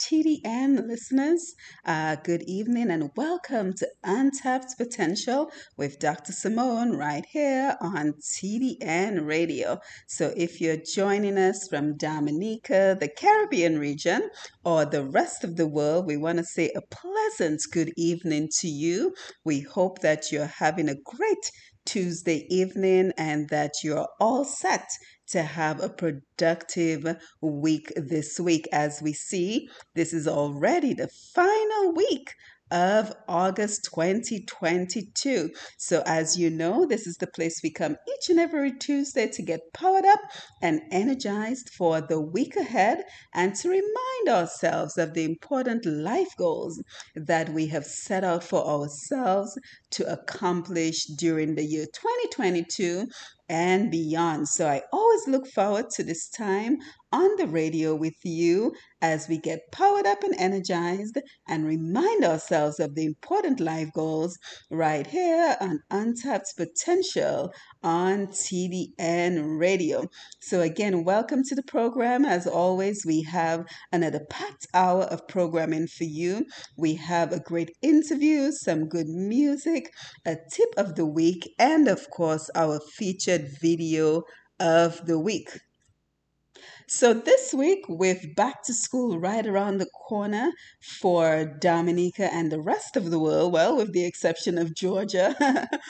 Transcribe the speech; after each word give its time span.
TDN 0.00 0.86
listeners. 0.86 1.54
Uh, 1.84 2.16
good 2.16 2.42
evening 2.42 2.90
and 2.90 3.10
welcome 3.16 3.72
to 3.74 3.88
Untapped 4.02 4.76
Potential 4.76 5.50
with 5.76 5.98
Dr. 5.98 6.32
Simone 6.32 6.96
right 6.96 7.24
here 7.26 7.76
on 7.80 8.14
TDN 8.14 9.26
Radio. 9.26 9.78
So, 10.06 10.32
if 10.36 10.60
you're 10.60 10.76
joining 10.94 11.38
us 11.38 11.68
from 11.68 11.96
Dominica, 11.96 12.96
the 12.98 13.08
Caribbean 13.08 13.78
region, 13.78 14.30
or 14.64 14.84
the 14.84 15.04
rest 15.04 15.44
of 15.44 15.56
the 15.56 15.66
world, 15.66 16.06
we 16.06 16.16
want 16.16 16.38
to 16.38 16.44
say 16.44 16.70
a 16.74 16.82
pleasant 16.82 17.60
good 17.72 17.92
evening 17.96 18.48
to 18.60 18.68
you. 18.68 19.14
We 19.44 19.60
hope 19.60 20.00
that 20.00 20.32
you're 20.32 20.46
having 20.46 20.88
a 20.88 21.00
great 21.04 21.50
Tuesday 21.84 22.46
evening 22.48 23.12
and 23.18 23.48
that 23.50 23.72
you're 23.82 24.08
all 24.18 24.44
set 24.44 24.88
to 25.28 25.42
have 25.42 25.82
a 25.82 25.88
productive 25.88 27.16
week 27.40 27.92
this 27.96 28.38
week. 28.38 28.68
As 28.72 29.00
we 29.02 29.12
see, 29.12 29.68
this 29.94 30.12
is 30.12 30.28
already 30.28 30.94
the 30.94 31.08
final 31.08 31.92
week 31.94 32.34
of 32.70 33.14
August 33.28 33.84
2022. 33.84 35.50
So, 35.76 36.02
as 36.06 36.38
you 36.38 36.50
know, 36.50 36.86
this 36.86 37.06
is 37.06 37.16
the 37.16 37.26
place 37.26 37.60
we 37.62 37.70
come 37.70 37.96
each 38.08 38.30
and 38.30 38.40
every 38.40 38.72
Tuesday 38.72 39.28
to 39.28 39.42
get 39.42 39.72
powered 39.72 40.04
up 40.04 40.20
and 40.62 40.80
energized 40.90 41.70
for 41.70 42.00
the 42.00 42.20
week 42.20 42.56
ahead 42.56 43.04
and 43.34 43.54
to 43.56 43.68
remind 43.68 44.28
ourselves 44.28 44.98
of 44.98 45.14
the 45.14 45.24
important 45.24 45.86
life 45.86 46.34
goals 46.36 46.82
that 47.14 47.50
we 47.50 47.68
have 47.68 47.84
set 47.84 48.24
out 48.24 48.42
for 48.42 48.66
ourselves 48.66 49.56
to 49.90 50.10
accomplish 50.10 51.04
during 51.16 51.54
the 51.54 51.64
year 51.64 51.86
2022 52.30 53.06
and 53.48 53.90
beyond. 53.90 54.48
So 54.48 54.66
I 54.66 54.82
always 54.92 55.28
look 55.28 55.46
forward 55.48 55.90
to 55.90 56.02
this 56.02 56.28
time 56.30 56.78
on 57.12 57.36
the 57.36 57.46
radio 57.46 57.94
with 57.94 58.14
you 58.24 58.72
as 59.02 59.28
we 59.28 59.38
get 59.38 59.60
powered 59.70 60.06
up 60.06 60.22
and 60.22 60.34
energized 60.38 61.18
and 61.46 61.66
remind 61.66 62.24
ourselves 62.24 62.80
of 62.80 62.94
the 62.94 63.04
important 63.04 63.60
life 63.60 63.90
goals 63.94 64.38
right 64.70 65.06
here 65.06 65.56
on 65.60 65.80
Untapped 65.90 66.54
Potential 66.56 67.52
on 67.84 68.28
TDN 68.28 69.60
Radio. 69.60 70.08
So, 70.40 70.62
again, 70.62 71.04
welcome 71.04 71.42
to 71.44 71.54
the 71.54 71.62
program. 71.62 72.24
As 72.24 72.46
always, 72.46 73.04
we 73.06 73.22
have 73.22 73.66
another 73.92 74.20
packed 74.30 74.66
hour 74.72 75.02
of 75.02 75.28
programming 75.28 75.86
for 75.86 76.04
you. 76.04 76.46
We 76.78 76.94
have 76.94 77.30
a 77.30 77.40
great 77.40 77.70
interview, 77.82 78.50
some 78.52 78.88
good 78.88 79.08
music, 79.08 79.92
a 80.24 80.36
tip 80.50 80.70
of 80.78 80.94
the 80.94 81.06
week, 81.06 81.54
and 81.58 81.86
of 81.86 82.08
course, 82.08 82.50
our 82.54 82.80
featured 82.96 83.50
video 83.60 84.22
of 84.58 85.04
the 85.06 85.18
week. 85.18 85.50
So, 86.86 87.14
this 87.14 87.54
week, 87.54 87.86
with 87.88 88.34
back 88.36 88.62
to 88.64 88.74
school 88.74 89.18
right 89.18 89.46
around 89.46 89.78
the 89.78 89.88
corner 90.06 90.50
for 91.00 91.46
Dominica 91.58 92.30
and 92.30 92.52
the 92.52 92.60
rest 92.60 92.94
of 92.96 93.10
the 93.10 93.18
world, 93.18 93.54
well, 93.54 93.74
with 93.74 93.94
the 93.94 94.04
exception 94.04 94.58
of 94.58 94.74
Georgia, 94.74 95.34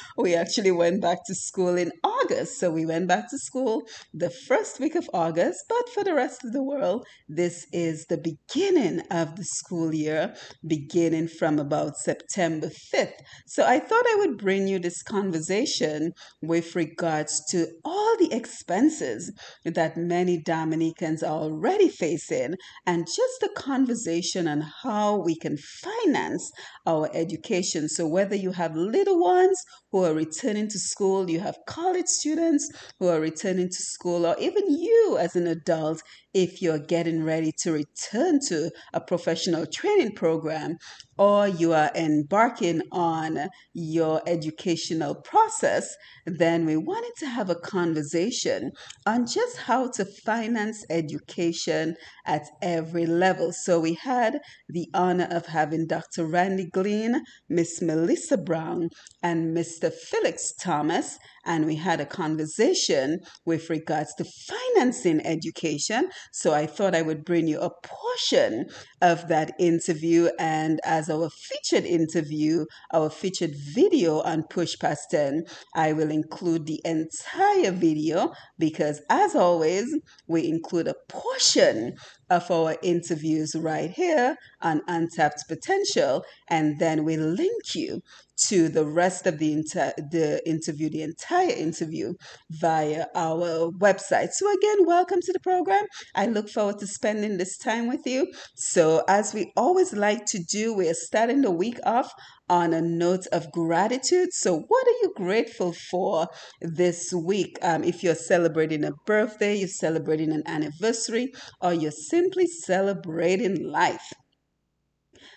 we 0.17 0.37
actually 0.37 0.71
went 0.71 1.03
back 1.03 1.19
to 1.27 1.35
school 1.35 1.77
in 1.77 1.91
August. 2.05 2.61
So, 2.61 2.71
we 2.71 2.87
went 2.87 3.09
back 3.09 3.29
to 3.31 3.39
school 3.39 3.83
the 4.13 4.31
first 4.31 4.79
week 4.79 4.95
of 4.95 5.11
August, 5.13 5.65
but 5.69 5.89
for 5.89 6.05
the 6.05 6.15
rest 6.15 6.45
of 6.45 6.53
the 6.53 6.63
world, 6.63 7.05
this 7.29 7.67
is 7.73 8.07
the 8.07 8.19
beginning 8.19 9.01
of 9.11 9.35
the 9.35 9.45
school 9.45 9.93
year, 9.93 10.33
beginning 10.65 11.27
from 11.27 11.59
about 11.59 11.97
September 11.97 12.69
5th. 12.69 13.19
So, 13.47 13.67
I 13.67 13.81
thought 13.81 14.07
I 14.07 14.17
would 14.21 14.39
bring 14.39 14.69
you 14.69 14.79
this 14.79 15.03
conversation 15.03 16.13
with 16.41 16.77
regards 16.77 17.45
to 17.47 17.67
all 17.85 18.17
the 18.19 18.33
expenses 18.33 19.33
that 19.65 19.97
many 19.97 20.41
Dominicans 20.41 20.84
are 21.23 21.41
already 21.41 21.89
facing, 21.89 22.55
and 22.87 23.07
just 23.07 23.43
a 23.43 23.49
conversation 23.57 24.49
on 24.49 24.61
how 24.83 25.17
we 25.17 25.37
can 25.37 25.57
finance 25.57 26.51
our 26.87 27.09
education. 27.15 27.89
So, 27.89 28.07
whether 28.07 28.35
you 28.35 28.53
have 28.53 28.75
little 28.75 29.21
ones 29.21 29.59
who 29.93 30.05
are 30.05 30.15
returning 30.15 30.69
to 30.69 30.79
school, 30.79 31.31
you 31.31 31.41
have 31.41 31.57
college 31.67 32.07
students 32.07 32.69
who 32.99 33.09
are 33.09 33.21
returning 33.21 33.69
to 33.69 33.83
school, 33.83 34.27
or 34.27 34.37
even 34.39 34.65
you 34.69 35.17
as 35.19 35.37
an 35.37 35.47
adult, 35.47 36.03
if 36.35 36.61
you're 36.61 36.79
getting 36.79 37.23
ready 37.25 37.53
to 37.63 37.73
return 37.73 38.41
to 38.49 38.71
a 38.93 39.01
professional 39.01 39.67
training 39.67 40.13
program, 40.13 40.77
or 41.19 41.49
you 41.49 41.73
are 41.73 41.91
embarking 41.95 42.83
on 42.93 43.49
your 43.73 44.23
educational 44.27 45.15
process, 45.15 45.95
then 46.27 46.67
we 46.67 46.77
wanted 46.77 47.13
to 47.19 47.27
have 47.27 47.51
a 47.51 47.55
conversation 47.55 48.71
on 49.07 49.27
just 49.27 49.57
how 49.59 49.91
to 49.91 50.05
finance 50.05 50.85
education 50.91 51.95
at 52.27 52.43
every 52.63 53.07
level. 53.07 53.53
So 53.53 53.81
we 53.81 53.95
had 53.95 54.41
the 54.69 54.89
honor 54.95 55.29
of 55.31 55.47
having 55.47 55.87
Dr. 55.87 56.27
Randy 56.27 56.69
Glean, 56.71 57.23
Miss 57.49 57.81
Melissa 57.81 58.37
Brown, 58.37 58.89
and 59.25 59.57
Mr. 59.57 59.91
Felix 59.91 60.53
Thomas, 60.53 61.19
and 61.47 61.65
we 61.65 61.77
had 61.77 61.99
a 61.99 62.05
conversation 62.07 63.21
with 63.47 63.71
regards 63.71 64.15
to 64.17 64.25
financing 64.25 65.25
education. 65.27 66.11
So 66.31 66.53
I 66.53 66.67
thought 66.67 66.95
I 66.95 67.01
would 67.01 67.25
bring 67.25 67.49
you 67.49 67.59
a 67.59 67.71
portion 67.83 68.67
of 69.01 69.29
that 69.29 69.55
interview. 69.59 70.29
And 70.39 70.79
as 70.85 71.09
our 71.09 71.31
featured 71.31 71.85
interview, 71.85 72.67
our 72.93 73.09
featured 73.09 73.55
video 73.57 74.21
on 74.21 74.45
Push 74.51 74.79
Past 74.79 75.11
10, 75.11 75.45
I 75.75 75.95
will 75.95 76.11
include 76.11 76.67
the 76.67 76.83
entire 76.85 77.73
video 77.73 78.31
because, 78.59 79.01
as 79.09 79.35
always, 79.35 79.87
we 80.29 80.47
include 80.47 80.89
a 80.89 80.97
portion 81.09 81.95
Uh, 82.35 82.41
of 82.45 82.51
our 82.51 82.77
interviews 82.83 83.55
right 83.55 83.91
here 83.91 84.37
on 84.61 84.83
Untapped 84.89 85.45
Potential, 85.49 86.25
and 86.49 86.79
then 86.79 87.05
we 87.05 87.17
link 87.17 87.75
you 87.75 88.03
to 88.37 88.69
the 88.69 88.85
rest 88.85 89.27
of 89.27 89.39
the, 89.39 89.53
inter- 89.53 89.93
the 89.97 90.43
interview, 90.49 90.91
the 90.91 91.03
entire 91.03 91.53
interview 91.53 92.15
via 92.51 93.07
our 93.15 93.71
website. 93.71 94.31
So, 94.33 94.53
again, 94.53 94.87
welcome 94.87 95.21
to 95.23 95.33
the 95.33 95.41
program. 95.41 95.85
I 96.15 96.27
look 96.27 96.49
forward 96.49 96.79
to 96.81 96.87
spending 96.87 97.39
this 97.39 97.57
time 97.57 97.87
with 97.89 98.07
you. 98.07 98.33
So, 98.57 99.05
as 99.09 99.33
we 99.33 99.53
always 99.57 99.93
like 99.93 100.27
to 100.27 100.39
do, 100.39 100.75
we 100.75 100.89
are 100.89 100.95
starting 100.95 101.43
the 101.43 101.53
week 101.53 101.79
off 101.87 102.13
on 102.49 102.73
a 102.73 102.81
note 102.81 103.27
of 103.33 103.51
gratitude. 103.53 104.29
So, 104.33 104.61
what 104.69 104.87
are 104.87 104.99
you 105.03 105.13
grateful 105.17 105.73
for 105.73 106.29
this 106.61 107.13
week? 107.13 107.59
Um, 107.63 107.85
if 107.85 108.03
you're 108.03 108.15
celebrating 108.15 108.85
a 108.85 108.93
birthday, 109.07 109.57
you're 109.57 109.69
celebrating 109.69 110.33
an 110.33 110.43
anniversary, 110.47 111.33
or 111.61 111.73
you're 111.73 111.91
simply 111.91 112.47
celebrating 112.47 113.63
life. 113.67 114.13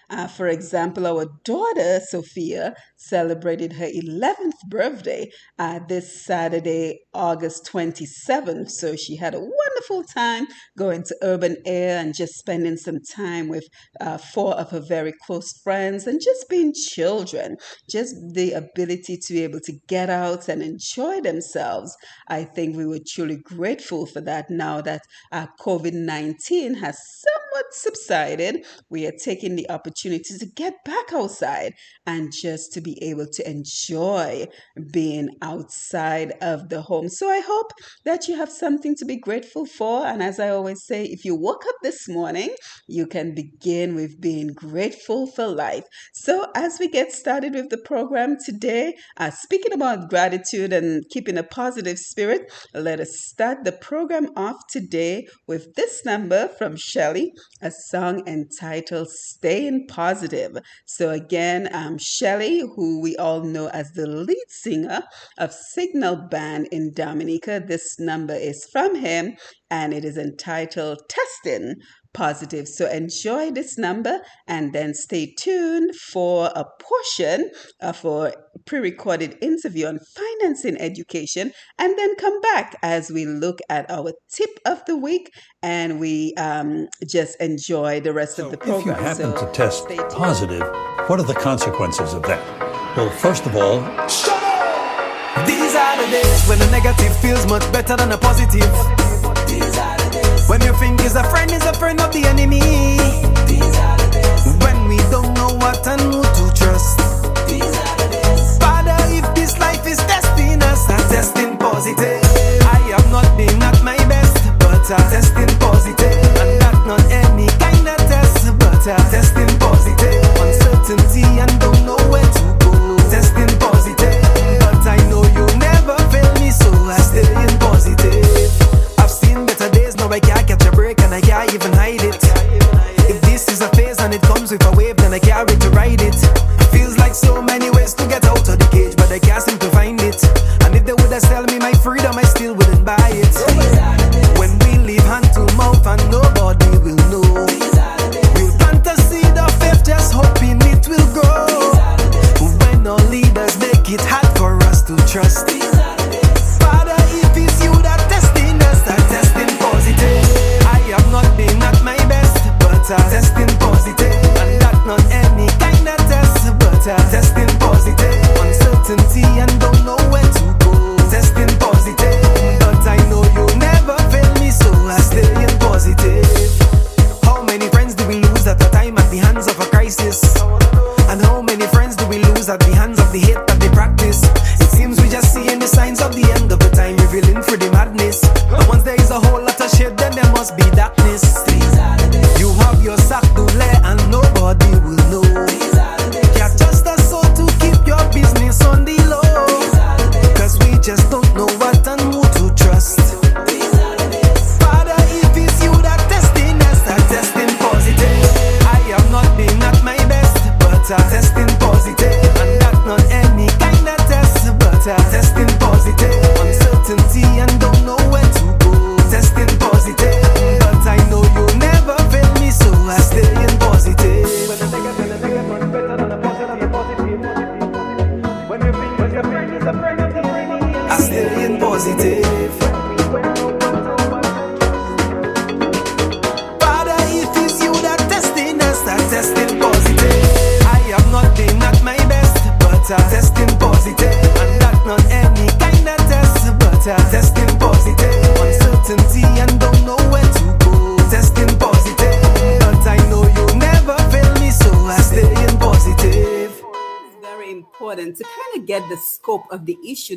Uh, 0.09 0.27
for 0.27 0.47
example, 0.47 1.05
our 1.05 1.27
daughter 1.43 1.99
Sophia 1.99 2.73
celebrated 2.97 3.73
her 3.73 3.87
11th 3.87 4.57
birthday 4.69 5.29
uh, 5.59 5.79
this 5.87 6.25
Saturday, 6.25 6.99
August 7.13 7.69
27th. 7.71 8.69
So 8.71 8.95
she 8.95 9.15
had 9.15 9.33
a 9.33 9.39
wonderful 9.39 10.03
time 10.03 10.47
going 10.77 11.03
to 11.03 11.15
Urban 11.21 11.57
Air 11.65 11.99
and 11.99 12.15
just 12.15 12.33
spending 12.33 12.77
some 12.77 12.99
time 13.15 13.47
with 13.47 13.65
uh, 14.01 14.17
four 14.17 14.55
of 14.55 14.71
her 14.71 14.79
very 14.79 15.13
close 15.25 15.53
friends 15.63 16.07
and 16.07 16.19
just 16.21 16.49
being 16.49 16.73
children. 16.73 17.57
Just 17.89 18.15
the 18.33 18.53
ability 18.53 19.17
to 19.17 19.33
be 19.33 19.43
able 19.43 19.59
to 19.61 19.73
get 19.87 20.09
out 20.09 20.47
and 20.49 20.61
enjoy 20.61 21.21
themselves. 21.21 21.95
I 22.27 22.43
think 22.43 22.75
we 22.75 22.85
were 22.85 22.99
truly 23.07 23.37
grateful 23.37 24.05
for 24.05 24.21
that 24.21 24.49
now 24.49 24.81
that 24.81 25.01
uh, 25.31 25.47
COVID 25.59 25.93
19 25.93 26.75
has 26.75 26.97
somewhat 26.97 27.73
subsided. 27.73 28.65
We 28.89 29.05
are 29.05 29.13
taking 29.23 29.55
the 29.55 29.69
opportunity 29.69 30.37
to 30.37 30.45
get 30.45 30.73
back 30.85 31.13
outside 31.13 31.73
and 32.05 32.31
just 32.31 32.73
to 32.73 32.81
be 32.87 32.97
able 33.11 33.27
to 33.37 33.49
enjoy 33.49 34.47
being 34.91 35.27
outside 35.41 36.31
of 36.41 36.69
the 36.69 36.81
home. 36.81 37.09
So 37.09 37.29
I 37.29 37.41
hope 37.53 37.71
that 38.05 38.27
you 38.27 38.37
have 38.37 38.51
something 38.63 38.95
to 38.95 39.05
be 39.05 39.17
grateful 39.27 39.65
for. 39.65 40.05
And 40.05 40.23
as 40.23 40.39
I 40.39 40.49
always 40.49 40.81
say, 40.89 41.03
if 41.05 41.25
you 41.25 41.35
woke 41.35 41.63
up 41.67 41.75
this 41.83 42.07
morning, 42.07 42.51
you 42.87 43.05
can 43.05 43.35
begin 43.35 43.95
with 43.99 44.21
being 44.21 44.49
grateful 44.53 45.27
for 45.35 45.47
life. 45.47 45.83
So 46.13 46.33
as 46.55 46.77
we 46.79 46.87
get 46.87 47.11
started 47.11 47.53
with 47.53 47.69
the 47.69 47.83
program 47.91 48.37
today, 48.45 48.95
uh, 49.17 49.31
speaking 49.31 49.73
about 49.73 50.09
gratitude 50.09 50.71
and 50.71 51.03
keeping 51.09 51.37
a 51.37 51.43
positive 51.43 51.99
spirit, 51.99 52.41
let 52.73 52.99
us 52.99 53.11
start 53.31 53.65
the 53.65 53.73
program 53.73 54.27
off 54.37 54.57
today 54.69 55.27
with 55.47 55.75
this 55.75 56.05
number 56.05 56.47
from 56.57 56.77
Shelly, 56.77 57.33
a 57.61 57.71
song 57.71 58.25
entitled 58.27 59.09
Staying 59.09 59.87
Positive. 59.87 60.57
So 60.85 61.09
again, 61.09 61.69
um, 61.73 61.97
Shelly, 61.97 62.59
who 62.77 63.01
we 63.01 63.17
all 63.17 63.41
know 63.41 63.67
as 63.69 63.91
the 63.93 64.05
lead 64.05 64.45
singer 64.47 65.01
of 65.39 65.51
Signal 65.51 66.15
Band 66.15 66.67
in 66.71 66.93
Dominica, 66.93 67.59
this 67.59 67.99
number 67.99 68.35
is 68.35 68.69
from 68.71 68.95
him 68.95 69.35
and 69.69 69.93
it 69.93 70.05
is 70.05 70.15
entitled 70.15 70.99
Testing 71.09 71.75
positive. 72.13 72.67
So 72.67 72.89
enjoy 72.89 73.51
this 73.51 73.77
number 73.77 74.19
and 74.47 74.73
then 74.73 74.93
stay 74.93 75.33
tuned 75.37 75.95
for 75.95 76.51
a 76.55 76.65
portion 76.79 77.51
of 77.81 78.03
our 78.05 78.33
pre 78.65 78.79
recorded 78.79 79.37
interview 79.41 79.87
on 79.87 79.99
financing 80.15 80.77
education 80.77 81.51
and 81.77 81.97
then 81.97 82.15
come 82.15 82.39
back 82.41 82.75
as 82.81 83.11
we 83.11 83.25
look 83.25 83.59
at 83.69 83.89
our 83.89 84.13
tip 84.31 84.49
of 84.65 84.83
the 84.85 84.97
week 84.97 85.31
and 85.61 85.99
we 85.99 86.33
um, 86.35 86.87
just 87.07 87.39
enjoy 87.39 87.99
the 87.99 88.13
rest 88.13 88.37
so 88.37 88.45
of 88.45 88.51
the 88.51 88.57
program. 88.57 88.79
If 88.79 88.85
you 88.85 88.93
happen 88.93 89.37
so 89.37 89.45
to 89.45 89.51
test 89.53 89.87
positive, 90.09 90.61
what 91.07 91.19
are 91.19 91.27
the 91.27 91.35
consequences 91.35 92.13
of 92.13 92.23
that? 92.23 92.66
Well, 92.97 93.11
first 93.11 93.45
of 93.45 93.55
all, 93.55 93.81
these 95.45 95.75
are 95.77 95.95
the 96.01 96.07
days 96.09 96.41
when 96.49 96.57
the 96.57 96.67
negative 96.71 97.15
feels 97.21 97.45
much 97.45 97.61
better 97.71 97.95
than 97.95 98.09
the 98.09 98.17
positive. 98.17 98.65
These 99.45 99.77
are 99.77 99.97
the 100.01 100.09
days 100.17 100.49
when 100.49 100.61
you 100.65 100.73
think 100.81 101.05
is 101.05 101.13
a 101.13 101.23
friend 101.29 101.51
is 101.51 101.63
a 101.63 101.73
friend 101.73 102.01
of 102.01 102.11
the 102.11 102.25
enemy. 102.25 102.57
These 103.45 103.77
are 103.85 103.97
the 104.01 104.09
days 104.17 104.49
when 104.65 104.89
we 104.89 104.97
don't 105.13 105.29
know 105.37 105.53
what 105.61 105.85
and 105.85 106.01
who 106.09 106.25
to 106.25 106.45
trust. 106.57 106.97
These 107.45 107.69
are 107.69 107.97
the 108.01 108.09
days. 108.17 108.57
Father, 108.57 108.97
if 109.13 109.29
this 109.35 109.59
life 109.59 109.85
is 109.85 110.01
testing 110.09 110.57
us, 110.65 110.89
I'm 110.89 110.97
testing 111.13 111.55
positive. 111.55 112.25
I 112.65 112.81
have 112.97 113.05
not 113.13 113.29
been 113.37 113.61
at 113.61 113.77
my 113.85 113.97
best, 114.09 114.41
but 114.57 114.81
I'm 114.89 115.05
testing 115.13 115.53
positive. 115.61 116.17
And 116.41 116.57
that's 116.65 116.81
not 116.89 117.05
any 117.13 117.45
kind 117.61 117.93
of 117.93 117.97
test, 118.09 118.41
but 118.57 118.81
I'm 118.89 119.05
testing 119.13 119.53
positive. 119.61 120.17
Uncertainty 120.41 121.29
and 121.37 121.53
don't 121.61 121.85
know 121.85 122.01
where 122.09 122.25
a 135.25 135.46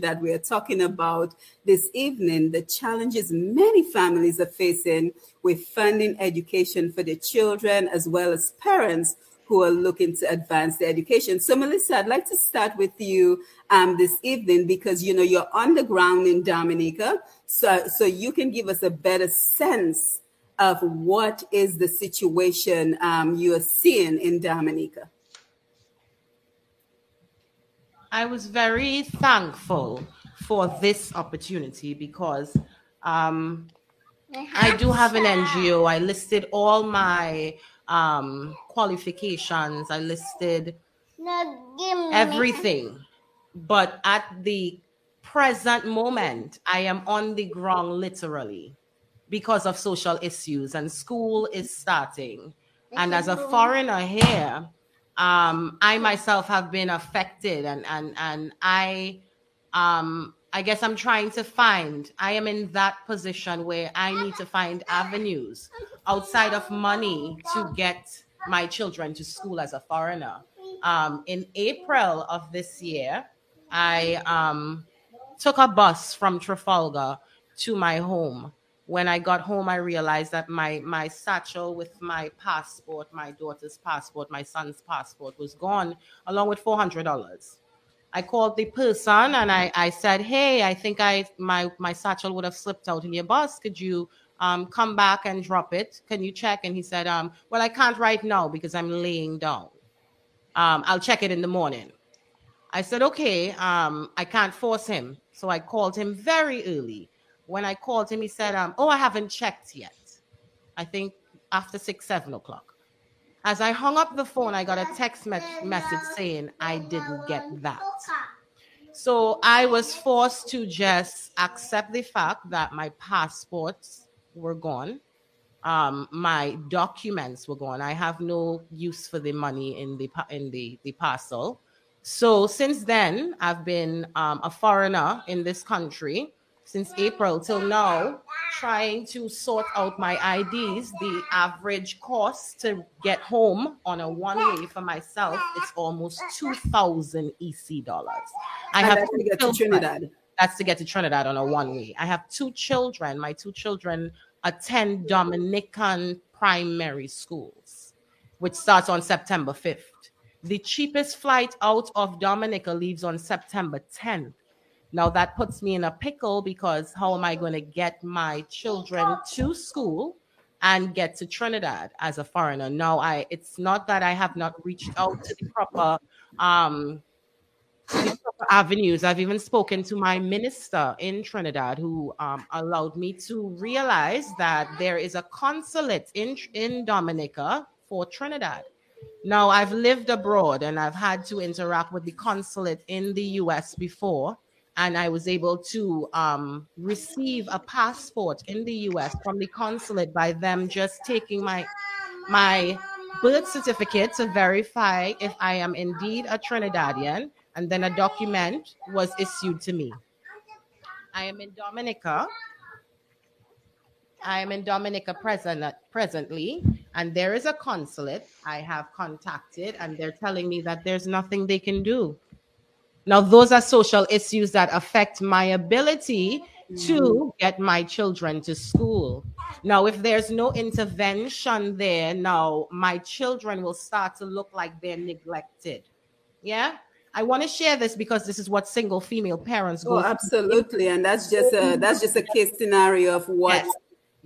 issue 0.01 0.15
that 0.15 0.21
we 0.21 0.33
are 0.33 0.39
talking 0.39 0.83
about 0.83 1.35
this 1.65 1.89
evening, 1.95 2.53
the 2.53 2.63
challenges 2.63 3.31
many 3.31 3.91
families 3.93 4.41
are 4.41 4.47
facing 4.47 5.13
with 5.43 5.67
funding 5.67 6.17
education 6.19 6.93
for 6.93 7.03
their 7.03 7.17
children 7.17 7.89
as 7.89 8.09
well 8.09 8.33
as 8.33 8.53
parents 8.61 9.17
who 9.47 9.65
are 9.65 9.71
looking 9.71 10.17
to 10.17 10.27
advance 10.31 10.79
their 10.79 10.89
education. 10.89 11.41
So, 11.41 11.57
Melissa, 11.57 11.99
I'd 11.99 12.07
like 12.07 12.27
to 12.27 12.37
start 12.37 12.77
with 12.77 12.93
you 12.99 13.43
um, 13.71 13.97
this 13.99 14.17
evening 14.23 14.67
because 14.67 15.03
you 15.03 15.13
know 15.13 15.23
you're 15.23 15.49
on 15.53 15.75
the 15.75 15.83
ground 15.83 16.27
in 16.27 16.45
Dominica, 16.45 17.19
so 17.47 17.89
so 17.89 18.05
you 18.05 18.33
can 18.33 18.53
give 18.53 18.69
us 18.69 18.83
a 18.83 18.91
better 18.91 19.29
sense 19.29 20.21
of 20.59 20.79
what 20.83 21.43
is 21.51 21.79
the 21.79 21.89
situation 21.89 22.97
um, 23.01 23.35
you 23.35 23.55
are 23.55 23.61
seeing 23.61 24.21
in 24.21 24.41
Dominica. 24.41 25.09
I 28.13 28.27
was 28.27 28.47
very 28.47 29.03
thankful 29.03 30.07
for 30.47 30.67
this 30.81 31.15
opportunity 31.15 31.95
because 31.95 32.57
um, 33.03 33.69
I 34.55 34.77
do 34.77 34.91
have 34.91 35.15
an 35.15 35.25
NGO. 35.25 35.89
I 35.89 35.99
listed 35.99 36.47
all 36.51 36.83
my 36.83 37.57
um, 37.89 38.57
qualifications, 38.69 39.91
I 39.91 39.99
listed 39.99 40.77
everything. 42.13 42.99
But 43.55 44.01
at 44.05 44.25
the 44.43 44.81
present 45.23 45.87
moment, 45.87 46.61
I 46.67 46.81
am 46.81 47.03
on 47.07 47.35
the 47.35 47.45
ground 47.47 47.93
literally 47.93 48.77
because 49.29 49.67
of 49.67 49.77
social 49.77 50.19
issues, 50.23 50.75
and 50.75 50.91
school 50.91 51.49
is 51.53 51.77
starting. 51.77 52.55
And 52.97 53.15
as 53.15 53.29
a 53.29 53.37
foreigner 53.37 54.01
here, 54.01 54.69
um, 55.21 55.77
I 55.83 55.99
myself 55.99 56.49
have 56.49 56.73
been 56.73 56.89
affected, 56.89 57.67
and 57.67 57.85
and 57.87 58.15
and 58.17 58.53
I, 58.63 59.21
um, 59.75 60.35
I 60.55 60.63
guess 60.63 60.83
I'm 60.83 60.97
trying 60.97 61.31
to 61.33 61.45
find. 61.45 62.11
I 62.19 62.33
am 62.33 62.49
in 62.49 62.73
that 62.73 62.97
position 63.07 63.67
where 63.67 63.91
I 63.95 64.15
need 64.25 64.35
to 64.37 64.47
find 64.47 64.83
avenues 64.89 65.69
outside 66.07 66.55
of 66.55 66.69
money 66.71 67.37
to 67.53 67.71
get 67.77 68.09
my 68.49 68.67
children 68.67 69.13
to 69.13 69.23
school 69.23 69.61
as 69.61 69.75
a 69.75 69.81
foreigner. 69.81 70.39
Um, 70.83 71.23
in 71.27 71.45
April 71.55 72.23
of 72.23 72.51
this 72.51 72.81
year, 72.81 73.27
I 73.71 74.23
um, 74.25 74.87
took 75.39 75.59
a 75.59 75.69
bus 75.69 76.15
from 76.15 76.41
Trafalgar 76.41 77.19
to 77.59 77.77
my 77.77 77.99
home. 77.99 78.55
When 78.91 79.07
I 79.07 79.21
got 79.21 79.41
home, 79.41 79.69
I 79.69 79.77
realized 79.77 80.33
that 80.33 80.49
my 80.49 80.81
my 80.83 81.07
satchel 81.07 81.77
with 81.77 82.03
my 82.03 82.29
passport, 82.43 83.07
my 83.13 83.31
daughter's 83.31 83.79
passport, 83.79 84.33
my 84.33 84.43
son's 84.43 84.83
passport 84.83 85.39
was 85.39 85.55
gone, 85.55 85.97
along 86.27 86.49
with 86.49 86.59
four 86.59 86.77
hundred 86.77 87.05
dollars. 87.05 87.61
I 88.13 88.23
called 88.23 88.57
the 88.57 88.65
person 88.65 89.37
and 89.37 89.53
I, 89.53 89.71
I 89.77 89.91
said, 89.91 90.21
Hey, 90.21 90.65
I 90.65 90.75
think 90.75 90.99
I 90.99 91.25
my 91.39 91.71
my 91.79 91.93
satchel 91.93 92.35
would 92.35 92.43
have 92.43 92.57
slipped 92.57 92.89
out 92.89 93.05
in 93.05 93.13
your 93.13 93.23
bus. 93.23 93.61
Could 93.61 93.81
you 93.81 94.09
um, 94.41 94.67
come 94.67 94.97
back 94.97 95.21
and 95.25 95.41
drop 95.41 95.73
it? 95.73 96.01
Can 96.09 96.21
you 96.25 96.33
check? 96.33 96.59
And 96.65 96.75
he 96.75 96.83
said, 96.83 97.07
um, 97.07 97.31
Well, 97.49 97.63
I 97.63 97.69
can't 97.69 97.97
right 97.97 98.25
now 98.25 98.49
because 98.49 98.75
I'm 98.75 98.91
laying 98.91 99.39
down. 99.39 99.69
Um, 100.57 100.83
I'll 100.89 100.99
check 100.99 101.23
it 101.23 101.31
in 101.31 101.41
the 101.41 101.53
morning. 101.61 101.93
I 102.73 102.83
said, 102.83 103.03
Okay, 103.03 103.53
um, 103.53 104.11
I 104.17 104.25
can't 104.25 104.53
force 104.53 104.89
him. 104.89 105.17
So 105.31 105.49
I 105.49 105.61
called 105.61 105.95
him 105.97 106.13
very 106.13 106.65
early. 106.77 107.09
When 107.51 107.65
I 107.65 107.75
called 107.75 108.11
him, 108.13 108.23
he 108.23 108.29
said, 108.29 108.55
um, 108.55 108.75
Oh, 108.79 108.89
I 108.89 108.97
haven't 108.97 109.29
checked 109.29 109.75
yet. 109.75 109.97
I 110.77 110.85
think 110.85 111.13
after 111.51 111.79
six, 111.79 112.07
seven 112.07 112.33
o'clock. 112.33 112.75
As 113.45 113.61
I 113.61 113.73
hung 113.73 113.97
up 113.97 114.17
the 114.17 114.25
phone, 114.25 114.55
I 114.55 114.63
got 114.63 114.79
a 114.79 114.87
text 114.97 115.27
me- 115.27 115.41
message 115.65 116.05
saying 116.15 116.51
I 116.61 116.79
didn't 116.79 117.27
get 117.27 117.43
that. 117.63 117.83
So 118.93 119.41
I 119.43 119.67
was 119.67 119.97
forced 119.97 120.49
to 120.51 120.65
just 120.65 121.33
accept 121.39 121.93
the 121.93 122.03
fact 122.03 122.49
that 122.51 122.73
my 122.73 122.91
passports 123.01 124.07
were 124.37 124.55
gone. 124.55 125.01
Um, 125.65 126.07
my 126.13 126.57
documents 126.69 127.49
were 127.49 127.57
gone. 127.57 127.81
I 127.81 127.95
have 127.95 128.21
no 128.21 128.63
use 128.71 129.09
for 129.09 129.19
the 129.19 129.33
money 129.33 129.81
in 129.81 129.99
the 129.99 130.09
in 130.31 130.53
the, 130.53 130.79
the 130.85 130.93
parcel. 130.93 131.61
So 132.03 132.47
since 132.47 132.85
then, 132.85 133.35
I've 133.41 133.65
been 133.65 134.07
um, 134.15 134.41
a 134.45 134.51
foreigner 134.51 135.23
in 135.27 135.43
this 135.43 135.65
country 135.65 136.33
since 136.71 136.93
April 136.99 137.41
till 137.41 137.61
now, 137.61 138.21
trying 138.53 139.05
to 139.05 139.29
sort 139.29 139.67
out 139.75 139.99
my 139.99 140.15
IDs. 140.39 140.93
The 141.01 141.23
average 141.33 141.99
cost 141.99 142.61
to 142.61 142.85
get 143.03 143.19
home 143.19 143.79
on 143.85 144.01
a 144.01 144.09
one 144.09 144.39
way 144.39 144.67
for 144.67 144.81
myself 144.81 145.41
is 145.57 145.73
almost 145.75 146.23
2,000 146.39 147.33
EC 147.41 147.85
dollars. 147.85 148.29
I 148.73 148.83
have 148.83 148.99
to 149.01 149.25
get 149.25 149.41
to. 149.41 149.53
Trinidad. 149.53 150.11
That's 150.39 150.57
to 150.59 150.65
get 150.65 150.79
to 150.79 150.85
Trinidad 150.85 151.27
on 151.27 151.37
a 151.37 151.45
one 151.45 151.75
way. 151.75 151.93
I 151.99 152.07
have 152.07 152.29
two 152.29 152.53
children. 152.53 153.19
My 153.19 153.33
two 153.33 153.51
children 153.51 154.13
attend 154.45 155.09
Dominican 155.09 156.21
primary 156.33 157.09
schools, 157.09 157.95
which 158.39 158.55
starts 158.55 158.89
on 158.89 159.03
September 159.03 159.53
5th. 159.53 159.81
The 160.45 160.59
cheapest 160.59 161.17
flight 161.17 161.57
out 161.61 161.91
of 161.97 162.21
Dominica 162.21 162.73
leaves 162.73 163.03
on 163.03 163.19
September 163.19 163.81
10th. 163.93 164.35
Now 164.93 165.09
that 165.11 165.37
puts 165.37 165.63
me 165.63 165.75
in 165.75 165.85
a 165.85 165.91
pickle 165.91 166.43
because 166.43 166.93
how 166.95 167.15
am 167.15 167.25
I 167.25 167.37
going 167.37 167.53
to 167.53 167.61
get 167.61 168.03
my 168.03 168.43
children 168.49 169.17
to 169.33 169.55
school 169.55 170.17
and 170.63 170.95
get 170.95 171.17
to 171.17 171.27
Trinidad 171.27 171.91
as 172.01 172.19
a 172.19 172.25
foreigner? 172.25 172.69
Now 172.69 172.99
I 172.99 173.27
it's 173.31 173.59
not 173.59 173.87
that 173.87 174.03
I 174.03 174.13
have 174.13 174.37
not 174.37 174.65
reached 174.65 174.91
out 174.97 175.23
to 175.25 175.35
the 175.39 175.49
proper 175.51 175.99
um 176.39 177.03
avenues. 178.51 179.05
I've 179.05 179.21
even 179.21 179.39
spoken 179.39 179.83
to 179.85 179.97
my 179.97 180.19
minister 180.19 180.97
in 180.99 181.23
Trinidad 181.23 181.79
who 181.79 182.15
um, 182.19 182.47
allowed 182.53 182.97
me 182.97 183.13
to 183.29 183.49
realize 183.59 184.27
that 184.39 184.69
there 184.79 184.97
is 184.97 185.15
a 185.15 185.23
consulate 185.23 186.11
in 186.15 186.37
in 186.55 186.85
Dominica 186.85 187.67
for 187.87 188.07
Trinidad. 188.07 188.65
Now 189.25 189.49
I've 189.49 189.73
lived 189.73 190.11
abroad 190.11 190.63
and 190.63 190.79
I've 190.79 190.95
had 190.95 191.25
to 191.27 191.41
interact 191.41 191.93
with 191.93 192.05
the 192.05 192.13
consulate 192.13 192.83
in 192.89 193.15
the 193.15 193.25
US 193.43 193.75
before 193.75 194.37
and 194.81 194.97
I 194.97 195.11
was 195.11 195.29
able 195.29 195.59
to 195.75 196.09
um, 196.15 196.67
receive 196.79 197.47
a 197.53 197.59
passport 197.59 198.43
in 198.49 198.65
the 198.65 198.89
US 198.91 199.15
from 199.23 199.39
the 199.39 199.47
consulate 199.47 200.13
by 200.15 200.33
them 200.33 200.69
just 200.69 201.01
taking 201.07 201.45
my 201.45 201.67
my 202.31 202.79
birth 203.21 203.47
certificate 203.47 204.15
to 204.15 204.27
verify 204.33 205.13
if 205.21 205.35
I 205.39 205.55
am 205.55 205.75
indeed 205.75 206.25
a 206.31 206.39
Trinidadian, 206.39 207.31
and 207.57 207.69
then 207.69 207.85
a 207.85 207.95
document 207.95 208.75
was 208.93 209.13
issued 209.19 209.61
to 209.63 209.75
me. 209.75 209.93
I 211.13 211.25
am 211.25 211.41
in 211.43 211.51
Dominica. 211.55 212.27
I 214.25 214.41
am 214.41 214.53
in 214.53 214.65
Dominica 214.65 215.13
present, 215.13 215.63
presently, 215.91 216.65
and 216.95 217.15
there 217.15 217.35
is 217.35 217.45
a 217.45 217.53
consulate 217.53 218.27
I 218.47 218.61
have 218.61 218.87
contacted, 218.97 219.77
and 219.79 219.99
they're 219.99 220.17
telling 220.25 220.49
me 220.49 220.63
that 220.63 220.85
there's 220.85 221.07
nothing 221.07 221.47
they 221.47 221.59
can 221.59 221.83
do. 221.83 222.17
Now, 223.07 223.21
those 223.21 223.53
are 223.53 223.61
social 223.61 224.07
issues 224.11 224.53
that 224.53 224.69
affect 224.73 225.21
my 225.21 225.45
ability 225.45 226.45
to 226.79 227.01
mm. 227.01 227.39
get 227.39 227.59
my 227.59 227.83
children 227.83 228.41
to 228.43 228.55
school. 228.55 229.25
Now, 229.65 229.87
if 229.87 230.01
there's 230.03 230.31
no 230.31 230.53
intervention 230.53 231.77
there, 231.77 232.15
now 232.15 232.69
my 232.71 232.99
children 232.99 233.63
will 233.63 233.75
start 233.75 234.17
to 234.17 234.25
look 234.25 234.51
like 234.53 234.81
they're 234.81 234.97
neglected. 234.97 235.89
Yeah. 236.43 236.77
I 237.13 237.25
want 237.25 237.43
to 237.43 237.49
share 237.49 237.77
this 237.77 237.97
because 237.97 238.25
this 238.25 238.39
is 238.39 238.49
what 238.49 238.69
single 238.69 239.01
female 239.01 239.39
parents 239.39 239.85
oh, 239.85 239.91
go 239.91 239.97
Oh, 239.97 240.03
through. 240.03 240.11
absolutely. 240.11 240.89
And 240.89 241.05
that's 241.05 241.29
just 241.29 241.53
a 241.53 241.77
that's 241.77 242.01
just 242.01 242.15
a 242.15 242.23
case 242.23 242.57
scenario 242.57 243.17
of 243.17 243.29
what 243.29 243.65
Yes. 243.65 243.75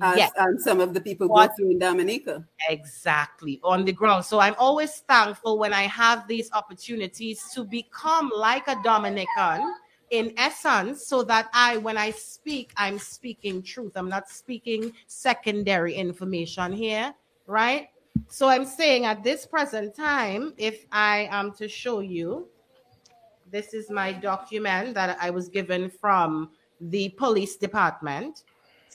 Us 0.01 0.19
Yes. 0.19 0.33
and 0.37 0.61
some 0.61 0.81
of 0.81 0.95
the 0.95 1.01
people 1.01 1.29
What- 1.29 1.51
go 1.51 1.57
through 1.57 1.71
in 1.73 1.79
Dominica. 1.79 2.45
Exactly, 2.69 3.61
on 3.63 3.85
the 3.85 3.93
ground. 3.93 4.25
So 4.25 4.41
I'm 4.41 4.55
always 4.59 5.01
thankful 5.09 5.59
when 5.59 5.73
I 5.73 5.83
have 5.83 6.27
these 6.27 6.51
opportunities 6.53 7.51
to 7.55 7.65
become 7.65 8.31
like 8.35 8.67
a 8.69 8.77
Dominican 8.83 9.75
in 10.11 10.33
essence, 10.37 11.07
so 11.07 11.23
that 11.25 11.49
I, 11.53 11.79
when 11.79 11.97
I 11.97 12.11
speak, 12.11 12.73
I'm 12.77 12.99
speaking 12.99 13.63
truth. 13.63 13.93
I'm 13.97 14.09
not 14.09 14.29
speaking 14.29 14.93
secondary 15.07 15.95
information 15.95 16.73
here, 16.73 17.15
right? 17.47 17.89
So 18.29 18.49
I'm 18.49 18.65
saying 18.65 19.07
at 19.07 19.25
this 19.25 19.45
present 19.47 19.97
time, 19.97 20.55
if 20.57 20.87
I 20.93 21.29
am 21.33 21.53
to 21.55 21.69
show 21.69 22.01
you, 22.01 22.49
this 23.51 23.75
is 23.75 23.91
my 23.91 24.13
document 24.13 24.95
that 24.95 25.17
I 25.21 25.31
was 25.31 25.49
given 25.49 25.91
from 25.91 26.51
the 26.81 27.09
police 27.11 27.57
department 27.57 28.45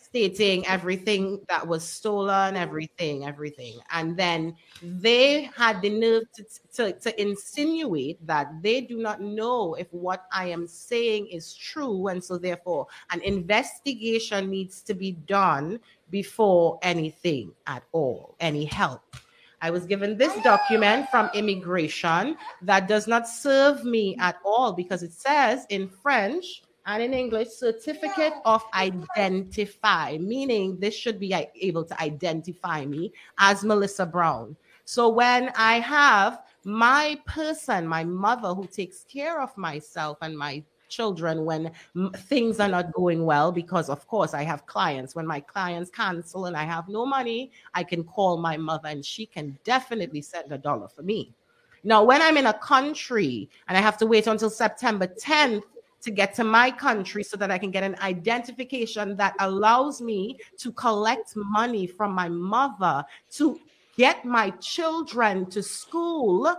stating 0.10 0.66
everything 0.66 1.40
that 1.50 1.68
was 1.68 1.84
stolen, 1.84 2.56
everything, 2.56 3.26
everything. 3.26 3.80
And 3.92 4.18
then 4.18 4.56
they 4.82 5.50
had 5.56 5.82
the 5.82 5.90
nerve 5.92 6.24
to, 6.34 6.46
to, 6.74 7.00
to 7.00 7.22
insinuate 7.22 8.26
that 8.26 8.48
they 8.62 8.82
do 8.82 8.98
not 8.98 9.22
know 9.22 9.76
if 9.76 9.88
what 9.92 10.26
I 10.32 10.48
am 10.48 10.68
saying 10.68 11.28
is 11.28 11.54
true. 11.54 12.08
And 12.08 12.24
so, 12.24 12.38
therefore, 12.38 12.88
an 13.12 13.22
investigation 13.22 14.50
needs 14.50 14.82
to 14.84 14.96
be 14.96 15.12
done 15.12 15.80
before 16.10 16.80
anything 16.82 17.54
at 17.68 17.84
all, 17.92 18.36
any 18.40 18.66
help. 18.66 19.16
I 19.62 19.70
was 19.70 19.86
given 19.86 20.18
this 20.18 20.34
document 20.42 21.10
from 21.10 21.30
immigration 21.34 22.38
that 22.62 22.88
does 22.88 23.08
not 23.08 23.28
serve 23.28 23.84
me 23.84 24.16
at 24.18 24.38
all 24.46 24.72
because 24.72 25.04
it 25.04 25.12
says 25.12 25.66
in 25.70 25.90
French 25.90 26.64
and 26.90 27.04
in 27.04 27.14
English 27.14 27.50
certificate 27.50 28.34
of 28.46 28.64
identify, 28.74 30.18
meaning 30.18 30.76
this 30.80 30.96
should 30.96 31.20
be 31.20 31.36
uh, 31.36 31.44
able 31.62 31.86
to 31.86 32.02
identify 32.02 32.84
me 32.84 33.14
as 33.38 33.64
Melissa 33.64 34.08
Brown. 34.08 34.56
So 34.86 35.08
when 35.08 35.52
I 35.56 35.80
have 35.82 36.42
my 36.66 37.20
person, 37.28 37.88
my 37.88 38.04
mother 38.04 38.56
who 38.56 38.66
takes 38.66 39.04
care 39.04 39.40
of 39.40 39.56
myself 39.56 40.18
and 40.24 40.36
my 40.36 40.64
children 40.88 41.46
when 41.46 41.72
things 42.16 42.60
are 42.60 42.68
not 42.68 42.92
going 42.94 43.24
well 43.24 43.52
because 43.52 43.90
of 43.90 44.08
course 44.08 44.34
i 44.34 44.42
have 44.42 44.66
clients. 44.66 45.14
When 45.14 45.28
my 45.28 45.40
clients 45.40 45.92
cancel 45.92 46.46
and 46.46 46.58
i 46.58 46.64
have 46.64 46.90
no 46.90 47.06
money 47.06 47.52
i 47.76 47.84
can 47.84 48.04
call 48.04 48.38
my 48.38 48.58
mother 48.58 48.88
and 48.88 49.06
she 49.06 49.28
can 49.28 49.56
definitely 49.64 50.24
send 50.24 50.52
a 50.52 50.58
dollar 50.58 50.88
for 50.88 51.04
me. 51.04 51.36
Now 51.84 52.04
when 52.04 52.24
i'm 52.24 52.38
in 52.38 52.48
a 52.48 52.58
country 52.58 53.48
and 53.68 53.78
i 53.78 53.82
have 53.82 54.00
to 54.00 54.08
wait 54.08 54.26
until 54.26 54.50
september 54.50 55.06
10th 55.06 55.62
to 56.02 56.12
get 56.12 56.34
to 56.36 56.44
my 56.44 56.72
country 56.72 57.24
so 57.24 57.38
that 57.38 57.52
I 57.52 57.58
can 57.58 57.72
get 57.72 57.84
an 57.84 57.96
identification 58.02 59.16
that 59.18 59.36
allows 59.40 60.02
me 60.02 60.40
to 60.58 60.72
collect 60.72 61.36
money 61.36 61.88
from 61.88 62.14
my 62.14 62.30
mother 62.30 63.04
to 63.32 63.60
get 63.98 64.24
my 64.24 64.50
children 64.62 65.46
to 65.48 65.62
school. 65.62 66.56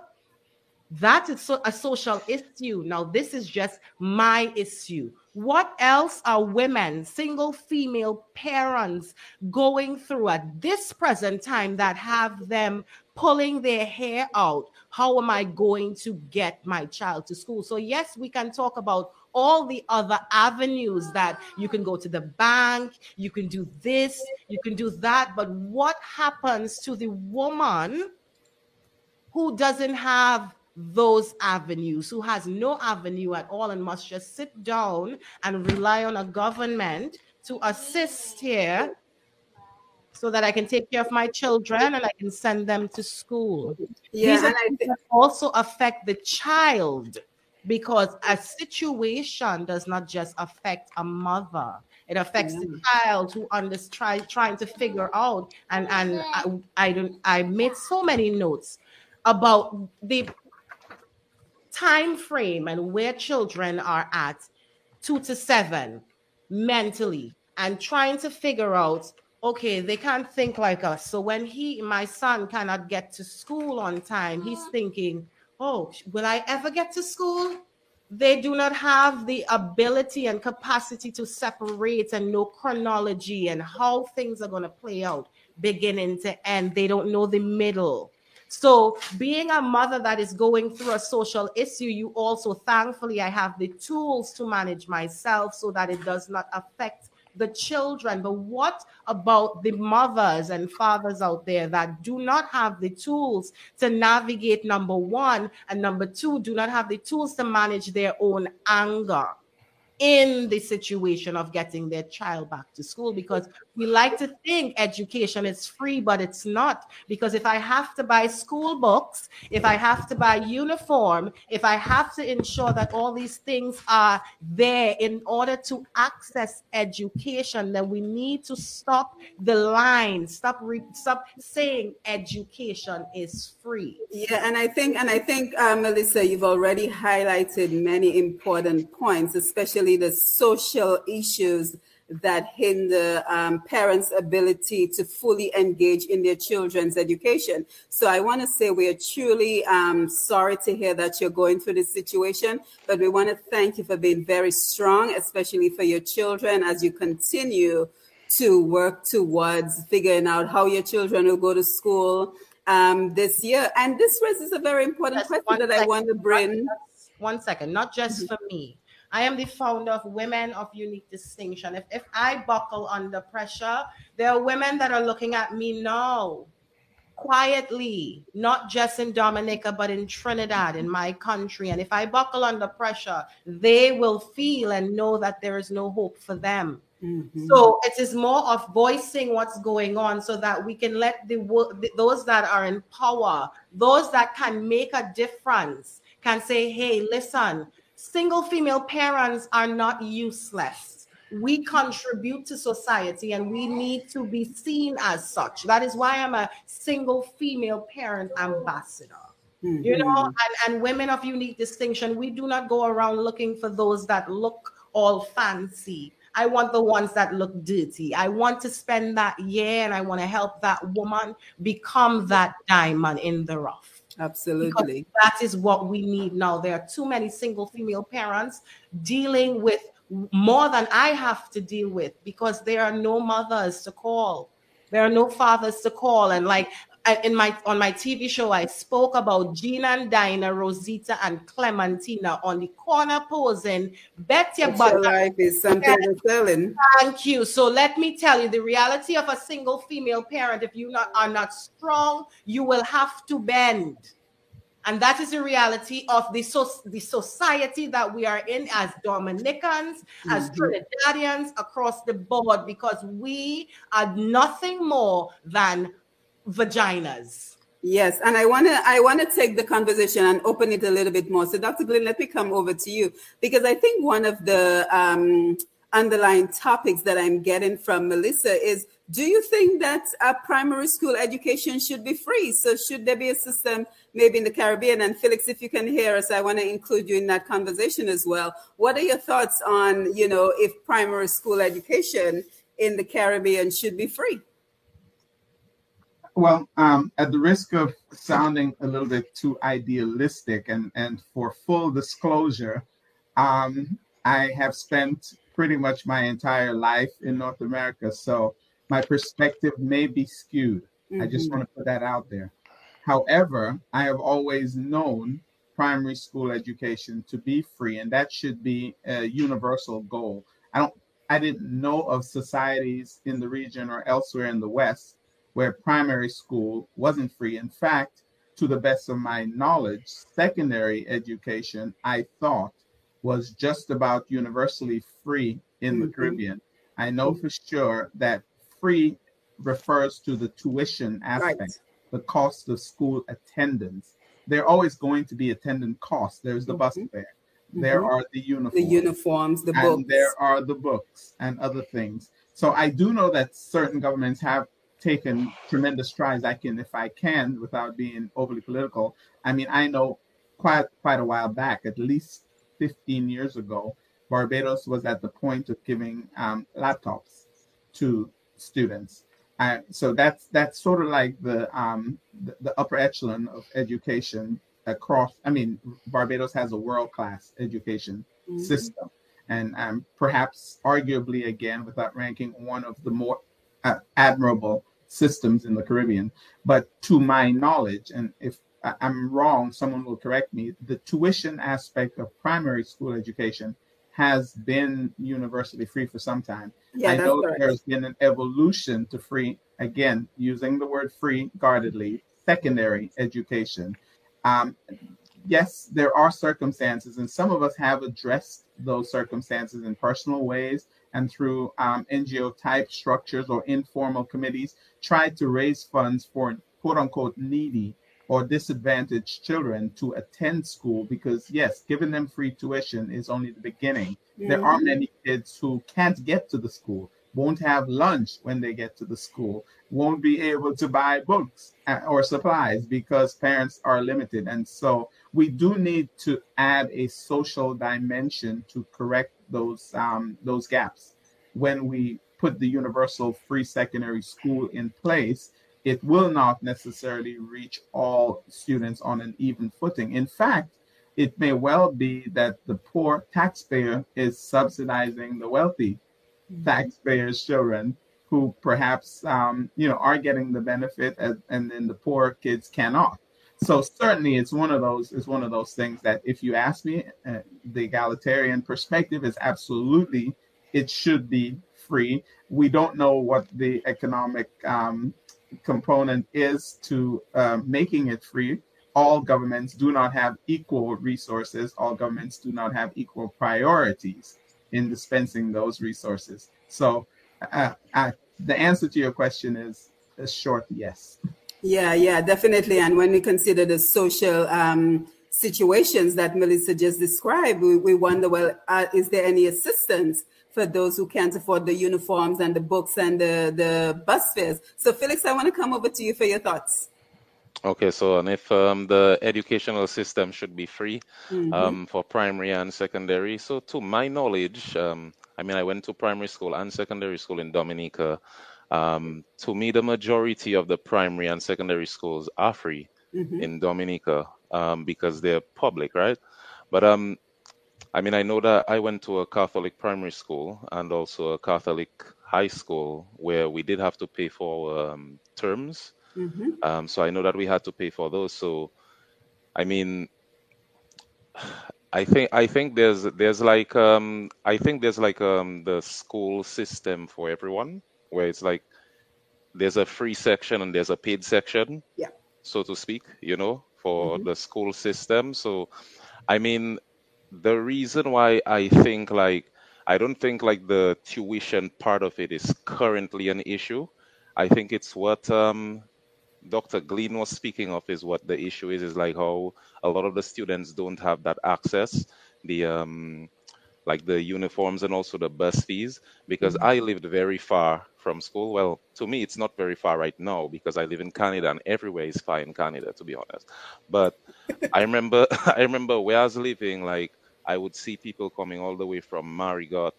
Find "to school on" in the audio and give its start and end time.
73.13-74.01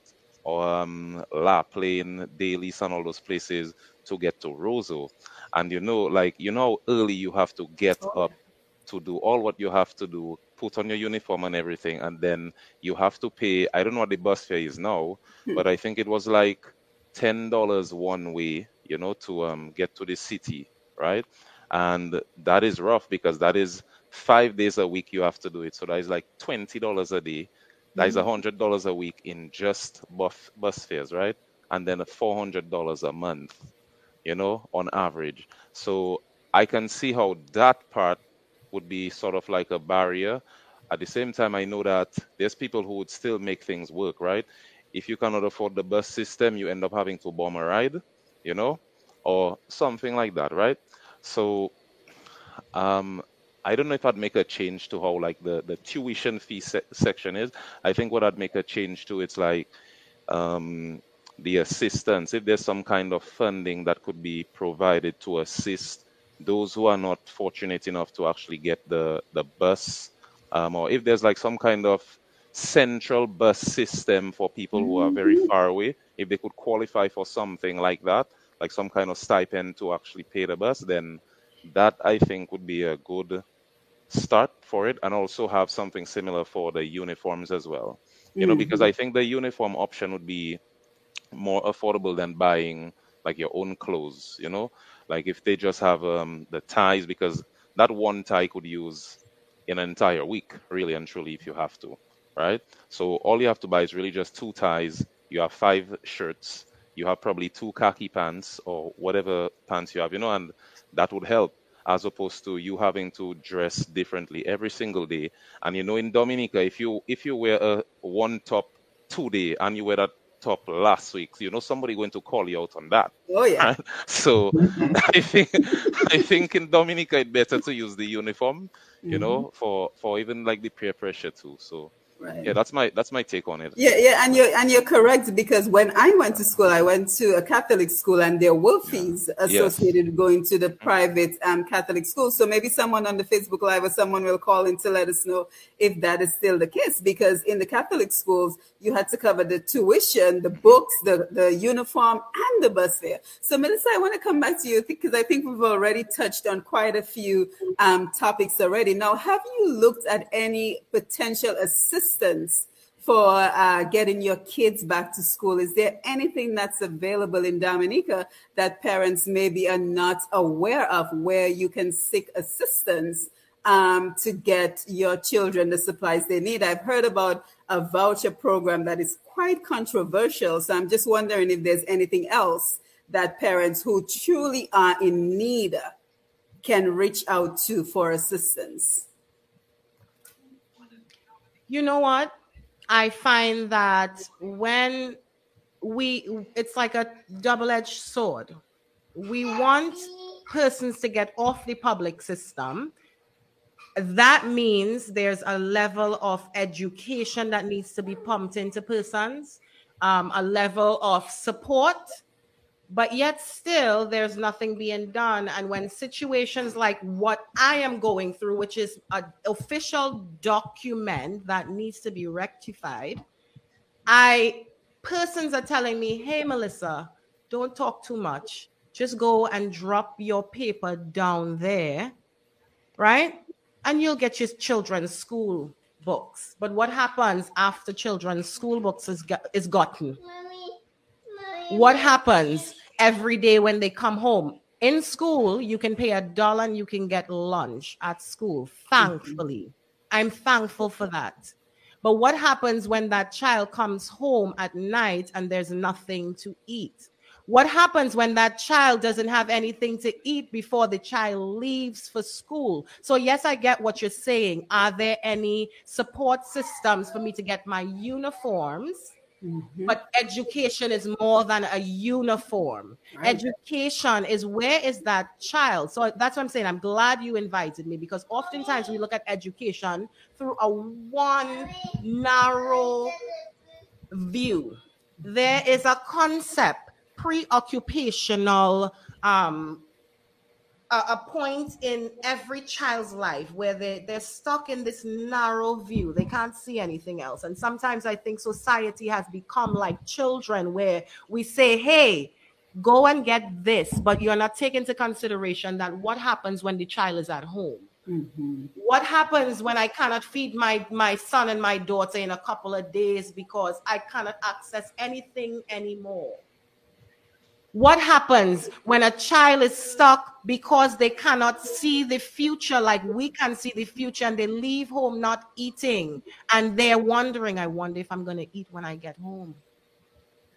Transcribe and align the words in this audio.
or 0.44 0.64
um, 0.64 1.24
La 1.34 1.64
Plaine, 1.64 2.28
Delices, 2.38 2.82
and 2.82 2.94
all 2.94 3.04
those 3.04 3.20
places 3.20 3.74
to 4.06 4.18
get 4.18 4.40
to 4.42 4.50
Roseau. 4.50 5.10
And 5.54 5.72
you 5.72 5.80
know, 5.82 6.04
like 6.04 6.36
you 6.38 6.52
know, 6.52 6.78
early 6.88 7.14
you 7.14 7.32
have 7.32 7.54
to 7.56 7.68
get 7.76 8.06
Oh, 8.06 8.16
up 8.16 8.34
to 8.88 9.00
do 9.00 9.18
all 9.18 9.42
what 9.42 9.60
you 9.60 9.70
have 9.72 9.94
to 9.96 10.08
do, 10.08 10.38
put 10.58 10.78
on 10.78 10.88
your 10.90 10.98
uniform 10.98 11.44
and 11.44 11.56
everything, 11.56 12.00
and 12.02 12.20
then 12.22 12.52
you 12.82 12.96
have 12.96 13.20
to 13.20 13.30
pay. 13.30 13.68
I 13.74 13.84
don't 13.84 13.94
know 13.94 14.02
what 14.02 14.10
the 14.10 14.18
bus 14.18 14.46
fare 14.46 14.58
is 14.58 14.80
now, 14.80 15.18
Hmm. 15.46 15.56
but 15.56 15.68
I 15.68 15.76
think 15.78 15.98
it 16.00 16.08
was 16.08 16.28
like 16.28 16.66
ten 17.14 17.50
dollars 17.50 17.94
one 17.94 18.34
way, 18.34 18.68
you 18.84 18.98
know, 18.98 19.14
to 19.26 19.46
um 19.46 19.72
get 19.76 19.96
to 19.96 20.06
the 20.06 20.16
city, 20.16 20.70
right? 20.98 21.26
And 21.72 22.22
that 22.44 22.64
is 22.64 22.80
rough 22.80 23.10
because 23.10 23.40
that 23.40 23.56
is 23.56 23.84
five 24.10 24.56
days 24.58 24.78
a 24.78 24.88
week 24.88 25.10
you 25.12 25.22
have 25.22 25.40
to 25.40 25.50
do 25.50 25.62
it. 25.64 25.76
So 25.76 25.86
that 25.86 26.00
is 26.00 26.10
like 26.10 26.26
twenty 26.40 26.80
dollars 26.80 27.12
a 27.12 27.22
day. 27.22 27.50
That 27.96 28.08
is 28.08 28.16
a 28.18 28.24
hundred 28.24 28.58
dollars 28.58 28.86
a 28.86 28.94
week 28.94 29.22
in 29.24 29.50
just 29.52 30.04
bus 30.10 30.50
bus 30.56 30.86
fares, 30.86 31.12
right? 31.12 31.36
And 31.70 31.88
then 31.88 32.04
four 32.06 32.38
hundred 32.38 32.70
dollars 32.70 33.04
a 33.04 33.12
month, 33.14 33.54
you 34.24 34.36
know, 34.36 34.68
on 34.74 34.90
average. 34.94 35.48
So 35.74 36.22
I 36.54 36.66
can 36.66 36.88
see 36.90 37.14
how 37.14 37.36
that 37.54 37.90
part 37.92 38.20
would 38.72 38.88
be 38.90 39.10
sort 39.10 39.36
of 39.36 39.48
like 39.50 39.72
a 39.72 39.80
barrier. 39.80 40.42
At 40.92 41.00
the 41.00 41.06
same 41.06 41.32
time, 41.34 41.56
I 41.56 41.66
know 41.66 41.84
that 41.84 42.10
there's 42.38 42.56
people 42.56 42.84
who 42.84 42.98
would 42.98 43.10
still 43.10 43.40
make 43.40 43.64
things 43.64 43.92
work, 43.92 44.20
right? 44.22 44.46
If 44.94 45.10
you 45.10 45.18
cannot 45.18 45.44
afford 45.44 45.76
the 45.76 45.84
bus 45.84 46.08
system, 46.08 46.58
you 46.58 46.68
end 46.70 46.84
up 46.84 46.94
having 46.94 47.18
to 47.20 47.32
bomb 47.32 47.56
a 47.56 47.64
ride, 47.66 47.96
you 48.44 48.54
know, 48.54 48.80
or 49.24 49.58
something 49.70 50.16
like 50.16 50.36
that, 50.36 50.52
right? 50.54 50.78
So, 51.22 51.72
um, 52.74 53.22
I 53.64 53.76
don't 53.76 53.88
know 53.90 53.96
if 53.96 54.06
I'd 54.06 54.18
make 54.18 54.36
a 54.36 54.44
change 54.44 54.90
to 54.90 55.02
how 55.02 55.20
like 55.20 55.38
the 55.42 55.62
the 55.66 55.78
tuition 55.78 56.40
fee 56.40 56.62
se- 56.62 56.90
section 56.94 57.36
is. 57.36 57.52
I 57.84 57.94
think 57.94 58.12
what 58.12 58.24
I'd 58.24 58.38
make 58.38 58.56
a 58.56 58.64
change 58.64 59.06
to 59.06 59.22
it's 59.22 59.38
like 59.38 59.68
um, 60.30 61.02
the 61.44 61.58
assistance. 61.58 62.34
If 62.34 62.46
there's 62.46 62.64
some 62.66 62.84
kind 62.84 63.14
of 63.14 63.24
funding 63.24 63.86
that 63.86 64.04
could 64.04 64.22
be 64.22 64.44
provided 64.54 65.20
to 65.22 65.40
assist 65.40 66.06
those 66.40 66.74
who 66.74 66.88
are 66.88 66.98
not 66.98 67.30
fortunate 67.30 67.88
enough 67.88 68.14
to 68.14 68.28
actually 68.28 68.58
get 68.58 68.88
the 68.88 69.22
the 69.34 69.44
bus, 69.44 70.12
um, 70.52 70.76
or 70.76 70.90
if 70.92 71.04
there's 71.04 71.24
like 71.24 71.38
some 71.38 71.58
kind 71.58 71.86
of 71.86 72.02
central 72.52 73.28
bus 73.28 73.60
system 73.60 74.32
for 74.32 74.50
people 74.50 74.80
who 74.84 74.98
are 75.00 75.12
very 75.12 75.36
far 75.36 75.68
away, 75.68 75.96
if 76.18 76.30
they 76.30 76.38
could 76.38 76.56
qualify 76.56 77.08
for 77.08 77.26
something 77.26 77.78
like 77.78 78.02
that, 78.04 78.28
like 78.60 78.72
some 78.72 78.90
kind 78.90 79.10
of 79.10 79.18
stipend 79.18 79.78
to 79.78 79.94
actually 79.94 80.24
pay 80.24 80.46
the 80.46 80.56
bus, 80.58 80.80
then 80.80 81.20
that 81.74 81.96
I 82.04 82.18
think 82.20 82.52
would 82.52 82.66
be 82.66 82.84
a 82.84 82.98
good 82.98 83.44
start 84.10 84.52
for 84.62 84.88
it, 84.88 84.98
and 85.04 85.14
also 85.14 85.48
have 85.48 85.70
something 85.70 86.06
similar 86.06 86.44
for 86.46 86.72
the 86.72 86.84
uniforms 86.84 87.52
as 87.52 87.68
well. 87.68 88.00
You 88.38 88.48
know, 88.48 88.56
because 88.56 88.82
I 88.82 88.92
think 88.92 89.14
the 89.14 89.24
uniform 89.24 89.76
option 89.76 90.12
would 90.14 90.26
be 90.26 90.60
more 91.34 91.62
affordable 91.63 92.15
than 92.15 92.34
buying 92.36 92.94
like 93.26 93.38
your 93.38 93.52
own 93.54 93.76
clothes. 93.76 94.36
You 94.39 94.50
know, 94.50 94.72
like 95.08 95.28
if 95.28 95.44
they 95.44 95.56
just 95.56 95.80
have 95.82 96.04
um, 96.04 96.48
the 96.52 96.62
ties, 96.62 97.06
because 97.06 97.44
that 97.76 97.91
one 97.91 98.24
tie 98.24 98.48
could 98.48 98.65
use 98.65 99.17
in 99.67 99.80
an 99.80 99.89
entire 99.89 100.26
week, 100.26 100.54
really 100.70 100.94
and 100.94 101.08
truly, 101.08 101.34
if 101.34 101.46
you 101.46 101.54
have 101.54 101.78
to, 101.80 101.98
right? 102.36 102.62
So 102.89 103.15
all 103.15 103.41
you 103.41 103.48
have 103.48 103.60
to 103.62 103.67
buy 103.67 103.82
is 103.82 103.94
really 103.94 104.12
just 104.12 104.36
two 104.36 104.52
ties. 104.54 105.06
You 105.30 105.41
have 105.41 105.54
five 105.54 105.96
shirts. 106.04 106.65
You 106.96 107.08
have 107.08 107.22
probably 107.22 107.50
two 107.50 107.72
khaki 107.74 108.10
pants 108.10 108.60
or 108.65 108.91
whatever 108.98 109.50
pants 109.67 109.96
you 109.96 110.02
have, 110.02 110.13
you 110.13 110.20
know, 110.20 110.34
and 110.34 110.52
that 110.94 111.12
would 111.13 111.26
help 111.26 111.56
as 111.88 112.06
opposed 112.06 112.44
to 112.46 112.58
you 112.58 112.78
having 112.78 113.12
to 113.12 113.34
dress 113.36 113.86
differently 113.86 114.46
every 114.46 114.70
single 114.70 115.06
day. 115.06 115.32
And 115.62 115.76
you 115.76 115.84
know, 115.84 115.96
in 115.96 116.12
Dominica, 116.12 116.62
if 116.62 116.80
you 116.80 117.02
if 117.08 117.26
you 117.26 117.36
wear 117.36 117.58
a 117.62 117.84
one 118.02 118.39
top 118.46 118.65
today 119.10 119.56
and 119.60 119.76
you 119.78 119.86
wear 119.86 119.98
that 119.98 120.12
top 120.42 120.68
last 120.68 121.14
week, 121.14 121.36
you 121.40 121.50
know 121.50 121.60
somebody 121.60 121.96
going 121.96 122.12
to 122.12 122.22
call 122.22 122.50
you 122.50 122.62
out 122.62 122.76
on 122.76 122.90
that. 122.90 123.12
Oh 123.30 123.46
yeah. 123.46 123.66
Right? 123.66 123.80
So 124.08 124.52
I 125.14 125.22
think 125.22 125.50
I 126.12 126.22
think 126.22 126.56
in 126.56 126.70
Dominica 126.70 127.20
it's 127.20 127.30
better 127.30 127.60
to 127.60 127.74
use 127.74 127.96
the 127.96 128.06
uniform, 128.06 128.70
you 129.02 129.12
mm-hmm. 129.12 129.22
know, 129.22 129.52
for 129.54 129.92
for 129.96 130.20
even 130.20 130.44
like 130.44 130.62
the 130.62 130.70
peer 130.70 130.94
pressure 130.94 131.32
too. 131.32 131.56
So 131.60 131.92
Right. 132.22 132.46
yeah, 132.46 132.54
that's 132.54 132.72
my 132.72 132.92
that's 132.94 133.12
my 133.12 133.24
take 133.24 133.48
on 133.48 133.62
it. 133.62 133.74
Yeah, 133.76 133.98
yeah, 133.98 134.24
and 134.24 134.36
you're 134.36 134.56
and 134.56 134.70
you're 134.70 134.84
correct 134.84 135.34
because 135.34 135.68
when 135.68 135.92
I 135.98 136.14
went 136.20 136.36
to 136.36 136.44
school, 136.44 136.68
I 136.68 136.84
went 136.84 137.10
to 137.16 137.36
a 137.38 137.42
Catholic 137.42 137.90
school, 137.90 138.22
and 138.22 138.40
there 138.40 138.54
were 138.54 138.80
fees 138.82 139.28
associated 139.40 140.06
with 140.06 140.16
going 140.16 140.46
to 140.46 140.60
the 140.60 140.70
private 140.70 141.38
um, 141.44 141.64
Catholic 141.66 142.06
school. 142.06 142.30
So 142.30 142.46
maybe 142.46 142.70
someone 142.70 143.08
on 143.08 143.18
the 143.18 143.24
Facebook 143.24 143.64
Live 143.64 143.84
or 143.86 143.90
someone 143.90 144.24
will 144.24 144.38
call 144.38 144.68
in 144.68 144.78
to 144.78 144.92
let 144.92 145.10
us 145.10 145.26
know 145.26 145.48
if 145.80 146.00
that 146.02 146.22
is 146.22 146.32
still 146.36 146.60
the 146.60 146.68
case. 146.68 147.02
Because 147.02 147.42
in 147.44 147.58
the 147.58 147.66
Catholic 147.66 148.14
schools, 148.14 148.56
you 148.80 148.94
had 148.94 149.08
to 149.08 149.18
cover 149.18 149.44
the 149.44 149.58
tuition, 149.58 150.44
the 150.44 150.52
books, 150.52 150.94
the 151.04 151.28
the 151.32 151.52
uniform, 151.52 152.20
and 152.36 152.64
the 152.64 152.70
bus 152.70 153.00
fare. 153.00 153.20
So 153.42 153.58
Melissa, 153.58 153.90
I 153.96 153.98
want 153.98 154.14
to 154.14 154.20
come 154.20 154.40
back 154.40 154.62
to 154.62 154.70
you 154.70 154.84
because 154.88 155.16
I 155.16 155.24
think 155.24 155.44
we've 155.44 155.64
already 155.64 156.04
touched 156.04 156.46
on 156.46 156.62
quite 156.62 156.96
a 156.96 157.02
few 157.02 157.50
um, 157.80 158.12
topics 158.12 158.62
already. 158.62 158.94
Now, 158.94 159.16
have 159.16 159.42
you 159.58 159.74
looked 159.74 160.06
at 160.06 160.28
any 160.32 160.82
potential 160.92 161.56
assistance? 161.60 162.11
For 163.02 163.28
uh, 163.28 163.84
getting 163.86 164.21
your 164.21 164.38
kids 164.38 164.84
back 164.84 165.13
to 165.15 165.24
school? 165.24 165.60
Is 165.60 165.74
there 165.74 166.00
anything 166.04 166.54
that's 166.54 166.82
available 166.82 167.43
in 167.45 167.60
Dominica 167.60 168.28
that 168.56 168.82
parents 168.82 169.26
maybe 169.26 169.67
are 169.67 169.78
not 169.78 170.21
aware 170.32 170.89
of 170.91 171.08
where 171.12 171.47
you 171.47 171.67
can 171.67 171.91
seek 171.91 172.30
assistance 172.36 173.30
um, 173.65 174.15
to 174.21 174.32
get 174.32 174.84
your 174.88 175.17
children 175.17 175.69
the 175.69 175.78
supplies 175.78 176.28
they 176.28 176.39
need? 176.39 176.62
I've 176.62 176.82
heard 176.82 177.06
about 177.06 177.45
a 177.69 177.82
voucher 177.82 178.32
program 178.32 178.86
that 178.86 179.00
is 179.00 179.17
quite 179.26 179.65
controversial. 179.65 180.62
So 180.62 180.76
I'm 180.76 180.88
just 180.88 181.08
wondering 181.08 181.50
if 181.50 181.63
there's 181.63 181.84
anything 181.88 182.30
else 182.30 182.80
that 183.10 183.39
parents 183.39 183.82
who 183.82 184.06
truly 184.08 184.69
are 184.74 184.95
in 185.02 185.38
need 185.38 185.76
can 186.62 186.93
reach 186.93 187.24
out 187.28 187.58
to 187.58 187.84
for 187.84 188.12
assistance. 188.12 189.08
You 191.72 191.82
know 191.82 192.00
what? 192.00 192.34
I 192.90 193.10
find 193.10 193.70
that 193.70 194.22
when 194.42 195.16
we, 195.82 196.28
it's 196.54 196.76
like 196.76 196.96
a 196.96 197.14
double 197.40 197.72
edged 197.72 198.02
sword. 198.02 198.54
We 199.16 199.46
want 199.46 199.96
persons 200.48 201.00
to 201.00 201.08
get 201.08 201.34
off 201.38 201.66
the 201.66 201.76
public 201.76 202.22
system. 202.22 202.92
That 203.96 204.48
means 204.48 205.14
there's 205.14 205.44
a 205.46 205.58
level 205.58 206.20
of 206.22 206.46
education 206.56 207.50
that 207.52 207.66
needs 207.66 207.94
to 207.94 208.04
be 208.04 208.16
pumped 208.16 208.58
into 208.58 208.82
persons, 208.82 209.62
um, 210.02 210.30
a 210.36 210.44
level 210.44 211.00
of 211.02 211.30
support 211.30 212.04
but 212.94 213.14
yet 213.14 213.42
still 213.42 214.06
there's 214.06 214.38
nothing 214.38 214.78
being 214.78 215.12
done. 215.12 215.48
And 215.48 215.70
when 215.70 215.90
situations 215.90 216.76
like 216.76 217.00
what 217.02 217.46
i 217.58 217.76
am 217.76 218.00
going 218.00 218.34
through 218.34 218.58
which 218.58 218.78
is 218.78 219.00
an 219.12 219.26
official 219.48 220.28
document 220.42 221.46
that 221.48 221.70
needs 221.70 222.00
to 222.02 222.12
be 222.12 222.28
rectified 222.28 223.24
i 224.08 224.66
persons 225.02 225.54
are 225.54 225.62
telling 225.62 226.00
me 226.00 226.22
hey 226.22 226.44
melissa 226.44 227.10
don't 227.50 227.76
talk 227.76 228.04
too 228.04 228.16
much. 228.16 228.70
Just 228.94 229.18
go 229.18 229.46
and 229.48 229.72
drop 229.72 230.16
your 230.18 230.42
paper 230.42 230.96
down 230.96 231.58
there 231.58 232.14
right? 232.98 233.42
And 233.84 234.02
you'll 234.02 234.16
get 234.16 234.40
your 234.40 234.50
children's 234.50 235.14
school 235.14 235.74
books. 236.06 236.56
But 236.60 236.72
what 236.72 236.92
happens 236.92 237.50
after 237.58 237.92
children's 237.92 238.48
school 238.48 238.80
books 238.80 239.10
is, 239.10 239.24
is 239.54 239.66
gotten? 239.66 240.18
What 241.70 241.96
happens 241.96 242.76
every 243.02 243.36
day 243.36 243.58
when 243.58 243.80
they 243.80 243.90
come 243.90 244.16
home. 244.16 244.60
In 244.80 245.02
school, 245.02 245.60
you 245.60 245.80
can 245.80 245.96
pay 245.96 246.12
a 246.12 246.22
dollar 246.22 246.66
and 246.66 246.78
you 246.78 246.86
can 246.86 247.08
get 247.08 247.30
lunch 247.30 247.98
at 248.02 248.22
school. 248.22 248.70
Thankfully, 248.92 249.74
I'm 250.12 250.30
thankful 250.30 250.90
for 250.90 251.08
that. 251.08 251.52
But 252.04 252.14
what 252.14 252.38
happens 252.38 252.88
when 252.88 253.10
that 253.10 253.32
child 253.32 253.72
comes 253.72 254.08
home 254.08 254.54
at 254.60 254.76
night 254.76 255.32
and 255.34 255.50
there's 255.50 255.72
nothing 255.72 256.36
to 256.36 256.56
eat? 256.68 257.10
What 257.48 257.68
happens 257.68 258.16
when 258.16 258.36
that 258.36 258.60
child 258.60 259.02
doesn't 259.02 259.28
have 259.28 259.50
anything 259.50 259.98
to 260.00 260.14
eat 260.24 260.52
before 260.52 260.88
the 260.88 261.00
child 261.00 261.58
leaves 261.58 262.08
for 262.08 262.22
school? 262.22 262.88
So, 263.02 263.16
yes, 263.16 263.46
I 263.46 263.56
get 263.56 263.82
what 263.82 264.00
you're 264.02 264.12
saying. 264.12 264.68
Are 264.70 264.92
there 264.92 265.18
any 265.24 265.70
support 265.86 266.46
systems 266.46 267.12
for 267.12 267.20
me 267.20 267.32
to 267.34 267.42
get 267.42 267.66
my 267.66 267.82
uniforms? 267.82 269.12
Mm-hmm. 269.44 269.88
But 269.88 270.08
education 270.20 270.92
is 270.92 271.08
more 271.20 271.44
than 271.44 271.66
a 271.72 271.78
uniform. 271.78 272.98
Right. 273.18 273.36
Education 273.36 274.26
is 274.26 274.46
where 274.46 274.80
is 274.84 275.02
that 275.02 275.40
child? 275.40 275.92
So 275.92 276.12
that's 276.16 276.38
what 276.38 276.44
I'm 276.44 276.50
saying. 276.50 276.68
I'm 276.68 276.78
glad 276.78 277.24
you 277.24 277.36
invited 277.36 277.88
me 277.88 277.98
because 277.98 278.24
oftentimes 278.30 278.88
we 278.88 279.00
look 279.00 279.14
at 279.14 279.24
education 279.26 280.08
through 280.38 280.56
a 280.62 280.70
one 280.70 281.70
narrow 282.04 283.10
view. 284.12 284.76
There 285.18 285.64
is 285.68 285.86
a 285.86 286.00
concept, 286.08 286.92
preoperational 287.18 288.92
um, 289.24 289.84
a, 290.92 290.96
a 290.96 291.22
point 291.30 291.78
in 291.82 292.12
every 292.24 292.62
child's 292.62 293.14
life 293.14 293.52
where 293.54 293.74
they, 293.74 294.04
they're 294.08 294.20
stuck 294.20 294.70
in 294.70 294.84
this 294.84 295.06
narrow 295.06 295.76
view. 295.76 296.14
They 296.14 296.26
can't 296.26 296.56
see 296.56 296.80
anything 296.80 297.22
else. 297.22 297.44
And 297.44 297.58
sometimes 297.58 298.06
I 298.06 298.16
think 298.16 298.40
society 298.40 299.08
has 299.08 299.26
become 299.32 299.74
like 299.74 300.06
children 300.06 300.74
where 300.74 301.04
we 301.30 301.44
say, 301.44 301.78
hey, 301.78 302.34
go 302.82 303.08
and 303.08 303.26
get 303.26 303.64
this, 303.64 303.92
but 304.00 304.22
you're 304.22 304.36
not 304.36 304.56
taking 304.56 304.82
into 304.82 304.94
consideration 304.94 305.78
that 305.78 305.98
what 305.98 306.18
happens 306.18 306.64
when 306.64 306.78
the 306.78 306.86
child 306.86 307.18
is 307.20 307.30
at 307.30 307.44
home. 307.44 307.80
Mm-hmm. 308.10 308.66
What 308.76 309.06
happens 309.06 309.64
when 309.64 309.78
I 309.78 309.88
cannot 309.88 310.24
feed 310.24 310.56
my, 310.56 310.86
my 310.90 311.16
son 311.16 311.50
and 311.50 311.62
my 311.62 311.78
daughter 311.78 312.18
in 312.18 312.32
a 312.32 312.38
couple 312.38 312.74
of 312.74 312.92
days 312.92 313.32
because 313.32 313.80
I 313.86 314.00
cannot 314.00 314.36
access 314.44 314.92
anything 314.98 315.62
anymore? 315.70 316.36
What 317.74 318.02
happens 318.02 318.68
when 318.84 319.04
a 319.04 319.12
child 319.12 319.62
is 319.64 319.78
stuck 319.78 320.46
because 320.46 320.98
they 320.98 321.10
cannot 321.10 321.62
see 321.62 322.04
the 322.04 322.18
future 322.18 322.82
like 322.82 323.04
we 323.06 323.30
can 323.30 323.56
see 323.56 323.72
the 323.74 323.86
future 323.86 324.26
and 324.26 324.38
they 324.38 324.48
leave 324.48 324.90
home 324.90 325.22
not 325.22 325.46
eating 325.56 326.22
and 326.52 326.78
they're 326.78 326.98
wondering, 326.98 327.60
I 327.60 327.68
wonder 327.68 328.00
if 328.00 328.12
I'm 328.12 328.26
going 328.26 328.38
to 328.38 328.48
eat 328.58 328.68
when 328.72 328.84
I 328.84 328.98
get 328.98 329.18
home? 329.18 329.56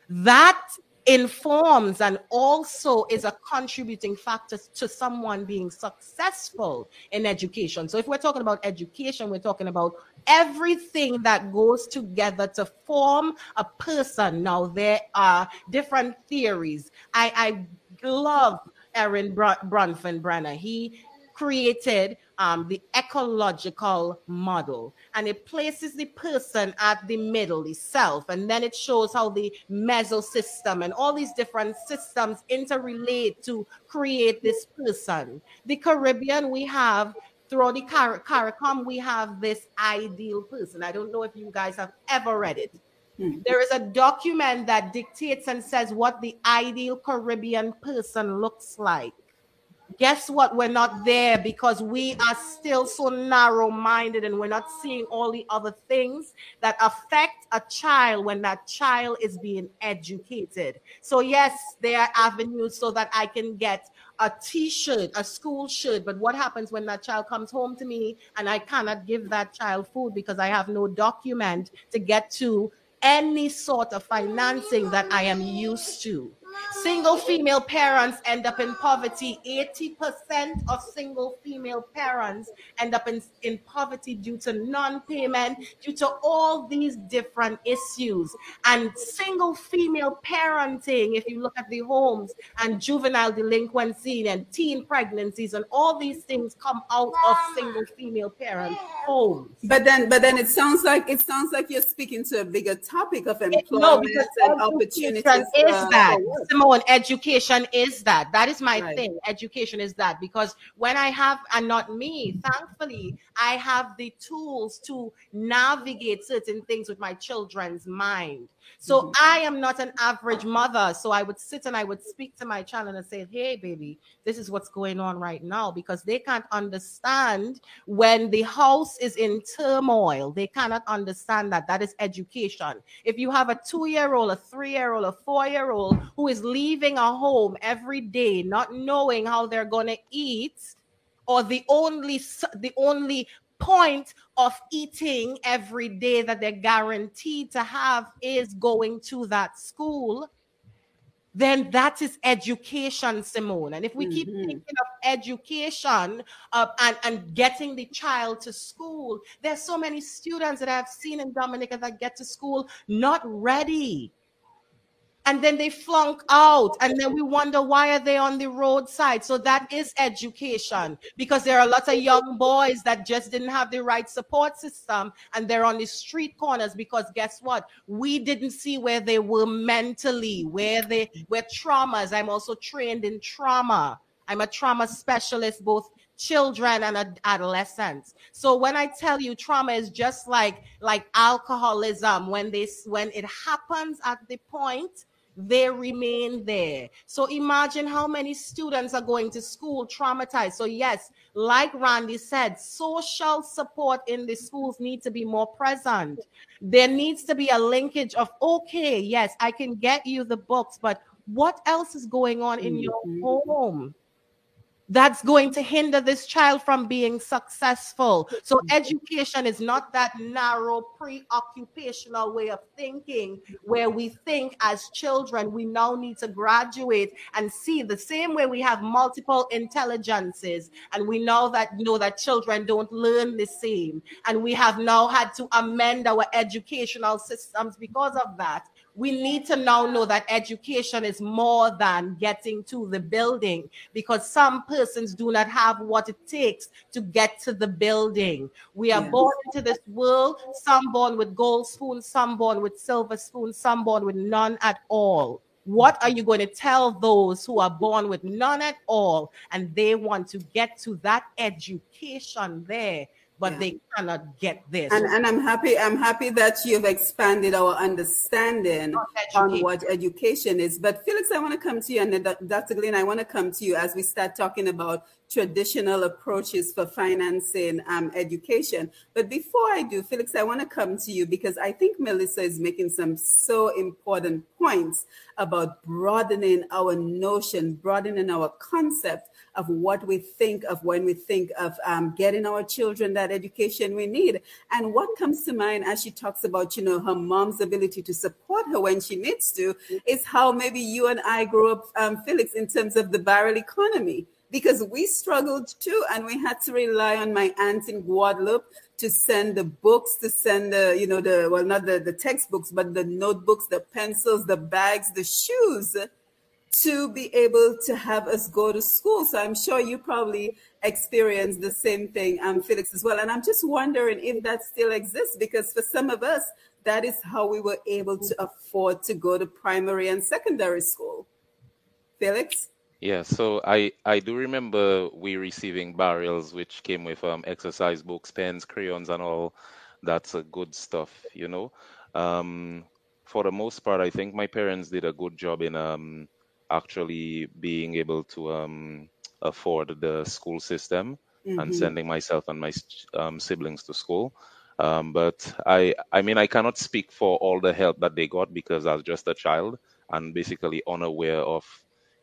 That 0.08 0.60
informs 1.06 2.00
and 2.00 2.18
also 2.30 3.04
is 3.10 3.24
a 3.24 3.36
contributing 3.48 4.16
factor 4.16 4.56
to 4.74 4.88
someone 4.88 5.44
being 5.44 5.70
successful 5.70 6.88
in 7.12 7.26
education. 7.26 7.88
So 7.88 7.98
if 7.98 8.08
we're 8.08 8.18
talking 8.18 8.40
about 8.40 8.64
education, 8.64 9.28
we're 9.28 9.38
talking 9.38 9.68
about 9.68 9.94
everything 10.26 11.22
that 11.22 11.52
goes 11.52 11.86
together 11.86 12.46
to 12.48 12.64
form 12.86 13.34
a 13.56 13.64
person. 13.64 14.42
Now 14.42 14.66
there 14.66 15.00
are 15.14 15.48
different 15.70 16.16
theories. 16.26 16.90
I, 17.12 17.32
I 17.34 18.06
love 18.06 18.58
Aaron 18.94 19.34
Br- 19.34 19.60
Bronfenbrenner. 19.68 20.56
He 20.56 21.00
created 21.34 22.16
um, 22.38 22.68
the 22.68 22.80
ecological 22.96 24.20
model 24.26 24.94
and 25.14 25.28
it 25.28 25.46
places 25.46 25.94
the 25.94 26.06
person 26.06 26.74
at 26.78 27.06
the 27.06 27.16
middle, 27.16 27.62
the 27.62 27.74
self, 27.74 28.28
and 28.28 28.48
then 28.48 28.62
it 28.62 28.74
shows 28.74 29.12
how 29.12 29.28
the 29.28 29.52
mesosystem 29.70 30.84
and 30.84 30.92
all 30.92 31.12
these 31.12 31.32
different 31.32 31.76
systems 31.86 32.44
interrelate 32.50 33.42
to 33.42 33.66
create 33.86 34.42
this 34.42 34.66
person. 34.76 35.40
The 35.66 35.76
Caribbean, 35.76 36.50
we 36.50 36.64
have 36.66 37.14
throughout 37.48 37.74
the 37.74 37.82
Car- 37.82 38.20
CARICOM, 38.20 38.84
we 38.84 38.98
have 38.98 39.40
this 39.40 39.68
ideal 39.78 40.42
person. 40.42 40.82
I 40.82 40.92
don't 40.92 41.12
know 41.12 41.22
if 41.22 41.32
you 41.34 41.50
guys 41.52 41.76
have 41.76 41.92
ever 42.08 42.38
read 42.38 42.58
it. 42.58 42.74
Hmm. 43.18 43.38
There 43.46 43.60
is 43.60 43.70
a 43.70 43.78
document 43.78 44.66
that 44.66 44.92
dictates 44.92 45.46
and 45.46 45.62
says 45.62 45.92
what 45.92 46.20
the 46.20 46.36
ideal 46.44 46.96
Caribbean 46.96 47.72
person 47.80 48.40
looks 48.40 48.76
like 48.78 49.12
guess 49.98 50.28
what? 50.28 50.56
We're 50.56 50.68
not 50.68 51.04
there 51.04 51.38
because 51.38 51.82
we 51.82 52.14
are 52.14 52.34
still 52.34 52.86
so 52.86 53.08
narrow 53.08 53.70
minded 53.70 54.24
and 54.24 54.38
we're 54.38 54.46
not 54.48 54.70
seeing 54.82 55.04
all 55.04 55.30
the 55.30 55.46
other 55.50 55.74
things 55.88 56.34
that 56.60 56.76
affect 56.80 57.46
a 57.52 57.62
child 57.68 58.24
when 58.24 58.42
that 58.42 58.66
child 58.66 59.18
is 59.20 59.38
being 59.38 59.68
educated. 59.80 60.80
So, 61.00 61.20
yes, 61.20 61.56
there 61.80 62.00
are 62.00 62.10
avenues 62.14 62.76
so 62.76 62.90
that 62.92 63.10
I 63.12 63.26
can 63.26 63.56
get 63.56 63.88
a 64.18 64.32
t 64.42 64.70
shirt, 64.70 65.10
a 65.14 65.24
school 65.24 65.68
shirt. 65.68 66.04
But 66.04 66.18
what 66.18 66.34
happens 66.34 66.72
when 66.72 66.86
that 66.86 67.02
child 67.02 67.26
comes 67.26 67.50
home 67.50 67.76
to 67.76 67.84
me 67.84 68.16
and 68.36 68.48
I 68.48 68.58
cannot 68.58 69.06
give 69.06 69.28
that 69.30 69.52
child 69.52 69.88
food 69.88 70.14
because 70.14 70.38
I 70.38 70.46
have 70.46 70.68
no 70.68 70.86
document 70.86 71.70
to 71.92 71.98
get 71.98 72.30
to 72.32 72.72
any 73.02 73.48
sort 73.48 73.92
of 73.92 74.02
financing 74.02 74.90
that 74.90 75.12
I 75.12 75.24
am 75.24 75.40
used 75.40 76.02
to? 76.04 76.32
Single 76.82 77.16
female 77.16 77.60
parents 77.60 78.18
end 78.24 78.46
up 78.46 78.60
in 78.60 78.74
poverty. 78.74 79.38
80% 79.46 80.62
of 80.68 80.82
single 80.82 81.38
female 81.42 81.82
parents 81.94 82.50
end 82.78 82.94
up 82.94 83.08
in, 83.08 83.22
in 83.42 83.58
poverty 83.58 84.14
due 84.14 84.36
to 84.38 84.52
non 84.52 85.00
payment, 85.02 85.58
due 85.80 85.92
to 85.94 86.06
all 86.22 86.66
these 86.66 86.96
different 87.08 87.58
issues. 87.64 88.34
And 88.64 88.90
single 88.96 89.54
female 89.54 90.18
parenting, 90.24 91.16
if 91.16 91.24
you 91.28 91.40
look 91.40 91.56
at 91.56 91.68
the 91.70 91.80
homes 91.80 92.32
and 92.62 92.80
juvenile 92.80 93.32
delinquency 93.32 94.28
and 94.28 94.50
teen 94.52 94.84
pregnancies, 94.84 95.54
and 95.54 95.64
all 95.70 95.98
these 95.98 96.24
things 96.24 96.54
come 96.60 96.82
out 96.90 97.12
of 97.26 97.36
single 97.54 97.84
female 97.96 98.30
parent 98.30 98.76
homes. 98.76 99.50
But 99.64 99.84
then, 99.84 100.08
but 100.08 100.22
then 100.22 100.38
it 100.38 100.48
sounds 100.48 100.82
like 100.82 101.08
it 101.08 101.20
sounds 101.20 101.52
like 101.52 101.70
you're 101.70 101.82
speaking 101.82 102.24
to 102.24 102.40
a 102.40 102.44
bigger 102.44 102.74
topic 102.74 103.26
of 103.26 103.40
employment 103.42 104.10
no, 104.14 104.24
and 104.44 104.60
opportunities. 104.60 105.24
Is 105.24 105.88
that 105.90 106.18
Simone, 106.48 106.80
education 106.88 107.66
is 107.72 108.02
that. 108.04 108.30
That 108.32 108.48
is 108.48 108.60
my 108.60 108.80
right. 108.80 108.96
thing. 108.96 109.18
Education 109.26 109.80
is 109.80 109.94
that 109.94 110.20
because 110.20 110.54
when 110.76 110.96
I 110.96 111.08
have, 111.08 111.38
and 111.52 111.68
not 111.68 111.94
me, 111.94 112.40
thankfully, 112.44 113.16
I 113.36 113.56
have 113.56 113.96
the 113.96 114.14
tools 114.20 114.78
to 114.86 115.12
navigate 115.32 116.24
certain 116.24 116.62
things 116.62 116.88
with 116.88 116.98
my 116.98 117.14
children's 117.14 117.86
mind. 117.86 118.48
So 118.78 119.02
mm-hmm. 119.02 119.10
I 119.20 119.38
am 119.38 119.60
not 119.60 119.80
an 119.80 119.92
average 119.98 120.44
mother. 120.44 120.94
So 120.94 121.10
I 121.10 121.22
would 121.22 121.38
sit 121.38 121.66
and 121.66 121.76
I 121.76 121.84
would 121.84 122.02
speak 122.02 122.36
to 122.36 122.44
my 122.44 122.62
child 122.62 122.88
and 122.88 122.98
I 122.98 123.02
say, 123.02 123.26
Hey, 123.30 123.56
baby, 123.56 123.98
this 124.24 124.38
is 124.38 124.50
what's 124.50 124.68
going 124.68 125.00
on 125.00 125.18
right 125.18 125.42
now 125.42 125.70
because 125.70 126.02
they 126.02 126.18
can't 126.18 126.44
understand 126.52 127.60
when 127.86 128.30
the 128.30 128.42
house 128.42 128.98
is 128.98 129.16
in 129.16 129.40
turmoil. 129.56 130.32
They 130.32 130.46
cannot 130.46 130.82
understand 130.86 131.52
that. 131.52 131.66
That 131.66 131.82
is 131.82 131.94
education. 131.98 132.80
If 133.04 133.18
you 133.18 133.30
have 133.30 133.48
a 133.48 133.60
two 133.66 133.86
year 133.86 134.14
old, 134.14 134.30
a 134.30 134.36
three 134.36 134.72
year 134.72 134.92
old, 134.92 135.04
a 135.04 135.12
four 135.12 135.46
year 135.46 135.70
old 135.70 135.98
who 136.16 136.28
is 136.28 136.44
leaving 136.44 136.98
a 136.98 137.14
home 137.16 137.56
every 137.62 138.00
day, 138.00 138.42
not 138.42 138.74
knowing 138.74 139.26
how 139.26 139.46
they're 139.46 139.64
going 139.64 139.88
to 139.88 139.98
eat, 140.10 140.76
or 141.26 141.42
the 141.42 141.64
only 141.68 142.20
the 142.56 142.72
only 142.76 143.26
point 143.58 144.14
of 144.36 144.52
eating 144.72 145.38
every 145.44 145.88
day 145.88 146.22
that 146.22 146.40
they're 146.40 146.52
guaranteed 146.52 147.50
to 147.52 147.62
have 147.62 148.10
is 148.22 148.54
going 148.54 149.00
to 149.00 149.26
that 149.26 149.58
school, 149.58 150.28
then 151.34 151.70
that 151.72 152.00
is 152.00 152.18
education, 152.22 153.22
Simone. 153.22 153.74
And 153.74 153.84
if 153.84 153.94
we 153.94 154.06
mm-hmm. 154.06 154.14
keep 154.14 154.28
thinking 154.28 154.56
of 154.58 154.86
education 155.02 156.22
uh, 156.52 156.66
and, 156.80 156.96
and 157.02 157.34
getting 157.34 157.74
the 157.74 157.86
child 157.86 158.40
to 158.42 158.52
school, 158.52 159.18
there's 159.42 159.60
so 159.60 159.76
many 159.76 160.00
students 160.00 160.60
that 160.60 160.68
I've 160.68 160.88
seen 160.88 161.20
in 161.20 161.32
Dominica 161.32 161.76
that 161.78 161.98
get 161.98 162.14
to 162.16 162.24
school 162.24 162.68
not 162.86 163.20
ready 163.24 164.12
and 165.26 165.42
then 165.42 165.56
they 165.56 165.70
flunk 165.70 166.22
out. 166.28 166.76
And 166.80 166.98
then 166.98 167.14
we 167.14 167.22
wonder 167.22 167.62
why 167.62 167.94
are 167.94 167.98
they 167.98 168.16
on 168.16 168.38
the 168.38 168.48
roadside? 168.48 169.24
So 169.24 169.38
that 169.38 169.72
is 169.72 169.94
education 169.98 170.98
because 171.16 171.44
there 171.44 171.58
are 171.58 171.66
a 171.66 171.70
lot 171.70 171.88
of 171.88 171.94
young 171.94 172.36
boys 172.38 172.82
that 172.84 173.06
just 173.06 173.30
didn't 173.30 173.48
have 173.48 173.70
the 173.70 173.82
right 173.82 174.08
support 174.08 174.58
system 174.58 175.12
and 175.34 175.48
they're 175.48 175.64
on 175.64 175.78
the 175.78 175.86
street 175.86 176.36
corners 176.38 176.74
because 176.74 177.06
guess 177.14 177.40
what? 177.42 177.68
We 177.86 178.18
didn't 178.18 178.50
see 178.50 178.78
where 178.78 179.00
they 179.00 179.18
were 179.18 179.46
mentally 179.46 180.42
where 180.42 180.82
they 180.82 181.10
were 181.28 181.42
traumas. 181.54 182.12
I'm 182.12 182.28
also 182.28 182.54
trained 182.54 183.04
in 183.04 183.20
trauma. 183.20 183.98
I'm 184.28 184.40
a 184.40 184.46
trauma 184.46 184.88
specialist 184.88 185.64
both 185.64 185.90
children 186.16 186.82
and 186.84 187.20
adolescents. 187.24 188.14
So 188.30 188.56
when 188.56 188.76
i 188.76 188.86
tell 188.86 189.20
you 189.20 189.34
trauma 189.34 189.72
is 189.72 189.90
just 189.90 190.28
like 190.28 190.62
like 190.80 191.06
alcoholism 191.14 192.28
when 192.28 192.52
this 192.52 192.84
when 192.86 193.10
it 193.12 193.24
happens 193.24 193.98
at 194.04 194.18
the 194.28 194.36
point 194.48 195.06
they 195.36 195.68
remain 195.68 196.44
there. 196.44 196.88
So 197.06 197.26
imagine 197.26 197.86
how 197.86 198.06
many 198.06 198.34
students 198.34 198.94
are 198.94 199.00
going 199.02 199.30
to 199.32 199.42
school 199.42 199.86
traumatized. 199.86 200.52
So, 200.52 200.64
yes, 200.64 201.10
like 201.34 201.72
Randy 201.74 202.18
said, 202.18 202.60
social 202.60 203.42
support 203.42 204.00
in 204.06 204.26
the 204.26 204.34
schools 204.34 204.78
need 204.78 205.02
to 205.02 205.10
be 205.10 205.24
more 205.24 205.46
present. 205.46 206.20
There 206.60 206.88
needs 206.88 207.24
to 207.24 207.34
be 207.34 207.48
a 207.48 207.58
linkage 207.58 208.14
of, 208.14 208.30
okay, 208.40 209.00
yes, 209.00 209.34
I 209.40 209.50
can 209.50 209.74
get 209.74 210.06
you 210.06 210.24
the 210.24 210.36
books, 210.36 210.78
but 210.80 211.02
what 211.26 211.60
else 211.66 211.94
is 211.94 212.06
going 212.06 212.42
on 212.42 212.58
in 212.58 212.78
your 212.78 213.00
mm-hmm. 213.06 213.22
home? 213.22 213.94
That's 214.88 215.22
going 215.22 215.50
to 215.54 215.62
hinder 215.62 216.00
this 216.00 216.26
child 216.26 216.62
from 216.62 216.86
being 216.86 217.18
successful. 217.18 218.28
So, 218.42 218.56
mm-hmm. 218.56 218.76
education 218.76 219.46
is 219.46 219.58
not 219.58 219.92
that 219.94 220.12
narrow, 220.20 220.82
preoperational 221.00 222.34
way 222.34 222.50
of 222.50 222.60
thinking 222.76 223.40
where 223.62 223.88
we 223.88 224.10
think 224.10 224.56
as 224.60 224.90
children 224.92 225.52
we 225.52 225.64
now 225.64 225.94
need 225.94 226.18
to 226.18 226.28
graduate 226.28 227.14
and 227.34 227.50
see 227.50 227.82
the 227.82 227.96
same 227.96 228.34
way 228.34 228.44
we 228.44 228.60
have 228.60 228.82
multiple 228.82 229.48
intelligences, 229.50 230.70
and 230.92 231.08
we 231.08 231.18
know 231.18 231.48
that 231.48 231.78
know 231.78 231.96
that 231.96 232.18
children 232.18 232.66
don't 232.66 232.92
learn 232.92 233.38
the 233.38 233.46
same, 233.46 234.02
and 234.26 234.42
we 234.42 234.52
have 234.52 234.78
now 234.78 235.08
had 235.08 235.32
to 235.34 235.48
amend 235.52 236.06
our 236.06 236.26
educational 236.34 237.18
systems 237.18 237.76
because 237.76 238.16
of 238.16 238.36
that 238.36 238.68
we 238.94 239.10
need 239.10 239.44
to 239.46 239.56
now 239.56 239.86
know 239.86 240.04
that 240.04 240.24
education 240.28 241.04
is 241.04 241.20
more 241.20 241.76
than 241.76 242.16
getting 242.20 242.62
to 242.64 242.88
the 242.90 243.00
building 243.00 243.68
because 243.92 244.30
some 244.30 244.64
persons 244.66 245.14
do 245.14 245.32
not 245.32 245.48
have 245.48 245.80
what 245.80 246.08
it 246.08 246.16
takes 246.26 246.68
to 246.92 247.00
get 247.00 247.40
to 247.40 247.52
the 247.52 247.66
building. 247.66 248.48
We 248.74 248.92
are 248.92 249.02
yes. 249.02 249.10
born 249.10 249.34
into 249.46 249.62
this 249.62 249.78
world, 249.88 250.40
some 250.62 250.92
born 250.92 251.16
with 251.16 251.34
gold 251.34 251.66
spoons, 251.66 252.06
some 252.06 252.36
born 252.36 252.62
with 252.62 252.78
silver 252.78 253.16
spoons, 253.16 253.56
some 253.56 253.84
born 253.84 254.04
with 254.04 254.16
none 254.16 254.58
at 254.60 254.78
all. 254.88 255.42
What 255.64 256.00
are 256.02 256.10
you 256.10 256.22
going 256.22 256.40
to 256.40 256.46
tell 256.46 256.92
those 256.92 257.44
who 257.44 257.58
are 257.58 257.70
born 257.70 258.08
with 258.08 258.22
none 258.22 258.60
at 258.60 258.76
all 258.86 259.32
and 259.50 259.74
they 259.74 259.94
want 259.94 260.28
to 260.28 260.38
get 260.38 260.78
to 260.80 260.96
that 260.96 261.24
education 261.38 262.64
there? 262.68 263.06
But 263.38 263.52
yeah. 263.52 263.58
they 263.58 263.80
cannot 263.96 264.38
get 264.38 264.62
this. 264.70 264.92
And, 264.92 265.04
and 265.06 265.26
I'm 265.26 265.40
happy. 265.40 265.78
I'm 265.78 265.96
happy 265.96 266.30
that 266.30 266.58
you've 266.64 266.84
expanded 266.84 267.54
our 267.54 267.74
understanding 267.74 268.94
on 269.34 269.60
what 269.60 269.82
education 269.90 270.60
is. 270.60 270.78
But 270.78 271.04
Felix, 271.04 271.30
I 271.32 271.38
want 271.38 271.52
to 271.52 271.58
come 271.58 271.80
to 271.80 271.92
you, 271.92 272.02
and 272.02 272.24
Dr. 272.46 272.74
Glenn, 272.74 272.94
I 272.94 273.02
want 273.02 273.18
to 273.18 273.24
come 273.24 273.50
to 273.52 273.64
you 273.64 273.74
as 273.76 273.94
we 273.94 274.02
start 274.02 274.36
talking 274.36 274.68
about 274.68 275.04
traditional 275.30 276.04
approaches 276.04 276.72
for 276.72 276.86
financing 276.86 277.80
um, 277.88 278.10
education. 278.14 278.90
But 279.14 279.28
before 279.28 279.72
I 279.72 279.82
do, 279.82 280.02
Felix, 280.02 280.34
I 280.36 280.44
want 280.44 280.60
to 280.60 280.66
come 280.66 280.96
to 280.98 281.10
you 281.10 281.26
because 281.26 281.58
I 281.58 281.72
think 281.72 281.98
Melissa 281.98 282.42
is 282.42 282.60
making 282.60 282.90
some 282.90 283.16
so 283.16 283.76
important 283.76 284.44
points 284.58 285.06
about 285.38 285.82
broadening 285.82 286.64
our 286.70 286.94
notion, 286.94 287.74
broadening 287.74 288.30
our 288.30 288.48
concept 288.60 289.30
of 289.56 289.68
what 289.68 290.06
we 290.06 290.18
think 290.18 290.64
of 290.64 290.82
when 290.84 291.04
we 291.04 291.14
think 291.14 291.50
of 291.58 291.78
um, 291.84 292.14
getting 292.16 292.46
our 292.46 292.62
children 292.62 293.14
that 293.14 293.30
education 293.30 293.94
we 293.94 294.06
need. 294.06 294.40
And 294.70 294.92
what 294.92 295.16
comes 295.18 295.44
to 295.44 295.52
mind 295.52 295.84
as 295.84 296.02
she 296.02 296.10
talks 296.10 296.44
about, 296.44 296.76
you 296.76 296.82
know, 296.82 297.00
her 297.00 297.14
mom's 297.14 297.60
ability 297.60 298.02
to 298.02 298.14
support 298.14 298.66
her 298.68 298.80
when 298.80 299.00
she 299.00 299.16
needs 299.16 299.52
to 299.52 299.76
is 300.06 300.24
how 300.24 300.52
maybe 300.52 300.80
you 300.80 301.08
and 301.08 301.20
I 301.24 301.44
grew 301.44 301.72
up, 301.72 301.86
um, 301.96 302.22
Felix, 302.24 302.54
in 302.54 302.66
terms 302.66 302.96
of 302.96 303.12
the 303.12 303.18
barrel 303.18 303.56
economy 303.56 304.26
because 304.54 304.84
we 304.84 305.04
struggled 305.04 305.74
too 305.80 306.04
and 306.12 306.24
we 306.24 306.38
had 306.38 306.60
to 306.60 306.72
rely 306.72 307.16
on 307.16 307.32
my 307.32 307.52
aunt 307.58 307.88
in 307.88 308.02
guadeloupe 308.02 308.64
to 308.96 309.10
send 309.10 309.56
the 309.56 309.64
books 309.64 310.14
to 310.14 310.30
send 310.30 310.72
the 310.72 310.96
you 310.96 311.08
know 311.08 311.20
the 311.20 311.48
well 311.50 311.64
not 311.64 311.84
the, 311.84 311.98
the 311.98 312.12
textbooks 312.12 312.70
but 312.70 312.94
the 312.94 313.02
notebooks 313.02 313.66
the 313.66 313.80
pencils 313.80 314.46
the 314.46 314.56
bags 314.56 315.10
the 315.10 315.24
shoes 315.24 315.96
to 316.82 317.08
be 317.12 317.34
able 317.34 317.76
to 317.86 317.96
have 317.96 318.28
us 318.28 318.48
go 318.48 318.72
to 318.72 318.82
school. 318.82 319.24
So 319.24 319.38
i'm 319.38 319.54
sure 319.54 319.80
you 319.80 319.98
probably 319.98 320.56
experienced 320.82 321.60
the 321.60 321.70
same 321.70 322.08
thing 322.08 322.40
um, 322.42 322.62
felix 322.62 322.94
as 322.94 323.04
well. 323.04 323.20
And 323.20 323.30
i'm 323.30 323.42
just 323.42 323.66
wondering 323.66 324.20
if 324.22 324.42
that 324.42 324.62
still 324.62 324.92
exists 324.92 325.36
because 325.38 325.72
for 325.72 325.82
some 325.82 326.10
of 326.10 326.22
us 326.22 326.42
that 326.84 327.04
is 327.04 327.16
how 327.22 327.46
we 327.46 327.60
were 327.60 327.78
able 327.86 328.18
to 328.18 328.34
afford 328.38 329.02
to 329.04 329.14
go 329.14 329.38
to 329.38 329.46
primary 329.46 330.08
and 330.08 330.22
secondary 330.22 330.82
school. 330.82 331.26
Felix? 332.18 332.68
Yeah, 333.00 333.22
so 333.22 333.60
I 333.64 333.92
I 334.04 334.20
do 334.20 334.36
remember 334.36 335.08
we 335.12 335.36
receiving 335.36 335.96
barrels 335.96 336.54
which 336.54 336.82
came 336.82 337.04
with 337.04 337.22
um 337.24 337.44
exercise 337.46 338.02
books, 338.02 338.30
pens, 338.30 338.64
crayons, 338.64 339.10
and 339.10 339.22
all. 339.22 339.54
That's 340.02 340.34
a 340.34 340.42
good 340.42 340.74
stuff, 340.74 341.10
you 341.34 341.48
know. 341.48 341.72
Um, 342.14 342.84
for 343.24 343.42
the 343.42 343.52
most 343.52 343.80
part, 343.80 344.00
I 344.00 344.10
think 344.10 344.34
my 344.34 344.46
parents 344.46 344.90
did 344.90 345.04
a 345.04 345.12
good 345.12 345.36
job 345.36 345.62
in 345.62 345.74
um 345.74 346.28
actually 346.70 347.46
being 347.60 347.94
able 347.96 348.24
to 348.24 348.52
um 348.52 349.08
afford 349.42 350.00
the 350.00 350.24
school 350.24 350.60
system 350.60 351.18
and 351.58 351.72
Mm-hmm. 351.72 351.74
sending 351.74 352.06
myself 352.06 352.44
and 352.48 352.60
my 352.60 352.72
um, 353.14 353.38
siblings 353.40 353.84
to 353.84 353.94
school. 353.94 354.32
Um, 354.78 355.12
but 355.12 355.54
I 355.66 355.94
I 356.12 356.22
mean 356.22 356.38
I 356.38 356.46
cannot 356.46 356.78
speak 356.78 357.12
for 357.12 357.36
all 357.38 357.60
the 357.60 357.72
help 357.72 358.00
that 358.00 358.14
they 358.16 358.28
got 358.28 358.52
because 358.52 358.86
I 358.86 358.94
was 358.94 359.02
just 359.04 359.28
a 359.28 359.34
child 359.34 359.78
and 360.10 360.34
basically 360.34 360.82
unaware 360.86 361.40
of 361.40 361.64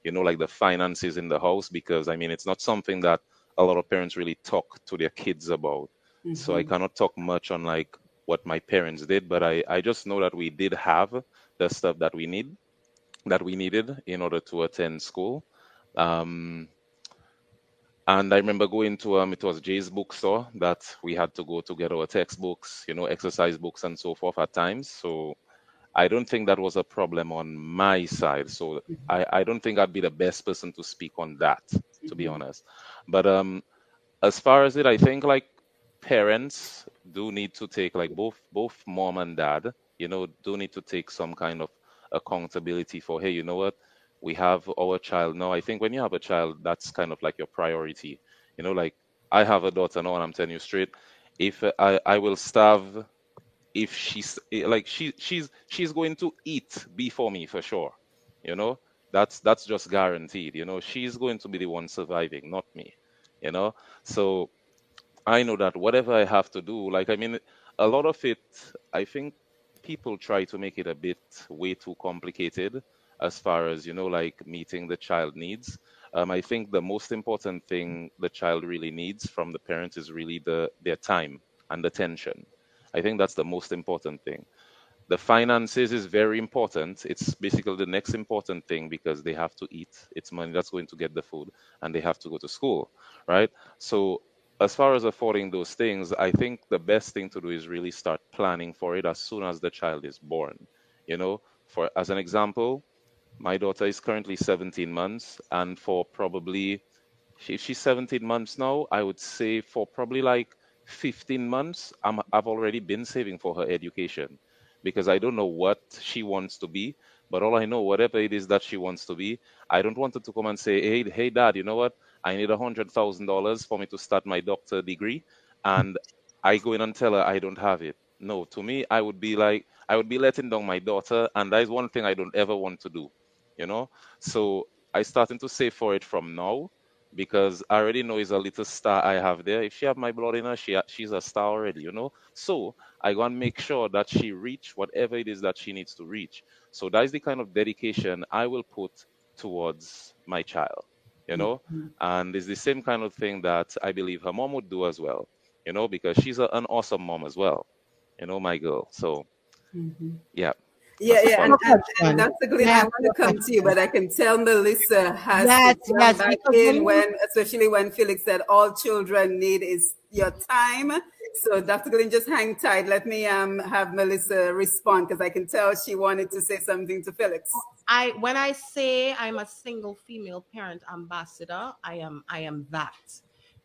you 0.04 0.12
know, 0.12 0.22
like 0.22 0.40
the 0.40 0.48
finances 0.48 1.18
in 1.18 1.28
the 1.30 1.40
house, 1.40 1.70
because 1.70 2.08
I 2.08 2.16
mean, 2.16 2.32
it's 2.32 2.46
not 2.46 2.62
something 2.62 3.02
that 3.02 3.20
a 3.58 3.64
lot 3.64 3.78
of 3.78 3.90
parents 3.90 4.18
really 4.18 4.38
talk 4.44 4.66
to 4.88 4.98
their 4.98 5.10
kids 5.10 5.50
about. 5.50 5.90
Mm-hmm. 6.26 6.34
So 6.34 6.56
I 6.56 6.64
cannot 6.64 6.96
talk 6.96 7.18
much 7.18 7.52
on 7.52 7.64
like 7.64 7.90
what 8.26 8.46
my 8.46 8.60
parents 8.60 9.06
did, 9.06 9.28
but 9.30 9.44
I, 9.44 9.64
I 9.68 9.82
just 9.82 10.08
know 10.08 10.22
that 10.22 10.36
we 10.36 10.50
did 10.50 10.74
have 10.74 11.12
the 11.60 11.70
stuff 11.70 12.00
that 12.00 12.16
we 12.16 12.28
need, 12.28 12.56
that 13.26 13.42
we 13.42 13.56
needed 13.56 14.02
in 14.06 14.22
order 14.22 14.40
to 14.40 14.64
attend 14.64 15.02
school. 15.02 15.44
Um, 15.96 16.68
and 18.08 18.34
I 18.34 18.38
remember 18.38 18.68
going 18.68 18.98
to 18.98 19.20
um, 19.20 19.34
it 19.34 19.44
was 19.44 19.62
Jay's 19.62 19.90
bookstore 19.90 20.48
that 20.56 20.84
we 21.04 21.16
had 21.16 21.34
to 21.36 21.44
go 21.46 21.62
to 21.62 21.76
get 21.76 21.92
our 21.92 22.08
textbooks, 22.08 22.84
you 22.88 22.94
know, 22.94 23.06
exercise 23.06 23.58
books 23.58 23.84
and 23.84 23.98
so 23.98 24.16
forth 24.16 24.40
at 24.40 24.54
times. 24.54 24.90
So 24.90 25.36
I 25.94 26.08
don't 26.08 26.28
think 26.28 26.48
that 26.48 26.60
was 26.60 26.78
a 26.78 26.84
problem 26.84 27.32
on 27.32 27.56
my 27.56 28.06
side. 28.06 28.50
So 28.50 28.82
mm-hmm. 28.90 28.94
I, 29.10 29.26
I 29.32 29.44
don't 29.44 29.62
think 29.62 29.78
I'd 29.78 29.94
be 29.94 30.02
the 30.02 30.10
best 30.10 30.46
person 30.46 30.74
to 30.74 30.84
speak 30.84 31.14
on 31.18 31.38
that, 31.38 31.62
to 31.70 31.78
mm-hmm. 31.78 32.18
be 32.18 32.28
honest. 32.28 32.64
But 33.08 33.28
um, 33.28 33.64
as 34.24 34.40
far 34.40 34.64
as 34.64 34.78
it, 34.78 34.86
I 34.86 34.98
think 34.98 35.24
like 35.24 35.46
parents 36.02 36.86
do 37.14 37.32
need 37.32 37.54
to 37.56 37.68
take 37.68 37.94
like 37.94 38.16
both 38.16 38.42
both 38.52 38.76
mom 38.88 39.18
and 39.20 39.38
dad, 39.38 39.74
you 40.00 40.08
know, 40.08 40.28
do 40.44 40.58
need 40.58 40.74
to 40.74 40.82
take 40.82 41.12
some 41.12 41.36
kind 41.36 41.62
of 41.62 41.70
accountability 42.12 43.00
for 43.00 43.22
hey, 43.22 43.32
you 43.32 43.44
know 43.44 43.56
what, 43.56 43.76
we 44.22 44.34
have 44.36 44.70
our 44.80 44.98
child 45.00 45.36
now. 45.36 45.52
I 45.52 45.62
think 45.62 45.82
when 45.82 45.94
you 45.94 46.02
have 46.02 46.14
a 46.14 46.20
child, 46.20 46.58
that's 46.64 46.92
kind 46.92 47.12
of 47.12 47.22
like 47.22 47.38
your 47.38 47.48
priority. 47.48 48.20
You 48.58 48.64
know, 48.64 48.72
like 48.72 48.96
I 49.32 49.44
have 49.44 49.64
a 49.64 49.72
daughter 49.72 50.02
now, 50.04 50.16
and 50.16 50.24
I'm 50.24 50.34
telling 50.34 50.52
you 50.52 50.60
straight, 50.60 50.90
if 51.40 51.64
I 51.80 52.00
I 52.06 52.18
will 52.20 52.36
starve 52.36 53.06
if 53.74 53.96
she's 53.96 54.40
like 54.52 54.88
she 54.88 55.14
she's 55.18 55.50
she's 55.68 55.92
going 55.94 56.16
to 56.16 56.34
eat 56.46 56.86
before 56.96 57.32
me 57.32 57.46
for 57.46 57.62
sure 57.62 57.92
you 58.44 58.56
know 58.56 58.78
that's 59.12 59.40
that's 59.42 59.66
just 59.66 59.90
guaranteed 59.90 60.56
you 60.56 60.66
know 60.66 60.80
she's 60.80 61.18
going 61.18 61.38
to 61.40 61.48
be 61.48 61.58
the 61.58 61.66
one 61.66 61.88
surviving 61.88 62.50
not 62.50 62.66
me 62.76 62.94
you 63.42 63.52
know 63.52 63.74
so 64.04 64.50
i 65.26 65.44
know 65.44 65.56
that 65.58 65.76
whatever 65.76 66.14
i 66.14 66.26
have 66.26 66.50
to 66.50 66.62
do 66.62 66.90
like 66.92 67.10
i 67.10 67.16
mean 67.16 67.38
a 67.80 67.88
lot 67.88 68.06
of 68.06 68.18
it 68.26 68.40
i 68.94 69.04
think 69.06 69.34
people 69.92 70.18
try 70.18 70.44
to 70.46 70.58
make 70.58 70.78
it 70.80 70.88
a 70.88 70.96
bit 71.08 71.46
way 71.50 71.74
too 71.76 71.96
complicated 72.02 72.84
as 73.22 73.40
far 73.40 73.68
as 73.68 73.86
you 73.88 73.94
know 73.94 74.08
like 74.08 74.46
meeting 74.46 74.88
the 74.88 74.98
child 74.98 75.36
needs 75.36 75.80
um, 76.14 76.32
i 76.32 76.42
think 76.42 76.72
the 76.72 76.82
most 76.94 77.12
important 77.12 77.64
thing 77.68 78.10
the 78.20 78.30
child 78.30 78.64
really 78.64 78.92
needs 78.92 79.30
from 79.30 79.52
the 79.52 79.60
parents 79.60 79.98
is 79.98 80.12
really 80.12 80.40
the 80.46 80.70
their 80.86 80.98
time 80.98 81.42
and 81.72 81.86
attention 81.86 82.46
I 82.94 83.02
think 83.02 83.20
that's 83.20 83.36
the 83.36 83.46
most 83.46 83.72
important 83.72 84.24
thing. 84.24 84.46
The 85.10 85.18
finances 85.18 85.92
is 85.94 86.06
very 86.06 86.40
important. 86.40 87.06
It's 87.06 87.36
basically 87.36 87.76
the 87.78 87.86
next 87.86 88.14
important 88.14 88.68
thing 88.68 88.90
because 88.90 89.24
they 89.24 89.34
have 89.34 89.56
to 89.56 89.68
eat. 89.72 89.94
It's 90.16 90.32
money 90.32 90.52
that's 90.54 90.70
going 90.70 90.88
to 90.88 90.96
get 90.96 91.14
the 91.14 91.22
food 91.22 91.50
and 91.82 91.94
they 91.94 92.02
have 92.02 92.20
to 92.20 92.30
go 92.30 92.38
to 92.40 92.48
school, 92.48 92.92
right? 93.28 93.50
So, 93.78 94.22
as 94.62 94.76
far 94.76 94.96
as 94.96 95.06
affording 95.06 95.52
those 95.52 95.74
things, 95.76 96.14
I 96.14 96.32
think 96.32 96.62
the 96.70 96.80
best 96.80 97.14
thing 97.14 97.30
to 97.32 97.42
do 97.42 97.50
is 97.50 97.68
really 97.68 97.92
start 97.92 98.22
planning 98.34 98.74
for 98.74 98.96
it 98.98 99.06
as 99.06 99.20
soon 99.20 99.44
as 99.44 99.60
the 99.62 99.72
child 99.72 100.06
is 100.06 100.20
born. 100.20 100.68
You 101.08 101.18
know, 101.18 101.42
for 101.68 101.90
as 101.98 102.10
an 102.12 102.18
example, 102.20 102.86
my 103.40 103.58
daughter 103.58 103.86
is 103.88 104.00
currently 104.02 104.36
17 104.38 104.92
months, 104.92 105.42
and 105.52 105.80
for 105.80 106.06
probably 106.06 106.84
if 107.50 107.62
she's 107.62 107.80
17 107.80 108.24
months 108.26 108.58
now, 108.58 108.88
I 108.92 109.04
would 109.04 109.20
say 109.20 109.62
for 109.62 109.88
probably 109.88 110.22
like 110.22 110.56
15 110.86 111.48
months, 111.48 111.94
I'm, 112.04 112.20
I've 112.34 112.48
already 112.48 112.80
been 112.80 113.06
saving 113.06 113.40
for 113.40 113.56
her 113.56 113.70
education 113.70 114.40
because 114.84 115.08
I 115.10 115.20
don't 115.20 115.36
know 115.36 115.46
what 115.46 115.80
she 116.02 116.24
wants 116.24 116.58
to 116.60 116.68
be. 116.68 116.96
But 117.30 117.44
all 117.44 117.56
I 117.56 117.66
know, 117.66 117.82
whatever 117.82 118.20
it 118.20 118.34
is 118.34 118.48
that 118.48 118.64
she 118.64 118.78
wants 118.78 119.06
to 119.08 119.16
be, 119.16 119.40
I 119.70 119.82
don't 119.82 119.98
want 119.98 120.16
her 120.16 120.20
to 120.22 120.34
come 120.34 120.48
and 120.48 120.60
say, 120.60 120.82
"Hey, 120.82 121.10
hey, 121.10 121.30
Dad, 121.30 121.56
you 121.56 121.64
know 121.64 121.76
what? 121.78 121.94
I 122.24 122.36
need 122.36 122.50
a 122.52 122.58
hundred 122.58 122.92
thousand 122.92 123.26
dollars 123.28 123.66
for 123.66 123.78
me 123.80 123.86
to 123.88 123.98
start 123.98 124.26
my 124.26 124.40
doctor 124.42 124.82
degree," 124.82 125.24
and 125.64 125.98
I 126.44 126.58
go 126.58 126.74
in 126.74 126.82
and 126.82 126.96
tell 126.96 127.14
her 127.14 127.22
I 127.24 127.40
don't 127.40 127.58
have 127.58 127.82
it. 127.82 127.96
No, 128.20 128.46
to 128.46 128.64
me, 128.64 128.86
I 128.90 129.02
would 129.02 129.20
be 129.20 129.36
like, 129.36 129.66
I 129.90 129.96
would 129.98 130.10
be 130.10 130.18
letting 130.20 130.50
down 130.50 130.66
my 130.66 130.80
daughter, 130.80 131.30
and 131.36 131.52
that 131.52 131.62
is 131.64 131.70
one 131.70 131.90
thing 131.90 132.06
I 132.06 132.14
don't 132.14 132.36
ever 132.36 132.56
want 132.56 132.82
to 132.82 132.90
do. 132.90 133.10
You 133.58 133.68
know, 133.68 133.90
so 134.20 134.68
I 134.94 135.02
starting 135.04 135.40
to 135.40 135.50
save 135.50 135.74
for 135.74 135.96
it 135.96 136.04
from 136.04 136.36
now 136.36 136.70
because 137.14 137.64
I 137.70 137.78
already 137.80 138.04
know 138.04 138.18
it's 138.18 138.32
a 138.32 138.38
little 138.38 138.66
star 138.66 139.04
I 139.04 139.14
have 139.14 139.44
there. 139.46 139.64
If 139.64 139.74
she 139.74 139.86
have 139.86 139.98
my 139.98 140.12
blood 140.12 140.36
in 140.36 140.46
her, 140.46 140.56
she 140.56 140.80
she's 140.88 141.12
a 141.12 141.22
star 141.22 141.48
already, 141.50 141.82
you 141.82 141.92
know. 141.92 142.12
So 142.34 142.76
I 143.02 143.14
go 143.14 143.24
and 143.24 143.38
make 143.40 143.60
sure 143.60 143.90
that 143.90 144.10
she 144.10 144.32
reach 144.32 144.74
whatever 144.76 145.18
it 145.18 145.28
is 145.28 145.42
that 145.42 145.58
she 145.58 145.74
needs 145.74 145.96
to 145.96 146.06
reach. 146.06 146.44
So 146.72 146.90
that 146.90 147.04
is 147.04 147.12
the 147.12 147.20
kind 147.20 147.40
of 147.42 147.54
dedication 147.54 148.24
I 148.32 148.48
will 148.48 148.64
put 148.64 148.92
towards 149.38 150.14
my 150.26 150.42
child, 150.44 150.86
you 151.32 151.38
know. 151.38 151.62
Mm-hmm. 151.72 151.88
And 152.02 152.36
it's 152.36 152.46
the 152.46 152.56
same 152.56 152.84
kind 152.84 153.04
of 153.04 153.14
thing 153.14 153.42
that 153.42 153.76
I 153.82 153.92
believe 153.94 154.22
her 154.24 154.34
mom 154.34 154.52
would 154.54 154.70
do 154.70 154.86
as 154.86 155.00
well, 155.00 155.28
you 155.66 155.74
know, 155.74 155.88
because 155.88 156.18
she's 156.18 156.40
a, 156.40 156.50
an 156.52 156.66
awesome 156.66 157.02
mom 157.02 157.26
as 157.26 157.38
well, 157.38 157.66
you 158.20 158.28
know, 158.28 158.40
my 158.40 158.58
girl. 158.58 158.88
So 158.92 159.26
mm-hmm. 159.76 160.12
yeah. 160.34 160.54
Yeah, 161.00 161.22
yeah, 161.24 161.46
and, 161.46 161.56
and, 161.66 161.84
and 162.04 162.20
that's 162.20 162.36
the 162.42 162.46
glue 162.46 162.64
I 162.64 162.84
want 162.84 163.06
to 163.06 163.14
come 163.18 163.40
to 163.40 163.52
you, 163.52 163.64
but 163.64 163.80
I 163.80 163.88
can 163.88 164.08
tell 164.08 164.38
Melissa 164.38 165.16
has 165.16 165.48
yes, 165.48 165.76
to 165.86 165.96
yes, 165.98 166.18
back 166.20 166.38
in 166.54 166.84
when, 166.84 167.16
especially 167.28 167.68
when 167.68 167.90
Felix 167.90 168.24
said 168.24 168.42
all 168.48 168.72
children 168.72 169.40
need 169.40 169.64
is 169.64 169.96
your 170.12 170.30
time. 170.30 170.92
So 171.42 171.60
Dr. 171.60 171.90
Glenn, 171.90 172.12
just 172.12 172.28
hang 172.28 172.56
tight. 172.56 172.88
Let 172.88 173.08
me 173.08 173.26
um 173.26 173.58
have 173.60 173.96
Melissa 173.96 174.54
respond 174.54 175.08
because 175.08 175.22
I 175.22 175.30
can 175.30 175.48
tell 175.48 175.74
she 175.74 175.96
wanted 175.96 176.30
to 176.32 176.42
say 176.42 176.60
something 176.60 177.04
to 177.06 177.12
Felix. 177.14 177.50
I 177.92 178.14
when 178.22 178.38
I 178.38 178.54
say 178.54 179.14
I'm 179.20 179.38
a 179.38 179.46
single 179.46 179.96
female 179.96 180.46
parent 180.54 180.82
ambassador, 180.92 181.74
I 181.84 181.96
am 181.96 182.24
I 182.30 182.40
am 182.40 182.66
that 182.70 182.94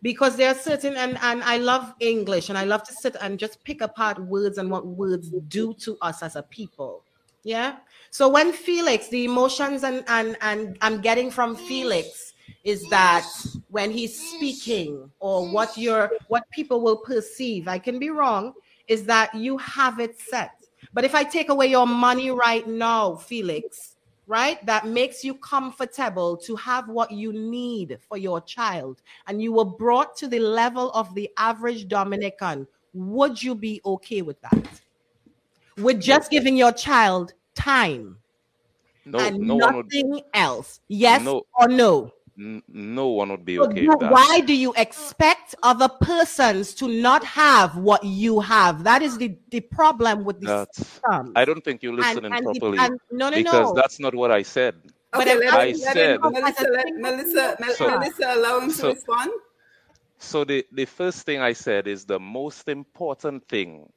because 0.02 0.36
there 0.36 0.50
are 0.50 0.54
certain 0.54 0.96
and 0.96 1.16
and 1.22 1.44
I 1.44 1.58
love 1.58 1.94
English 2.00 2.48
and 2.48 2.58
I 2.58 2.64
love 2.64 2.82
to 2.88 2.92
sit 2.92 3.14
and 3.20 3.38
just 3.38 3.62
pick 3.62 3.82
apart 3.82 4.18
words 4.18 4.58
and 4.58 4.68
what 4.68 4.84
words 4.84 5.30
do 5.46 5.72
to 5.74 5.96
us 6.02 6.24
as 6.24 6.34
a 6.34 6.42
people. 6.42 7.04
Yeah. 7.44 7.76
So 8.10 8.28
when 8.28 8.52
Felix, 8.52 9.06
the 9.08 9.24
emotions 9.24 9.84
and 9.84 10.02
and 10.08 10.36
and 10.40 10.76
I'm 10.80 11.00
getting 11.00 11.30
from 11.30 11.54
Felix 11.54 12.34
is 12.64 12.82
that 12.90 13.28
when 13.68 13.92
he's 13.92 14.18
speaking 14.32 15.08
or 15.20 15.48
what 15.48 15.78
you're 15.78 16.10
what 16.26 16.50
people 16.50 16.80
will 16.80 16.96
perceive, 16.96 17.68
I 17.68 17.78
can 17.78 18.00
be 18.00 18.10
wrong, 18.10 18.54
is 18.88 19.04
that 19.04 19.32
you 19.36 19.56
have 19.58 20.00
it 20.00 20.18
set. 20.18 20.50
But 20.92 21.04
if 21.04 21.14
I 21.14 21.22
take 21.22 21.48
away 21.48 21.68
your 21.68 21.86
money 21.86 22.32
right 22.32 22.66
now, 22.66 23.14
Felix, 23.14 23.95
right, 24.26 24.64
that 24.66 24.86
makes 24.86 25.24
you 25.24 25.34
comfortable 25.34 26.36
to 26.38 26.56
have 26.56 26.88
what 26.88 27.10
you 27.10 27.32
need 27.32 27.98
for 28.08 28.18
your 28.18 28.40
child, 28.40 29.02
and 29.26 29.42
you 29.42 29.52
were 29.52 29.64
brought 29.64 30.16
to 30.16 30.28
the 30.28 30.40
level 30.40 30.90
of 30.92 31.14
the 31.14 31.30
average 31.36 31.88
Dominican, 31.88 32.66
would 32.92 33.42
you 33.42 33.54
be 33.54 33.80
okay 33.84 34.22
with 34.22 34.40
that? 34.42 34.80
with 35.78 36.00
just 36.00 36.30
giving 36.30 36.56
your 36.56 36.72
child 36.72 37.34
time 37.54 38.16
no, 39.04 39.18
and 39.18 39.38
no 39.38 39.56
nothing 39.56 40.20
else. 40.34 40.80
Yes 40.88 41.22
no, 41.22 41.42
or 41.54 41.68
no? 41.68 42.12
N- 42.38 42.62
no 42.68 43.08
one 43.08 43.30
would 43.30 43.44
be 43.44 43.58
okay. 43.58 43.86
But 43.86 44.10
why 44.10 44.40
do 44.40 44.54
you 44.54 44.74
expect 44.76 45.54
other 45.62 45.88
persons 45.88 46.74
to 46.74 46.88
not 46.88 47.24
have 47.24 47.76
what 47.76 48.04
you 48.04 48.40
have? 48.40 48.84
That 48.84 49.02
is 49.02 49.16
the, 49.16 49.36
the 49.50 49.60
problem 49.60 50.24
with 50.24 50.40
the 50.40 50.46
that's, 50.46 50.78
system. 50.78 51.32
I 51.34 51.44
don't 51.44 51.64
think 51.64 51.82
you're 51.82 51.94
listening 51.94 52.32
and, 52.32 52.34
and 52.34 52.44
properly. 52.44 52.78
and, 52.78 53.00
no, 53.10 53.30
no, 53.30 53.36
because 53.36 53.68
no. 53.68 53.74
that's 53.74 53.98
not 53.98 54.14
what 54.14 54.30
I 54.30 54.42
said. 54.42 54.74
Okay, 55.14 55.34
but 55.34 55.38
let, 55.38 55.54
I 55.54 55.72
said, 55.72 56.20
Melissa, 56.20 56.68
let, 56.70 56.94
Melissa, 56.96 57.56
so, 57.76 57.88
Melissa, 57.88 58.34
allow 58.34 58.60
him 58.60 58.70
so, 58.70 58.88
to 58.88 58.94
respond. 58.94 59.30
So 60.18 60.44
the, 60.44 60.66
the 60.72 60.84
first 60.84 61.24
thing 61.24 61.40
I 61.40 61.54
said 61.54 61.86
is 61.86 62.04
the 62.04 62.20
most 62.20 62.68
important 62.68 63.48
thing. 63.48 63.90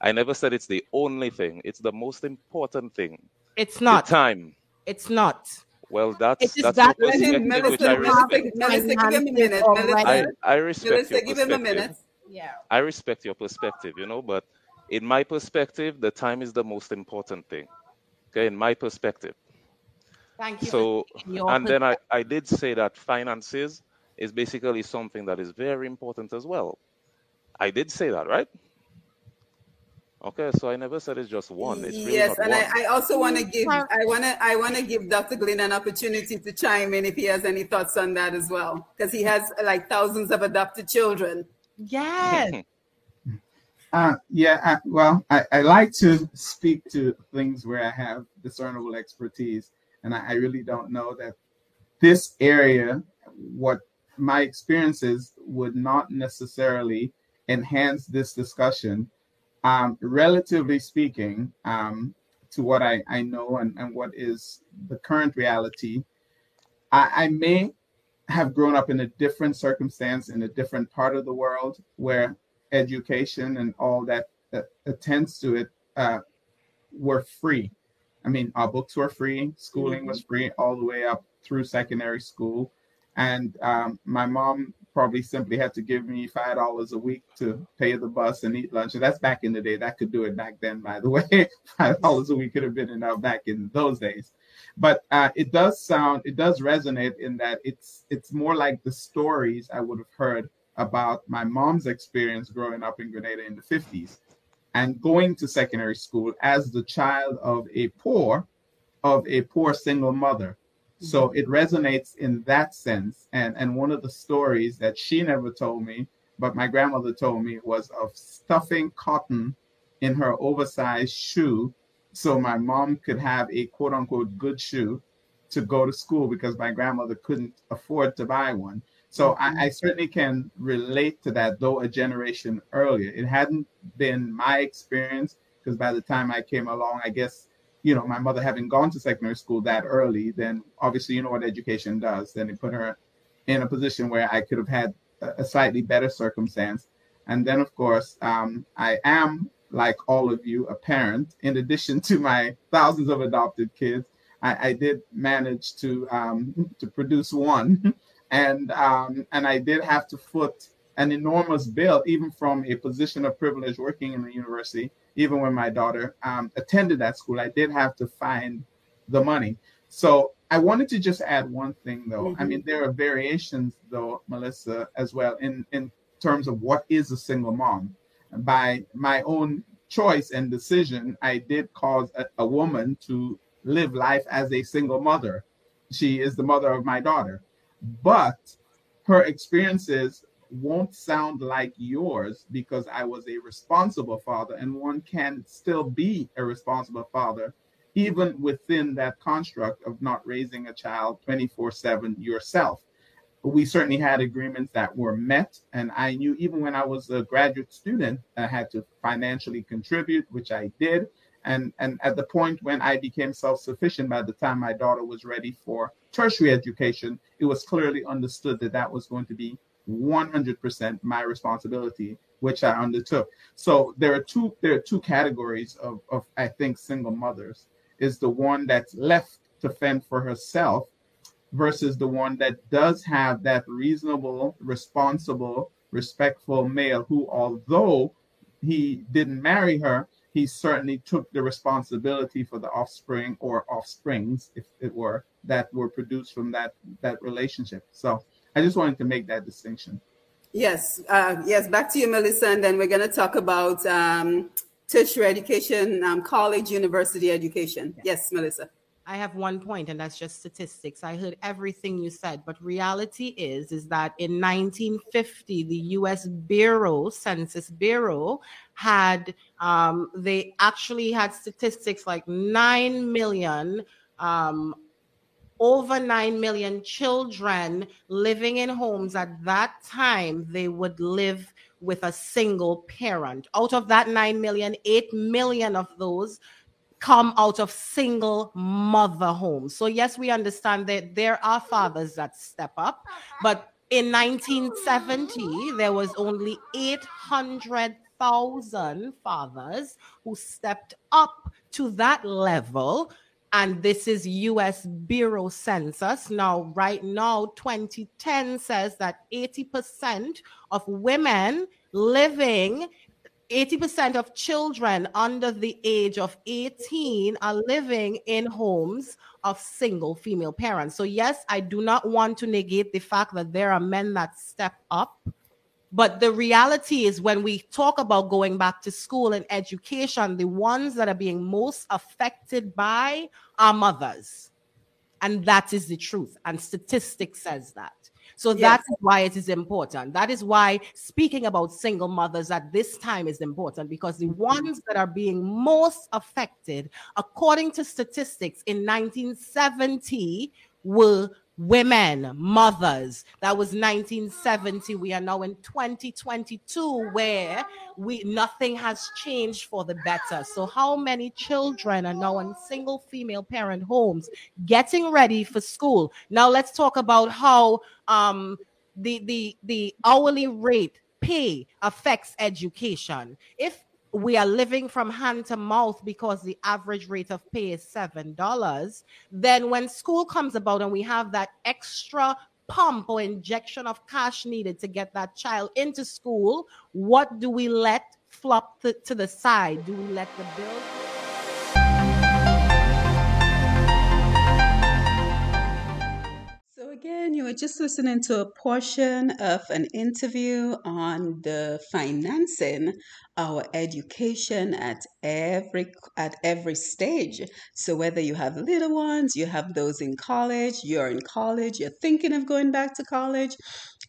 I 0.00 0.10
never 0.10 0.34
said 0.34 0.52
it's 0.52 0.66
the 0.66 0.84
only 0.92 1.30
thing. 1.30 1.62
It's 1.64 1.78
the 1.78 1.92
most 1.92 2.24
important 2.24 2.94
thing. 2.94 3.18
It's 3.56 3.80
not. 3.80 4.06
The 4.06 4.10
time. 4.10 4.56
It's 4.86 5.08
not. 5.08 5.48
Well, 5.90 6.14
that's 6.18 6.56
it 6.56 6.62
that's 6.62 6.76
that 6.76 6.96
your 6.98 7.10
perspective, 7.10 7.42
Melissa, 7.42 7.70
which 7.70 7.82
I 7.82 7.94
respect. 7.94 8.56
Melissa, 8.56 8.96
give 8.96 9.12
him 9.12 9.28
a 9.28 9.32
minute. 9.32 9.64
I, 9.66 10.24
I 10.42 10.54
respect 10.56 10.90
Melissa, 10.90 11.14
your 11.14 11.22
give 11.22 11.38
him 11.38 11.52
a 11.52 11.58
minute. 11.58 11.76
perspective. 11.76 12.04
Yeah. 12.28 12.50
I 12.70 12.78
respect 12.78 13.24
your 13.24 13.34
perspective, 13.34 13.94
you 13.96 14.06
know, 14.06 14.22
but 14.22 14.44
in 14.88 15.04
my 15.04 15.22
perspective, 15.24 16.00
the 16.00 16.10
time 16.10 16.42
is 16.42 16.52
the 16.52 16.64
most 16.64 16.92
important 16.92 17.48
thing. 17.48 17.66
Okay, 18.30 18.46
in 18.46 18.56
my 18.56 18.74
perspective. 18.74 19.34
Thank 20.38 20.62
you. 20.62 20.68
So, 20.68 21.06
your 21.26 21.50
and 21.50 21.66
then 21.66 21.82
I, 21.82 21.96
I 22.10 22.22
did 22.22 22.48
say 22.48 22.74
that 22.74 22.96
finances 22.96 23.82
is 24.16 24.32
basically 24.32 24.82
something 24.82 25.24
that 25.26 25.38
is 25.38 25.52
very 25.52 25.86
important 25.86 26.32
as 26.32 26.46
well. 26.46 26.78
I 27.60 27.70
did 27.70 27.90
say 27.90 28.10
that, 28.10 28.26
right? 28.26 28.48
Okay, 30.24 30.50
so 30.56 30.70
I 30.70 30.76
never 30.76 30.98
said 31.00 31.18
it's 31.18 31.28
just 31.28 31.50
one. 31.50 31.84
It's 31.84 31.98
really 31.98 32.14
yes, 32.14 32.38
and 32.38 32.50
one. 32.50 32.64
I, 32.74 32.82
I 32.82 32.84
also 32.86 33.18
want 33.18 33.36
to 33.36 33.44
give 33.44 33.68
I 33.68 33.84
want 34.04 34.22
to 34.24 34.42
I 34.42 34.56
want 34.56 34.74
to 34.74 34.82
give 34.82 35.10
Dr. 35.10 35.36
Glenn 35.36 35.60
an 35.60 35.70
opportunity 35.70 36.38
to 36.38 36.52
chime 36.52 36.94
in 36.94 37.04
if 37.04 37.14
he 37.14 37.24
has 37.24 37.44
any 37.44 37.64
thoughts 37.64 37.98
on 37.98 38.14
that 38.14 38.34
as 38.34 38.48
well, 38.48 38.88
because 38.96 39.12
he 39.12 39.22
has 39.22 39.52
like 39.62 39.86
thousands 39.88 40.30
of 40.30 40.40
adopted 40.40 40.88
children. 40.88 41.44
Yes. 41.78 42.62
Uh, 43.94 44.16
yeah, 44.28 44.60
I, 44.64 44.76
well, 44.84 45.24
I, 45.30 45.44
I 45.52 45.60
like 45.60 45.92
to 45.98 46.28
speak 46.34 46.82
to 46.90 47.14
things 47.32 47.64
where 47.64 47.84
I 47.84 47.90
have 47.90 48.26
discernible 48.42 48.96
expertise, 48.96 49.70
and 50.02 50.12
I, 50.12 50.30
I 50.30 50.32
really 50.32 50.64
don't 50.64 50.90
know 50.90 51.14
that 51.20 51.34
this 52.00 52.34
area, 52.40 53.04
what 53.36 53.78
my 54.16 54.40
experiences 54.40 55.32
would 55.46 55.76
not 55.76 56.10
necessarily 56.10 57.12
enhance 57.48 58.06
this 58.06 58.32
discussion. 58.32 59.08
Um, 59.64 59.98
relatively 60.00 60.78
speaking, 60.78 61.52
um, 61.64 62.14
to 62.54 62.62
what 62.62 62.82
I, 62.82 63.02
I 63.08 63.22
know 63.22 63.58
and, 63.58 63.76
and 63.78 63.94
what 63.94 64.10
is 64.14 64.60
the 64.88 64.96
current 64.96 65.36
reality, 65.36 66.04
I, 66.92 67.10
I 67.24 67.28
may 67.28 67.72
have 68.28 68.54
grown 68.54 68.76
up 68.76 68.90
in 68.90 69.00
a 69.00 69.06
different 69.06 69.56
circumstance 69.56 70.28
in 70.28 70.42
a 70.42 70.48
different 70.48 70.90
part 70.90 71.16
of 71.16 71.24
the 71.24 71.32
world 71.32 71.82
where 71.96 72.36
education 72.72 73.58
and 73.58 73.74
all 73.78 74.04
that 74.04 74.26
that 74.50 74.66
attends 74.86 75.38
to 75.40 75.56
it 75.56 75.68
uh, 75.96 76.20
were 76.92 77.22
free. 77.40 77.70
I 78.24 78.28
mean, 78.28 78.52
our 78.54 78.68
books 78.68 78.96
were 78.96 79.08
free, 79.08 79.52
schooling 79.56 80.00
mm-hmm. 80.00 80.08
was 80.08 80.22
free 80.22 80.50
all 80.56 80.76
the 80.76 80.84
way 80.84 81.04
up 81.04 81.24
through 81.42 81.64
secondary 81.64 82.20
school, 82.20 82.70
and 83.16 83.56
um, 83.62 83.98
my 84.04 84.26
mom 84.26 84.72
probably 84.94 85.20
simply 85.20 85.58
had 85.58 85.74
to 85.74 85.82
give 85.82 86.06
me 86.06 86.26
five 86.26 86.56
dollars 86.56 86.92
a 86.92 86.98
week 86.98 87.22
to 87.36 87.66
pay 87.78 87.96
the 87.96 88.06
bus 88.06 88.44
and 88.44 88.56
eat 88.56 88.72
lunch. 88.72 88.94
And 88.94 89.02
that's 89.02 89.18
back 89.18 89.40
in 89.42 89.52
the 89.52 89.60
day. 89.60 89.76
That 89.76 89.98
could 89.98 90.12
do 90.12 90.24
it 90.24 90.36
back 90.36 90.54
then, 90.60 90.80
by 90.80 91.00
the 91.00 91.10
way. 91.16 91.48
five 91.76 92.00
dollars 92.00 92.30
a 92.30 92.36
week 92.36 92.54
could 92.54 92.62
have 92.62 92.74
been 92.74 92.90
enough 92.90 93.20
back 93.20 93.42
in 93.46 93.70
those 93.74 93.98
days. 93.98 94.32
But 94.76 95.02
uh, 95.10 95.30
it 95.34 95.52
does 95.52 95.82
sound, 95.82 96.22
it 96.24 96.36
does 96.36 96.60
resonate 96.60 97.18
in 97.18 97.36
that 97.38 97.58
it's 97.64 98.04
it's 98.08 98.32
more 98.32 98.54
like 98.54 98.82
the 98.82 98.92
stories 98.92 99.68
I 99.72 99.80
would 99.80 99.98
have 99.98 100.12
heard 100.16 100.48
about 100.76 101.22
my 101.28 101.44
mom's 101.44 101.86
experience 101.86 102.48
growing 102.48 102.82
up 102.82 103.00
in 103.00 103.10
Grenada 103.10 103.44
in 103.44 103.56
the 103.56 103.62
50s 103.62 104.18
and 104.74 105.00
going 105.00 105.36
to 105.36 105.46
secondary 105.46 105.94
school 105.94 106.32
as 106.42 106.70
the 106.70 106.82
child 106.82 107.38
of 107.42 107.68
a 107.74 107.88
poor 107.88 108.46
of 109.04 109.26
a 109.28 109.42
poor 109.42 109.72
single 109.74 110.12
mother 110.12 110.56
so 111.04 111.28
mm-hmm. 111.28 111.36
it 111.38 111.48
resonates 111.48 112.16
in 112.16 112.42
that 112.42 112.74
sense. 112.74 113.28
And 113.32 113.54
and 113.56 113.76
one 113.76 113.90
of 113.90 114.02
the 114.02 114.10
stories 114.10 114.78
that 114.78 114.98
she 114.98 115.22
never 115.22 115.50
told 115.50 115.84
me 115.84 116.06
but 116.38 116.56
my 116.56 116.66
grandmother 116.66 117.12
told 117.12 117.44
me 117.44 117.58
was 117.62 117.90
of 117.90 118.10
stuffing 118.14 118.90
cotton 118.96 119.54
in 120.00 120.14
her 120.14 120.40
oversized 120.40 121.14
shoe 121.14 121.72
so 122.12 122.40
my 122.40 122.58
mom 122.58 122.96
could 122.96 123.18
have 123.18 123.48
a 123.50 123.66
quote 123.66 123.92
unquote 123.92 124.36
good 124.38 124.60
shoe 124.60 125.02
to 125.50 125.60
go 125.60 125.86
to 125.86 125.92
school 125.92 126.26
because 126.28 126.58
my 126.58 126.70
grandmother 126.70 127.14
couldn't 127.14 127.52
afford 127.70 128.16
to 128.16 128.24
buy 128.24 128.52
one. 128.52 128.82
So 129.10 129.36
I, 129.38 129.50
mm-hmm. 129.50 129.58
I, 129.60 129.68
certainly 129.68 130.08
can 130.08 130.50
relate 130.58 131.22
to 131.22 131.30
that, 131.32 131.60
though 131.60 131.80
a 131.80 131.88
generation 131.88 132.60
earlier. 132.72 133.12
It 133.14 133.26
hadn't 133.26 133.68
been 133.96 134.32
my 134.34 134.58
experience 134.58 135.36
because 135.58 135.76
by 135.76 135.92
the 135.92 136.00
time 136.00 136.32
I 136.32 136.42
came 136.42 136.66
along, 136.66 137.00
I 137.04 137.10
guess, 137.10 137.46
you 137.84 137.94
know, 137.94 138.06
my 138.06 138.18
mother 138.18 138.42
having 138.42 138.66
gone 138.66 138.90
to 138.90 138.98
secondary 138.98 139.36
school 139.36 139.60
that 139.60 139.84
early, 139.86 140.30
then 140.30 140.64
obviously 140.78 141.14
you 141.14 141.22
know 141.22 141.30
what 141.30 141.44
education 141.44 142.00
does. 142.00 142.32
Then 142.32 142.48
it 142.48 142.58
put 142.58 142.72
her 142.72 142.98
in 143.46 143.62
a 143.62 143.66
position 143.66 144.08
where 144.08 144.28
I 144.32 144.40
could 144.40 144.56
have 144.56 144.68
had 144.68 144.94
a 145.20 145.44
slightly 145.44 145.82
better 145.82 146.08
circumstance. 146.08 146.88
And 147.26 147.46
then, 147.46 147.60
of 147.60 147.74
course, 147.74 148.16
um, 148.22 148.64
I 148.76 148.98
am, 149.04 149.50
like 149.70 149.96
all 150.08 150.32
of 150.32 150.46
you, 150.46 150.66
a 150.66 150.74
parent. 150.74 151.36
In 151.42 151.58
addition 151.58 152.00
to 152.02 152.18
my 152.18 152.56
thousands 152.70 153.10
of 153.10 153.20
adopted 153.20 153.74
kids, 153.74 154.06
I, 154.42 154.68
I 154.68 154.72
did 154.72 155.02
manage 155.12 155.76
to 155.76 156.08
um, 156.10 156.70
to 156.78 156.86
produce 156.86 157.34
one. 157.34 157.94
and 158.30 158.72
um, 158.72 159.26
and 159.32 159.46
I 159.46 159.58
did 159.58 159.84
have 159.84 160.06
to 160.08 160.16
foot 160.16 160.68
an 160.96 161.12
enormous 161.12 161.66
bill, 161.66 162.02
even 162.06 162.30
from 162.30 162.64
a 162.64 162.76
position 162.76 163.26
of 163.26 163.38
privilege 163.38 163.78
working 163.78 164.14
in 164.14 164.22
the 164.22 164.32
university. 164.32 164.90
Even 165.16 165.40
when 165.40 165.54
my 165.54 165.70
daughter 165.70 166.16
um, 166.22 166.50
attended 166.56 166.98
that 166.98 167.16
school, 167.16 167.40
I 167.40 167.48
did 167.48 167.70
have 167.70 167.94
to 167.96 168.06
find 168.06 168.64
the 169.08 169.22
money. 169.22 169.56
So 169.88 170.32
I 170.50 170.58
wanted 170.58 170.88
to 170.90 170.98
just 170.98 171.20
add 171.20 171.50
one 171.50 171.74
thing, 171.84 172.08
though. 172.08 172.26
Mm-hmm. 172.26 172.42
I 172.42 172.44
mean, 172.44 172.62
there 172.66 172.84
are 172.84 172.92
variations, 172.92 173.74
though, 173.90 174.22
Melissa, 174.28 174.88
as 174.96 175.14
well, 175.14 175.36
in 175.36 175.64
in 175.72 175.90
terms 176.20 176.48
of 176.48 176.62
what 176.62 176.84
is 176.88 177.10
a 177.10 177.16
single 177.16 177.52
mom. 177.52 177.94
By 178.38 178.84
my 178.94 179.22
own 179.22 179.62
choice 179.88 180.30
and 180.30 180.50
decision, 180.50 181.16
I 181.22 181.38
did 181.38 181.72
cause 181.74 182.10
a, 182.16 182.26
a 182.38 182.46
woman 182.46 182.96
to 183.06 183.38
live 183.62 183.94
life 183.94 184.24
as 184.30 184.52
a 184.52 184.62
single 184.62 185.00
mother. 185.00 185.44
She 185.92 186.20
is 186.20 186.34
the 186.34 186.42
mother 186.42 186.72
of 186.72 186.84
my 186.84 187.00
daughter 187.00 187.42
but 188.02 188.56
her 189.06 189.22
experiences 189.22 190.24
won't 190.54 190.94
sound 190.94 191.40
like 191.40 191.72
yours 191.76 192.46
because 192.50 192.86
I 192.92 193.04
was 193.04 193.26
a 193.28 193.38
responsible 193.38 194.18
father, 194.18 194.54
and 194.54 194.74
one 194.74 195.00
can 195.00 195.44
still 195.46 195.84
be 195.84 196.28
a 196.36 196.44
responsible 196.44 197.08
father 197.12 197.54
even 197.94 198.40
within 198.40 198.94
that 198.94 199.18
construct 199.20 199.84
of 199.86 200.00
not 200.02 200.26
raising 200.26 200.66
a 200.66 200.72
child 200.72 201.20
24 201.24 201.70
7 201.70 202.16
yourself. 202.18 202.80
We 203.42 203.64
certainly 203.64 203.98
had 203.98 204.20
agreements 204.20 204.70
that 204.72 204.96
were 204.96 205.16
met, 205.16 205.60
and 205.72 205.92
I 205.94 206.14
knew 206.14 206.34
even 206.36 206.60
when 206.60 206.74
I 206.74 206.84
was 206.84 207.10
a 207.10 207.22
graduate 207.22 207.72
student, 207.72 208.20
I 208.36 208.46
had 208.46 208.70
to 208.70 208.84
financially 209.02 209.62
contribute, 209.62 210.26
which 210.30 210.50
I 210.50 210.70
did. 210.80 211.08
And, 211.44 211.74
and 211.78 212.00
at 212.02 212.16
the 212.16 212.22
point 212.22 212.62
when 212.62 212.80
I 212.80 212.96
became 212.96 213.34
self 213.34 213.60
sufficient, 213.60 214.08
by 214.08 214.22
the 214.22 214.32
time 214.32 214.60
my 214.60 214.72
daughter 214.72 215.04
was 215.04 215.24
ready 215.24 215.56
for 215.64 215.92
tertiary 216.10 216.52
education, 216.52 217.20
it 217.38 217.44
was 217.44 217.64
clearly 217.64 218.02
understood 218.06 218.60
that 218.60 218.72
that 218.72 218.90
was 218.90 219.06
going 219.06 219.26
to 219.26 219.34
be 219.34 219.58
100% 219.88 220.98
my 221.02 221.22
responsibility, 221.22 222.16
which 222.40 222.64
I 222.64 222.72
undertook. 222.72 223.28
So 223.54 223.94
there 223.98 224.14
are 224.14 224.22
two 224.22 224.56
there 224.60 224.74
are 224.74 224.80
two 224.80 225.00
categories 225.00 225.76
of, 225.76 226.00
of 226.10 226.24
I 226.36 226.48
think 226.48 226.78
single 226.78 227.14
mothers 227.14 227.66
is 227.98 228.18
the 228.18 228.28
one 228.28 228.66
that's 228.66 228.94
left 228.94 229.38
to 229.60 229.70
fend 229.70 230.04
for 230.04 230.20
herself 230.20 230.88
versus 231.52 231.96
the 231.96 232.08
one 232.08 232.36
that 232.38 232.68
does 232.70 233.04
have 233.04 233.42
that 233.44 233.64
reasonable, 233.68 234.56
responsible, 234.58 235.70
respectful 235.92 236.68
male 236.68 237.04
who, 237.04 237.28
although 237.30 238.12
he 238.60 239.04
didn't 239.12 239.40
marry 239.40 239.78
her, 239.78 240.08
he 240.32 240.46
certainly 240.46 240.98
took 240.98 241.30
the 241.32 241.42
responsibility 241.42 242.42
for 242.42 242.58
the 242.58 242.70
offspring 242.70 243.36
or 243.38 243.64
offsprings, 243.70 244.50
if 244.56 244.66
it 244.80 244.92
were, 244.92 245.24
that 245.44 245.72
were 245.72 245.88
produced 245.88 246.34
from 246.34 246.50
that 246.50 246.74
that 247.02 247.22
relationship. 247.22 247.86
So 247.92 248.24
I 248.54 248.62
just 248.62 248.76
wanted 248.76 248.98
to 248.98 249.04
make 249.04 249.26
that 249.26 249.44
distinction. 249.44 250.00
Yes, 250.52 251.00
uh, 251.08 251.36
yes. 251.44 251.66
Back 251.66 251.92
to 251.94 251.98
you, 251.98 252.08
Melissa, 252.08 252.48
and 252.48 252.62
then 252.62 252.78
we're 252.78 252.86
going 252.86 253.00
to 253.00 253.08
talk 253.08 253.34
about 253.34 253.84
um, 253.86 254.50
tertiary 254.88 255.26
education, 255.26 256.04
um, 256.04 256.22
college, 256.22 256.70
university 256.70 257.32
education. 257.32 257.94
Yes, 258.04 258.30
Melissa. 258.30 258.70
I 259.06 259.16
have 259.16 259.34
one 259.34 259.60
point, 259.60 259.90
and 259.90 260.00
that's 260.00 260.16
just 260.16 260.38
statistics. 260.38 261.04
I 261.04 261.16
heard 261.16 261.36
everything 261.42 261.98
you 261.98 262.08
said, 262.08 262.42
but 262.46 262.62
reality 262.62 263.34
is 263.36 263.70
is 263.70 263.86
that 263.88 264.14
in 264.18 264.40
1950, 264.40 265.64
the 265.64 265.76
U.S. 265.98 266.26
Bureau, 266.26 267.10
Census 267.10 267.68
Bureau, 267.68 268.40
had 268.72 269.34
um, 269.60 270.10
they 270.14 270.54
actually 270.58 271.12
had 271.12 271.34
statistics 271.34 272.06
like 272.06 272.26
nine 272.28 273.12
million 273.12 273.82
um, 274.18 274.74
over 275.60 276.00
9 276.00 276.40
million 276.40 276.82
children 276.82 277.86
living 278.08 278.56
in 278.58 278.68
homes 278.68 279.14
at 279.14 279.42
that 279.44 279.74
time, 279.84 280.44
they 280.48 280.68
would 280.68 280.98
live 281.00 281.52
with 281.80 282.02
a 282.02 282.12
single 282.12 282.84
parent. 282.88 283.46
Out 283.54 283.72
of 283.72 283.88
that 283.88 284.08
9 284.08 284.40
million, 284.40 284.76
8 284.84 285.12
million 285.12 285.76
of 285.76 285.86
those 285.98 286.40
come 286.98 287.34
out 287.36 287.60
of 287.60 287.70
single 287.70 288.50
mother 288.54 289.26
homes. 289.26 289.76
So, 289.76 289.86
yes, 289.86 290.16
we 290.16 290.30
understand 290.30 290.86
that 290.86 291.14
there 291.14 291.44
are 291.44 291.60
fathers 291.60 292.14
that 292.14 292.34
step 292.36 292.72
up, 292.78 293.04
but 293.42 293.74
in 293.90 294.10
1970, 294.10 295.72
there 295.76 295.92
was 295.92 296.08
only 296.16 296.56
800,000 296.74 299.12
fathers 299.22 299.98
who 300.24 300.34
stepped 300.34 300.94
up 301.12 301.52
to 301.72 301.90
that 301.90 302.24
level 302.24 303.12
and 303.54 303.80
this 303.80 304.08
is 304.08 304.26
US 304.26 304.84
Bureau 304.84 305.48
Census. 305.48 306.28
Now, 306.28 306.72
right 306.74 307.02
now, 307.04 307.52
2010 307.54 308.58
says 308.58 308.96
that 308.96 309.20
80% 309.32 310.38
of 310.72 310.82
women 310.88 311.68
living 311.92 312.88
80% 313.50 314.16
of 314.16 314.34
children 314.34 315.06
under 315.14 315.52
the 315.52 315.78
age 315.84 316.18
of 316.18 316.36
18 316.46 317.36
are 317.42 317.54
living 317.68 318.18
in 318.26 318.44
homes 318.44 319.18
of 319.44 319.60
single 319.60 320.16
female 320.16 320.52
parents. 320.52 320.96
So, 320.96 321.04
yes, 321.04 321.44
I 321.48 321.60
do 321.60 321.80
not 321.80 322.08
want 322.08 322.36
to 322.38 322.48
negate 322.48 322.92
the 322.92 322.98
fact 322.98 323.34
that 323.34 323.52
there 323.52 323.70
are 323.70 323.78
men 323.78 324.14
that 324.14 324.36
step 324.36 324.74
up 324.90 325.20
but 325.94 326.18
the 326.18 326.32
reality 326.32 327.04
is, 327.04 327.20
when 327.20 327.44
we 327.44 327.60
talk 327.70 328.00
about 328.00 328.28
going 328.28 328.58
back 328.58 328.82
to 328.82 328.90
school 328.90 329.32
and 329.32 329.46
education, 329.48 330.36
the 330.36 330.44
ones 330.44 330.96
that 330.96 331.08
are 331.08 331.14
being 331.14 331.40
most 331.40 331.86
affected 331.88 332.74
by 332.74 333.28
are 333.60 333.72
mothers. 333.72 334.50
And 335.22 335.44
that 335.44 335.72
is 335.72 335.86
the 335.86 335.96
truth. 335.96 336.36
And 336.44 336.60
statistics 336.60 337.42
says 337.42 337.72
that. 337.74 337.92
So 338.34 338.50
yes. 338.50 338.60
that's 338.60 339.00
why 339.00 339.20
it 339.20 339.36
is 339.36 339.48
important. 339.48 340.12
That 340.14 340.30
is 340.30 340.42
why 340.42 340.80
speaking 340.94 341.46
about 341.46 341.72
single 341.72 342.08
mothers 342.08 342.50
at 342.50 342.72
this 342.72 342.98
time 342.98 343.28
is 343.28 343.40
important 343.40 343.88
because 343.88 344.18
the 344.18 344.26
mm-hmm. 344.26 344.42
ones 344.42 344.80
that 344.88 344.96
are 344.96 345.06
being 345.06 345.44
most 345.44 346.08
affected, 346.12 346.90
according 347.16 347.70
to 347.72 347.84
statistics 347.84 348.64
in 348.66 348.78
1970, 348.78 350.52
were 350.82 351.30
women, 351.56 352.32
mothers. 352.34 353.24
That 353.40 353.56
was 353.56 353.68
1970. 353.68 354.96
We 354.96 355.12
are 355.12 355.20
now 355.20 355.42
in 355.42 355.54
2022 355.56 357.10
where 357.12 357.64
we 357.96 358.22
nothing 358.24 358.76
has 358.76 359.08
changed 359.22 359.66
for 359.66 359.84
the 359.84 359.94
better. 360.04 360.44
So 360.44 360.66
how 360.66 360.96
many 360.96 361.30
children 361.30 362.06
are 362.06 362.14
now 362.14 362.40
in 362.40 362.54
single 362.54 362.98
female 362.98 363.42
parent 363.42 363.84
homes 363.84 364.28
getting 364.66 365.10
ready 365.10 365.44
for 365.44 365.60
school? 365.60 366.12
Now 366.30 366.48
let's 366.48 366.72
talk 366.72 366.96
about 366.96 367.30
how 367.30 367.80
um 368.08 368.56
the 368.96 369.20
the 369.24 369.56
the 369.62 369.94
hourly 370.04 370.46
rate 370.46 371.00
pay 371.20 371.66
affects 371.82 372.34
education. 372.38 373.36
If 373.58 373.83
we 374.14 374.36
are 374.36 374.46
living 374.46 374.88
from 374.88 375.10
hand 375.10 375.44
to 375.46 375.56
mouth 375.56 376.00
because 376.04 376.40
the 376.40 376.56
average 376.62 377.08
rate 377.08 377.32
of 377.32 377.40
pay 377.50 377.72
is 377.72 377.84
$7, 377.84 379.02
then 379.32 379.68
when 379.70 379.88
school 379.88 380.24
comes 380.24 380.54
about 380.54 380.82
and 380.82 380.92
we 380.92 381.02
have 381.02 381.32
that 381.32 381.48
extra 381.64 382.36
pump 382.68 383.10
or 383.10 383.20
injection 383.20 383.88
of 383.88 384.06
cash 384.06 384.46
needed 384.46 384.78
to 384.78 384.86
get 384.86 385.12
that 385.14 385.34
child 385.34 385.70
into 385.74 386.04
school, 386.04 386.68
what 386.92 387.40
do 387.40 387.50
we 387.50 387.68
let 387.68 388.16
flop 388.28 388.80
to, 388.82 388.92
to 389.04 389.16
the 389.16 389.26
side? 389.26 389.84
Do 389.84 389.92
we 389.92 390.04
let 390.12 390.28
the 390.36 390.44
bill? 390.56 391.03
Again, 397.04 397.34
you 397.34 397.44
were 397.44 397.52
just 397.52 397.78
listening 397.80 398.22
to 398.22 398.40
a 398.40 398.50
portion 398.62 399.30
of 399.32 399.60
an 399.68 399.84
interview 399.92 400.74
on 400.86 401.38
the 401.42 401.78
financing 401.92 402.94
our 403.36 403.62
education 403.74 404.72
at 404.72 405.04
every 405.22 405.92
at 406.16 406.34
every 406.42 406.74
stage. 406.74 407.42
So 407.74 407.94
whether 407.94 408.22
you 408.22 408.34
have 408.34 408.56
little 408.56 408.94
ones, 408.94 409.36
you 409.36 409.44
have 409.44 409.74
those 409.74 410.00
in 410.00 410.16
college, 410.16 410.76
you're 410.82 411.08
in 411.08 411.20
college, 411.20 411.78
you're 411.78 411.98
thinking 412.00 412.32
of 412.32 412.46
going 412.46 412.72
back 412.72 412.94
to 412.94 413.04
college, 413.04 413.54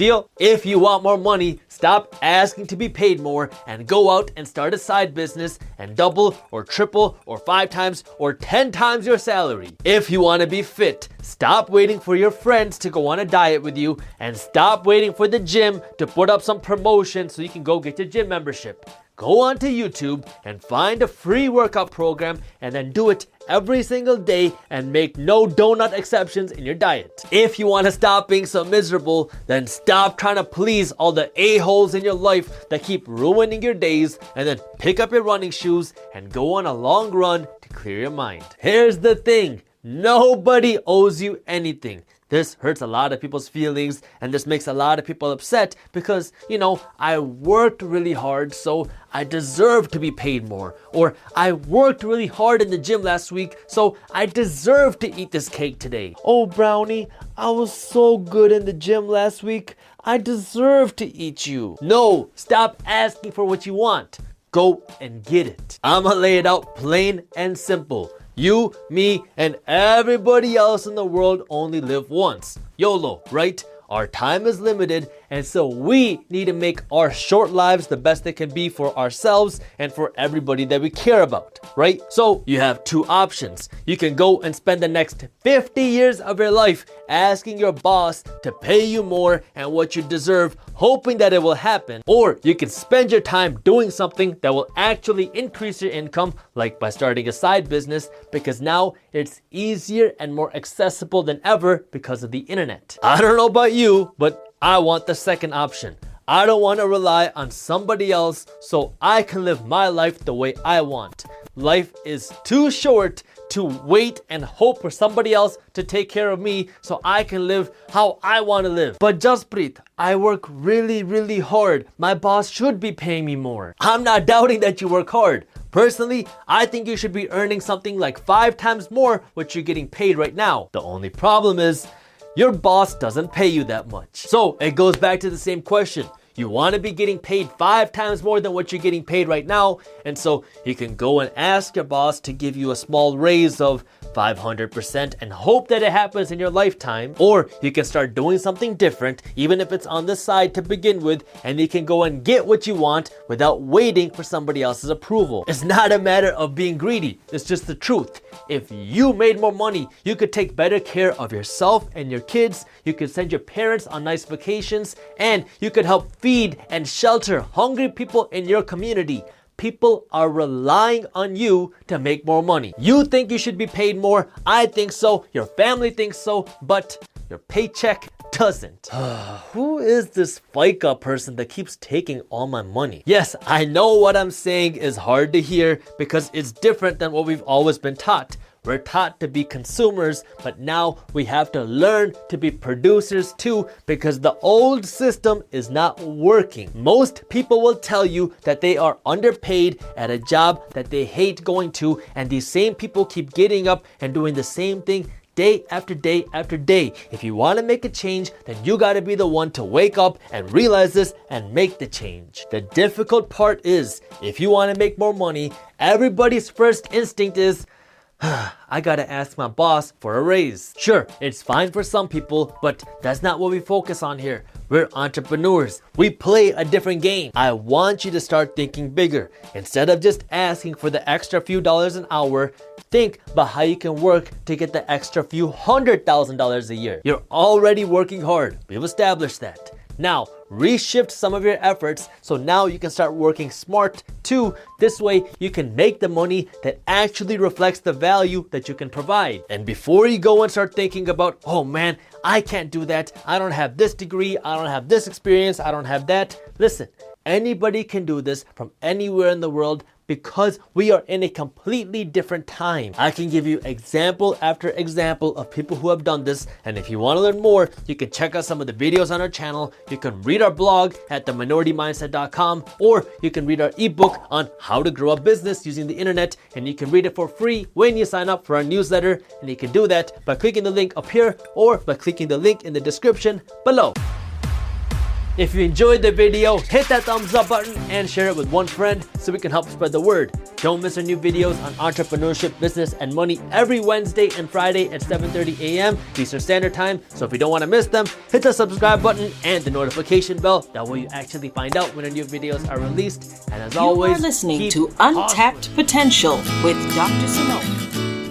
Deal? 0.00 0.30
If 0.38 0.64
you 0.64 0.78
want 0.78 1.02
more 1.02 1.18
money, 1.18 1.60
stop 1.68 2.16
asking 2.22 2.68
to 2.68 2.76
be 2.76 2.88
paid 2.88 3.20
more 3.20 3.50
and 3.66 3.86
go 3.86 4.08
out 4.08 4.30
and 4.38 4.48
start 4.48 4.72
a 4.72 4.78
side 4.78 5.12
business 5.12 5.58
and 5.76 5.94
double 5.94 6.34
or 6.52 6.64
triple 6.64 7.18
or 7.26 7.36
five 7.36 7.68
times 7.68 8.04
or 8.18 8.32
ten 8.32 8.72
times 8.72 9.04
your 9.04 9.18
salary. 9.18 9.68
If 9.84 10.10
you 10.10 10.22
want 10.22 10.40
to 10.40 10.46
be 10.46 10.62
fit, 10.62 11.10
stop 11.20 11.68
waiting 11.68 12.00
for 12.00 12.16
your 12.16 12.30
friends 12.30 12.78
to 12.78 12.88
go 12.88 13.08
on 13.08 13.18
a 13.18 13.26
diet 13.26 13.60
with 13.60 13.76
you 13.76 13.98
and 14.20 14.34
stop 14.34 14.86
waiting 14.86 15.12
for 15.12 15.28
the 15.28 15.38
gym 15.38 15.82
to 15.98 16.06
put 16.06 16.30
up 16.30 16.40
some 16.40 16.62
promotion 16.62 17.28
so 17.28 17.42
you 17.42 17.50
can 17.50 17.62
go 17.62 17.78
get 17.78 17.98
your 17.98 18.08
gym 18.08 18.26
membership 18.26 18.88
go 19.20 19.38
onto 19.42 19.66
YouTube 19.66 20.26
and 20.46 20.64
find 20.64 21.02
a 21.02 21.06
free 21.06 21.50
workout 21.50 21.90
program 21.90 22.40
and 22.62 22.74
then 22.74 22.90
do 22.90 23.10
it 23.10 23.26
every 23.48 23.82
single 23.82 24.16
day 24.16 24.50
and 24.70 24.90
make 24.90 25.18
no 25.18 25.46
donut 25.46 25.92
exceptions 25.92 26.52
in 26.52 26.64
your 26.64 26.74
diet. 26.74 27.22
If 27.30 27.58
you 27.58 27.66
want 27.66 27.84
to 27.84 27.92
stop 27.92 28.28
being 28.28 28.46
so 28.46 28.64
miserable, 28.64 29.30
then 29.46 29.66
stop 29.66 30.16
trying 30.16 30.36
to 30.36 30.44
please 30.44 30.92
all 30.92 31.12
the 31.12 31.30
a-holes 31.38 31.94
in 31.94 32.02
your 32.02 32.14
life 32.14 32.66
that 32.70 32.82
keep 32.82 33.06
ruining 33.06 33.60
your 33.60 33.74
days 33.74 34.18
and 34.36 34.48
then 34.48 34.58
pick 34.78 35.00
up 35.00 35.12
your 35.12 35.22
running 35.22 35.50
shoes 35.50 35.92
and 36.14 36.32
go 36.32 36.54
on 36.54 36.64
a 36.64 36.72
long 36.72 37.10
run 37.10 37.46
to 37.60 37.68
clear 37.68 38.00
your 38.00 38.10
mind. 38.10 38.46
Here's 38.58 38.96
the 38.96 39.16
thing. 39.16 39.60
Nobody 39.82 40.78
owes 40.86 41.20
you 41.20 41.42
anything. 41.46 42.04
This 42.30 42.54
hurts 42.60 42.80
a 42.80 42.86
lot 42.86 43.12
of 43.12 43.20
people's 43.20 43.48
feelings 43.48 44.02
and 44.20 44.32
this 44.32 44.46
makes 44.46 44.68
a 44.68 44.72
lot 44.72 45.00
of 45.00 45.04
people 45.04 45.32
upset 45.32 45.74
because, 45.90 46.32
you 46.48 46.58
know, 46.58 46.80
I 46.98 47.18
worked 47.18 47.82
really 47.82 48.12
hard, 48.12 48.54
so 48.54 48.88
I 49.12 49.24
deserve 49.24 49.90
to 49.90 49.98
be 49.98 50.12
paid 50.12 50.48
more. 50.48 50.76
Or 50.92 51.16
I 51.34 51.50
worked 51.52 52.04
really 52.04 52.28
hard 52.28 52.62
in 52.62 52.70
the 52.70 52.78
gym 52.78 53.02
last 53.02 53.32
week, 53.32 53.56
so 53.66 53.96
I 54.12 54.26
deserve 54.26 55.00
to 55.00 55.12
eat 55.14 55.32
this 55.32 55.48
cake 55.48 55.80
today. 55.80 56.14
Oh, 56.24 56.46
Brownie, 56.46 57.08
I 57.36 57.50
was 57.50 57.72
so 57.72 58.16
good 58.16 58.52
in 58.52 58.64
the 58.64 58.72
gym 58.72 59.08
last 59.08 59.42
week. 59.42 59.74
I 60.04 60.18
deserve 60.18 60.94
to 60.96 61.06
eat 61.06 61.48
you. 61.48 61.76
No, 61.82 62.30
stop 62.36 62.80
asking 62.86 63.32
for 63.32 63.44
what 63.44 63.66
you 63.66 63.74
want. 63.74 64.18
Go 64.52 64.84
and 65.00 65.24
get 65.24 65.48
it. 65.48 65.80
I'ma 65.82 66.12
lay 66.14 66.38
it 66.38 66.46
out 66.46 66.76
plain 66.76 67.22
and 67.36 67.58
simple. 67.58 68.12
You, 68.34 68.72
me, 68.88 69.24
and 69.36 69.56
everybody 69.66 70.56
else 70.56 70.86
in 70.86 70.94
the 70.94 71.04
world 71.04 71.42
only 71.50 71.80
live 71.80 72.10
once. 72.10 72.58
YOLO, 72.76 73.22
right? 73.30 73.62
Our 73.90 74.06
time 74.06 74.46
is 74.46 74.60
limited, 74.60 75.10
and 75.30 75.46
so 75.46 75.66
we 75.66 76.20
need 76.28 76.46
to 76.46 76.52
make 76.52 76.82
our 76.90 77.10
short 77.12 77.50
lives 77.50 77.86
the 77.86 77.96
best 77.96 78.24
they 78.24 78.32
can 78.32 78.50
be 78.50 78.68
for 78.68 78.96
ourselves 78.98 79.60
and 79.78 79.92
for 79.92 80.12
everybody 80.16 80.64
that 80.64 80.80
we 80.80 80.90
care 80.90 81.22
about, 81.22 81.58
right? 81.76 82.00
So 82.10 82.42
you 82.46 82.58
have 82.58 82.82
two 82.84 83.06
options. 83.06 83.68
You 83.86 83.96
can 83.96 84.16
go 84.16 84.40
and 84.40 84.54
spend 84.54 84.82
the 84.82 84.88
next 84.88 85.24
50 85.42 85.82
years 85.82 86.20
of 86.20 86.40
your 86.40 86.50
life 86.50 86.84
asking 87.08 87.58
your 87.58 87.72
boss 87.72 88.24
to 88.42 88.50
pay 88.50 88.84
you 88.84 89.02
more 89.02 89.42
and 89.54 89.70
what 89.70 89.94
you 89.94 90.02
deserve, 90.02 90.56
hoping 90.74 91.18
that 91.18 91.32
it 91.32 91.42
will 91.42 91.54
happen. 91.54 92.02
Or 92.06 92.38
you 92.42 92.54
can 92.54 92.68
spend 92.68 93.12
your 93.12 93.20
time 93.20 93.60
doing 93.62 93.90
something 93.90 94.36
that 94.42 94.52
will 94.52 94.68
actually 94.76 95.30
increase 95.34 95.80
your 95.80 95.92
income, 95.92 96.34
like 96.54 96.80
by 96.80 96.90
starting 96.90 97.28
a 97.28 97.32
side 97.32 97.68
business, 97.68 98.10
because 98.32 98.60
now 98.60 98.94
it's 99.12 99.42
easier 99.50 100.12
and 100.18 100.34
more 100.34 100.54
accessible 100.56 101.22
than 101.22 101.40
ever 101.44 101.86
because 101.92 102.22
of 102.22 102.30
the 102.30 102.40
internet. 102.40 102.96
I 103.02 103.20
don't 103.20 103.36
know 103.36 103.46
about 103.46 103.72
you, 103.72 104.14
but 104.18 104.49
I 104.62 104.76
want 104.76 105.06
the 105.06 105.14
second 105.14 105.54
option. 105.54 105.96
I 106.28 106.44
don't 106.44 106.60
want 106.60 106.80
to 106.80 106.86
rely 106.86 107.32
on 107.34 107.50
somebody 107.50 108.12
else 108.12 108.44
so 108.60 108.92
I 109.00 109.22
can 109.22 109.42
live 109.42 109.66
my 109.66 109.88
life 109.88 110.18
the 110.18 110.34
way 110.34 110.52
I 110.62 110.82
want. 110.82 111.24
Life 111.56 111.94
is 112.04 112.30
too 112.44 112.70
short 112.70 113.22
to 113.52 113.64
wait 113.64 114.20
and 114.28 114.44
hope 114.44 114.82
for 114.82 114.90
somebody 114.90 115.32
else 115.32 115.56
to 115.72 115.82
take 115.82 116.10
care 116.10 116.30
of 116.30 116.40
me 116.40 116.68
so 116.82 117.00
I 117.02 117.24
can 117.24 117.46
live 117.46 117.70
how 117.88 118.18
I 118.22 118.42
want 118.42 118.66
to 118.66 118.70
live. 118.70 118.98
But 119.00 119.18
Jaspreet, 119.18 119.78
I 119.96 120.14
work 120.16 120.44
really, 120.50 121.04
really 121.04 121.38
hard. 121.38 121.88
My 121.96 122.12
boss 122.12 122.50
should 122.50 122.78
be 122.78 122.92
paying 122.92 123.24
me 123.24 123.36
more. 123.36 123.74
I'm 123.80 124.04
not 124.04 124.26
doubting 124.26 124.60
that 124.60 124.82
you 124.82 124.88
work 124.88 125.08
hard. 125.08 125.46
Personally, 125.70 126.26
I 126.46 126.66
think 126.66 126.86
you 126.86 126.98
should 126.98 127.12
be 127.12 127.30
earning 127.30 127.62
something 127.62 127.98
like 127.98 128.22
five 128.26 128.58
times 128.58 128.90
more 128.90 129.24
what 129.32 129.54
you're 129.54 129.64
getting 129.64 129.88
paid 129.88 130.18
right 130.18 130.34
now. 130.34 130.68
The 130.72 130.82
only 130.82 131.08
problem 131.08 131.58
is, 131.58 131.86
your 132.36 132.52
boss 132.52 132.94
doesn't 132.94 133.32
pay 133.32 133.48
you 133.48 133.64
that 133.64 133.88
much. 133.88 134.14
So 134.14 134.56
it 134.60 134.74
goes 134.74 134.96
back 134.96 135.20
to 135.20 135.30
the 135.30 135.38
same 135.38 135.62
question. 135.62 136.06
You 136.36 136.48
want 136.48 136.74
to 136.74 136.80
be 136.80 136.92
getting 136.92 137.18
paid 137.18 137.50
five 137.58 137.90
times 137.90 138.22
more 138.22 138.40
than 138.40 138.52
what 138.52 138.70
you're 138.70 138.80
getting 138.80 139.04
paid 139.04 139.28
right 139.28 139.46
now, 139.46 139.78
and 140.04 140.16
so 140.16 140.44
you 140.64 140.74
can 140.76 140.94
go 140.94 141.20
and 141.20 141.30
ask 141.36 141.74
your 141.74 141.84
boss 141.84 142.20
to 142.20 142.32
give 142.32 142.56
you 142.56 142.70
a 142.70 142.76
small 142.76 143.18
raise 143.18 143.60
of 143.60 143.84
500% 144.14 145.14
and 145.20 145.32
hope 145.32 145.68
that 145.68 145.82
it 145.82 145.92
happens 145.92 146.30
in 146.30 146.38
your 146.38 146.48
lifetime. 146.48 147.14
Or 147.18 147.50
you 147.62 147.72
can 147.72 147.84
start 147.84 148.14
doing 148.14 148.38
something 148.38 148.74
different, 148.76 149.22
even 149.34 149.60
if 149.60 149.72
it's 149.72 149.86
on 149.86 150.06
the 150.06 150.16
side 150.16 150.54
to 150.54 150.62
begin 150.62 151.00
with, 151.00 151.24
and 151.44 151.60
you 151.60 151.68
can 151.68 151.84
go 151.84 152.04
and 152.04 152.24
get 152.24 152.46
what 152.46 152.66
you 152.66 152.74
want 152.76 153.10
without 153.28 153.60
waiting 153.60 154.10
for 154.10 154.22
somebody 154.22 154.62
else's 154.62 154.90
approval. 154.90 155.44
It's 155.48 155.64
not 155.64 155.92
a 155.92 155.98
matter 155.98 156.30
of 156.30 156.54
being 156.54 156.78
greedy, 156.78 157.18
it's 157.32 157.44
just 157.44 157.66
the 157.66 157.74
truth. 157.74 158.22
If 158.50 158.68
you 158.72 159.12
made 159.12 159.38
more 159.38 159.52
money, 159.52 159.88
you 160.04 160.16
could 160.16 160.32
take 160.32 160.56
better 160.56 160.80
care 160.80 161.12
of 161.20 161.30
yourself 161.30 161.88
and 161.94 162.10
your 162.10 162.18
kids, 162.22 162.66
you 162.84 162.92
could 162.92 163.08
send 163.08 163.30
your 163.30 163.38
parents 163.38 163.86
on 163.86 164.02
nice 164.02 164.24
vacations, 164.24 164.96
and 165.18 165.44
you 165.60 165.70
could 165.70 165.84
help 165.84 166.10
feed 166.16 166.58
and 166.68 166.86
shelter 166.86 167.42
hungry 167.42 167.88
people 167.88 168.24
in 168.32 168.48
your 168.48 168.64
community. 168.64 169.22
People 169.56 170.04
are 170.10 170.28
relying 170.28 171.06
on 171.14 171.36
you 171.36 171.72
to 171.86 172.00
make 172.00 172.26
more 172.26 172.42
money. 172.42 172.74
You 172.76 173.04
think 173.04 173.30
you 173.30 173.38
should 173.38 173.56
be 173.56 173.68
paid 173.68 173.96
more, 173.96 174.28
I 174.44 174.66
think 174.66 174.90
so, 174.90 175.26
your 175.32 175.46
family 175.46 175.90
thinks 175.90 176.18
so, 176.18 176.48
but 176.60 176.98
your 177.28 177.38
paycheck 177.38 178.08
doesn't. 178.32 178.88
Who 179.52 179.78
is 179.78 180.10
this 180.10 180.40
FICA 180.54 181.00
person 181.00 181.36
that 181.36 181.48
keeps 181.48 181.76
taking 181.76 182.20
all 182.30 182.46
my 182.46 182.62
money? 182.62 183.02
Yes, 183.06 183.36
I 183.46 183.64
know 183.64 183.94
what 183.94 184.16
I'm 184.16 184.30
saying 184.30 184.76
is 184.76 184.96
hard 184.96 185.32
to 185.32 185.40
hear 185.40 185.80
because 185.98 186.30
it's 186.32 186.52
different 186.52 186.98
than 186.98 187.12
what 187.12 187.26
we've 187.26 187.42
always 187.42 187.78
been 187.78 187.96
taught. 187.96 188.36
We're 188.62 188.76
taught 188.76 189.18
to 189.20 189.28
be 189.28 189.42
consumers, 189.42 190.22
but 190.44 190.60
now 190.60 190.98
we 191.14 191.24
have 191.24 191.50
to 191.52 191.64
learn 191.64 192.12
to 192.28 192.36
be 192.36 192.50
producers 192.50 193.32
too 193.32 193.66
because 193.86 194.20
the 194.20 194.34
old 194.42 194.84
system 194.84 195.42
is 195.50 195.70
not 195.70 195.98
working. 196.00 196.70
Most 196.74 197.26
people 197.30 197.62
will 197.62 197.76
tell 197.76 198.04
you 198.04 198.34
that 198.42 198.60
they 198.60 198.76
are 198.76 198.98
underpaid 199.06 199.82
at 199.96 200.10
a 200.10 200.18
job 200.18 200.60
that 200.74 200.90
they 200.90 201.06
hate 201.06 201.42
going 201.42 201.72
to, 201.72 202.02
and 202.14 202.28
these 202.28 202.46
same 202.46 202.74
people 202.74 203.06
keep 203.06 203.32
getting 203.32 203.66
up 203.66 203.86
and 204.02 204.12
doing 204.12 204.34
the 204.34 204.42
same 204.42 204.82
thing 204.82 205.10
day 205.34 205.64
after 205.70 205.94
day 205.94 206.24
after 206.32 206.56
day. 206.56 206.92
If 207.10 207.24
you 207.24 207.34
want 207.34 207.58
to 207.58 207.64
make 207.64 207.84
a 207.84 207.88
change, 207.88 208.30
then 208.46 208.56
you 208.64 208.76
got 208.76 208.94
to 208.94 209.02
be 209.02 209.14
the 209.14 209.26
one 209.26 209.50
to 209.52 209.64
wake 209.64 209.98
up 209.98 210.18
and 210.32 210.52
realize 210.52 210.92
this 210.92 211.14
and 211.30 211.52
make 211.52 211.78
the 211.78 211.86
change. 211.86 212.46
The 212.50 212.60
difficult 212.60 213.30
part 213.30 213.60
is 213.64 214.00
if 214.22 214.40
you 214.40 214.50
want 214.50 214.72
to 214.72 214.78
make 214.78 214.98
more 214.98 215.14
money, 215.14 215.52
everybody's 215.78 216.50
first 216.50 216.88
instinct 216.92 217.38
is, 217.38 217.66
I 218.22 218.82
gotta 218.82 219.10
ask 219.10 219.38
my 219.38 219.48
boss 219.48 219.94
for 219.98 220.18
a 220.18 220.22
raise. 220.22 220.74
Sure, 220.76 221.06
it's 221.22 221.42
fine 221.42 221.70
for 221.72 221.82
some 221.82 222.06
people, 222.06 222.58
but 222.60 222.84
that's 223.00 223.22
not 223.22 223.40
what 223.40 223.50
we 223.50 223.60
focus 223.60 224.02
on 224.02 224.18
here. 224.18 224.44
We're 224.68 224.90
entrepreneurs. 224.92 225.80
We 225.96 226.10
play 226.10 226.50
a 226.50 226.64
different 226.64 227.00
game. 227.00 227.32
I 227.34 227.52
want 227.52 228.04
you 228.04 228.10
to 228.10 228.20
start 228.20 228.54
thinking 228.54 228.90
bigger. 228.90 229.30
Instead 229.54 229.88
of 229.88 230.00
just 230.00 230.24
asking 230.30 230.74
for 230.74 230.90
the 230.90 231.08
extra 231.08 231.40
few 231.40 231.62
dollars 231.62 231.96
an 231.96 232.06
hour, 232.10 232.52
think 232.90 233.20
about 233.32 233.48
how 233.48 233.62
you 233.62 233.76
can 233.76 233.94
work 233.94 234.30
to 234.44 234.54
get 234.54 234.74
the 234.74 234.88
extra 234.90 235.24
few 235.24 235.48
hundred 235.48 236.04
thousand 236.04 236.36
dollars 236.36 236.68
a 236.68 236.74
year. 236.76 237.00
You're 237.04 237.22
already 237.30 237.86
working 237.86 238.20
hard. 238.20 238.58
We've 238.68 238.84
established 238.84 239.40
that. 239.40 239.72
Now, 240.00 240.28
reshift 240.50 241.10
some 241.10 241.34
of 241.34 241.44
your 241.44 241.58
efforts 241.60 242.08
so 242.22 242.38
now 242.38 242.64
you 242.64 242.78
can 242.78 242.88
start 242.88 243.12
working 243.12 243.50
smart 243.50 244.02
too. 244.22 244.54
This 244.78 244.98
way, 244.98 245.24
you 245.38 245.50
can 245.50 245.76
make 245.76 246.00
the 246.00 246.08
money 246.08 246.48
that 246.62 246.80
actually 246.88 247.36
reflects 247.36 247.80
the 247.80 247.92
value 247.92 248.48
that 248.50 248.66
you 248.66 248.74
can 248.74 248.88
provide. 248.88 249.44
And 249.50 249.66
before 249.66 250.06
you 250.06 250.18
go 250.18 250.42
and 250.42 250.50
start 250.50 250.74
thinking 250.74 251.10
about, 251.10 251.42
oh 251.44 251.64
man, 251.64 251.98
I 252.24 252.40
can't 252.40 252.70
do 252.70 252.86
that. 252.86 253.12
I 253.26 253.38
don't 253.38 253.52
have 253.52 253.76
this 253.76 253.92
degree. 253.92 254.38
I 254.38 254.56
don't 254.56 254.68
have 254.68 254.88
this 254.88 255.06
experience. 255.06 255.60
I 255.60 255.70
don't 255.70 255.84
have 255.84 256.06
that. 256.06 256.40
Listen, 256.58 256.88
Anybody 257.26 257.84
can 257.84 258.06
do 258.06 258.22
this 258.22 258.46
from 258.54 258.72
anywhere 258.80 259.28
in 259.28 259.40
the 259.40 259.50
world 259.50 259.84
because 260.10 260.58
we 260.74 260.90
are 260.90 261.04
in 261.06 261.22
a 261.22 261.28
completely 261.28 262.02
different 262.02 262.44
time. 262.44 262.92
I 262.98 263.12
can 263.12 263.30
give 263.30 263.46
you 263.46 263.60
example 263.64 264.36
after 264.42 264.70
example 264.70 265.36
of 265.36 265.52
people 265.52 265.76
who 265.76 265.88
have 265.88 266.02
done 266.02 266.24
this, 266.24 266.48
and 266.64 266.76
if 266.76 266.90
you 266.90 266.98
want 266.98 267.16
to 267.18 267.20
learn 267.20 267.40
more, 267.40 267.70
you 267.86 267.94
can 267.94 268.10
check 268.10 268.34
out 268.34 268.44
some 268.44 268.60
of 268.60 268.66
the 268.66 268.72
videos 268.72 269.14
on 269.14 269.20
our 269.20 269.28
channel. 269.28 269.72
You 269.88 269.98
can 269.98 270.20
read 270.22 270.42
our 270.42 270.50
blog 270.50 270.96
at 271.10 271.26
theminoritymindset.com, 271.26 272.64
or 272.80 273.06
you 273.22 273.30
can 273.30 273.46
read 273.46 273.60
our 273.60 273.70
ebook 273.78 274.26
on 274.32 274.50
how 274.58 274.82
to 274.82 274.90
grow 274.90 275.12
a 275.12 275.20
business 275.20 275.64
using 275.64 275.86
the 275.86 275.94
internet, 275.94 276.36
and 276.56 276.66
you 276.66 276.74
can 276.74 276.90
read 276.90 277.06
it 277.06 277.14
for 277.14 277.28
free 277.28 277.68
when 277.74 277.96
you 277.96 278.04
sign 278.04 278.28
up 278.28 278.44
for 278.44 278.56
our 278.56 278.64
newsletter. 278.64 279.20
And 279.40 279.48
you 279.48 279.54
can 279.54 279.70
do 279.70 279.86
that 279.86 280.24
by 280.24 280.34
clicking 280.34 280.64
the 280.64 280.72
link 280.72 280.92
up 280.96 281.08
here 281.08 281.36
or 281.54 281.78
by 281.78 281.94
clicking 281.94 282.26
the 282.26 282.38
link 282.38 282.64
in 282.64 282.72
the 282.72 282.80
description 282.80 283.40
below. 283.64 283.94
If 285.36 285.54
you 285.54 285.62
enjoyed 285.62 286.02
the 286.02 286.10
video, 286.10 286.58
hit 286.58 286.88
that 286.88 287.04
thumbs 287.04 287.34
up 287.34 287.48
button 287.48 287.76
and 287.88 288.10
share 288.10 288.28
it 288.28 288.36
with 288.36 288.50
one 288.50 288.66
friend 288.66 289.06
so 289.18 289.32
we 289.32 289.38
can 289.38 289.50
help 289.50 289.68
spread 289.68 289.92
the 289.92 290.00
word. 290.00 290.32
Don't 290.56 290.82
miss 290.82 290.98
our 290.98 291.04
new 291.04 291.16
videos 291.16 291.62
on 291.62 291.72
entrepreneurship, 291.74 292.58
business, 292.58 292.94
and 292.94 293.14
money 293.14 293.40
every 293.52 293.78
Wednesday 293.78 294.28
and 294.36 294.50
Friday 294.50 294.88
at 294.90 295.02
7:30 295.02 295.60
a.m. 295.60 295.96
Eastern 296.18 296.40
Standard 296.40 296.74
Time. 296.74 297.00
So 297.08 297.24
if 297.24 297.32
you 297.32 297.38
don't 297.38 297.50
want 297.50 297.62
to 297.62 297.68
miss 297.68 297.86
them, 297.86 298.06
hit 298.30 298.42
the 298.42 298.52
subscribe 298.52 299.02
button 299.02 299.32
and 299.44 299.62
the 299.64 299.70
notification 299.70 300.36
bell. 300.38 300.62
That 300.72 300.86
way 300.86 301.02
you 301.02 301.08
actually 301.12 301.50
find 301.50 301.76
out 301.76 301.94
when 301.94 302.04
our 302.04 302.10
new 302.10 302.24
videos 302.24 302.68
are 302.68 302.80
released. 302.80 303.48
And 303.52 303.62
as 303.62 303.74
you 303.74 303.80
always, 303.80 304.18
you 304.18 304.24
are 304.24 304.28
listening 304.28 304.70
to 304.70 304.92
Untapped 304.98 305.74
Potential 305.76 306.36
with 306.64 306.76
Dr. 306.94 307.28
Simone. 307.28 307.89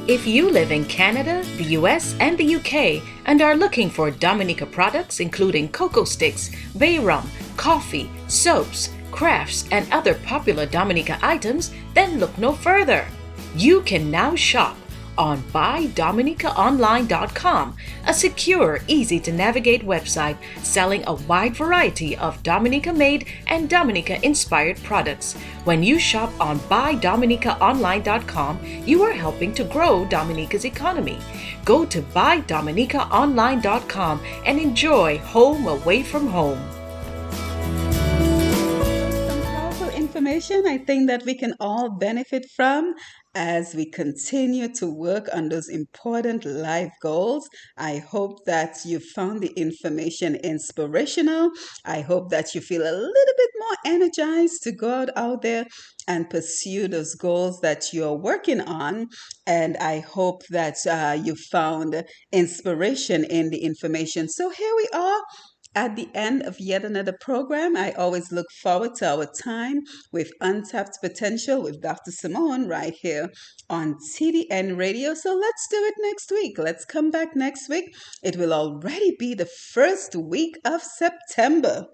If 0.09 0.25
you 0.25 0.49
live 0.49 0.71
in 0.71 0.85
Canada, 0.85 1.43
the 1.57 1.77
US, 1.77 2.15
and 2.19 2.35
the 2.35 2.55
UK 2.55 3.03
and 3.27 3.43
are 3.43 3.55
looking 3.55 3.91
for 3.91 4.09
Dominica 4.09 4.65
products 4.65 5.19
including 5.19 5.69
cocoa 5.69 6.03
sticks, 6.03 6.49
bay 6.79 6.97
rum, 6.97 7.29
coffee, 7.57 8.09
soaps, 8.27 8.89
crafts, 9.11 9.69
and 9.71 9.85
other 9.93 10.15
popular 10.25 10.65
Dominica 10.65 11.19
items, 11.21 11.69
then 11.93 12.19
look 12.19 12.35
no 12.39 12.53
further. 12.53 13.05
You 13.55 13.81
can 13.81 14.09
now 14.09 14.33
shop 14.33 14.75
on 15.19 15.43
buydominicaonline.com, 15.51 17.75
a 18.07 18.13
secure, 18.13 18.79
easy 18.87 19.19
to 19.19 19.33
navigate 19.33 19.85
website 19.85 20.37
selling 20.63 21.03
a 21.05 21.13
wide 21.13 21.55
variety 21.55 22.15
of 22.15 22.41
Dominica 22.41 22.91
made 22.93 23.27
and 23.47 23.69
Dominica 23.69 24.25
inspired 24.25 24.81
products. 24.81 25.35
When 25.65 25.83
you 25.83 25.99
shop 25.99 26.31
on 26.39 26.59
buydominicaonline.com, 26.61 28.59
you 28.85 29.03
are 29.03 29.11
helping 29.11 29.53
to 29.55 29.65
grow 29.65 30.05
Dominica's 30.05 30.63
economy. 30.65 31.19
Go 31.65 31.83
to 31.85 32.01
buydominicaonline.com 32.01 34.21
and 34.45 34.59
enjoy 34.59 35.17
home 35.17 35.67
away 35.67 36.01
from 36.01 36.27
home. 36.27 36.59
Some 39.27 39.41
powerful 39.41 39.89
information 39.89 40.65
I 40.65 40.77
think 40.77 41.07
that 41.07 41.25
we 41.25 41.35
can 41.35 41.55
all 41.59 41.89
benefit 41.89 42.49
from 42.55 42.95
as 43.35 43.75
we 43.75 43.89
continue 43.89 44.67
to 44.75 44.87
work 44.87 45.29
on 45.33 45.49
those 45.49 45.69
important 45.69 46.45
life 46.45 46.91
goals. 47.01 47.47
I 47.77 47.97
hope 47.97 48.45
that 48.45 48.79
you 48.85 48.99
found 48.99 49.41
the 49.41 49.53
information 49.53 50.35
inspirational. 50.35 51.51
I 51.85 52.01
hope 52.01 52.29
that 52.29 52.55
you 52.55 52.61
feel 52.61 52.81
a 52.81 52.91
little 52.91 53.35
bit 53.37 53.49
more 53.59 53.77
energized 53.85 54.63
to 54.63 54.71
go 54.71 55.07
out, 55.15 55.41
there 55.41 55.65
and 56.07 56.29
pursue 56.29 56.87
those 56.87 57.13
goals 57.15 57.61
that 57.61 57.93
you're 57.93 58.17
working 58.17 58.61
on. 58.61 59.07
And 59.45 59.77
I 59.77 59.99
hope 59.99 60.41
that 60.49 60.77
uh, 60.87 61.17
you 61.21 61.35
found 61.35 62.03
inspiration 62.31 63.23
in 63.23 63.51
the 63.51 63.59
information. 63.59 64.27
So 64.27 64.49
here 64.49 64.73
we 64.75 64.89
are 64.93 65.21
at 65.75 65.95
the 65.95 66.09
end 66.13 66.43
of 66.43 66.59
yet 66.59 66.83
another 66.83 67.13
program, 67.13 67.77
I 67.77 67.91
always 67.91 68.31
look 68.31 68.49
forward 68.51 68.95
to 68.95 69.07
our 69.07 69.25
time 69.25 69.81
with 70.11 70.31
Untapped 70.41 70.97
Potential 71.01 71.61
with 71.61 71.81
Dr. 71.81 72.11
Simone 72.11 72.67
right 72.67 72.93
here 72.93 73.29
on 73.69 73.95
TDN 73.95 74.77
Radio. 74.77 75.13
So 75.13 75.35
let's 75.35 75.67
do 75.69 75.77
it 75.77 75.95
next 75.99 76.31
week. 76.31 76.57
Let's 76.57 76.85
come 76.85 77.11
back 77.11 77.35
next 77.35 77.69
week. 77.69 77.95
It 78.23 78.35
will 78.35 78.53
already 78.53 79.15
be 79.19 79.33
the 79.33 79.45
first 79.45 80.15
week 80.15 80.57
of 80.65 80.81
September. 80.81 81.87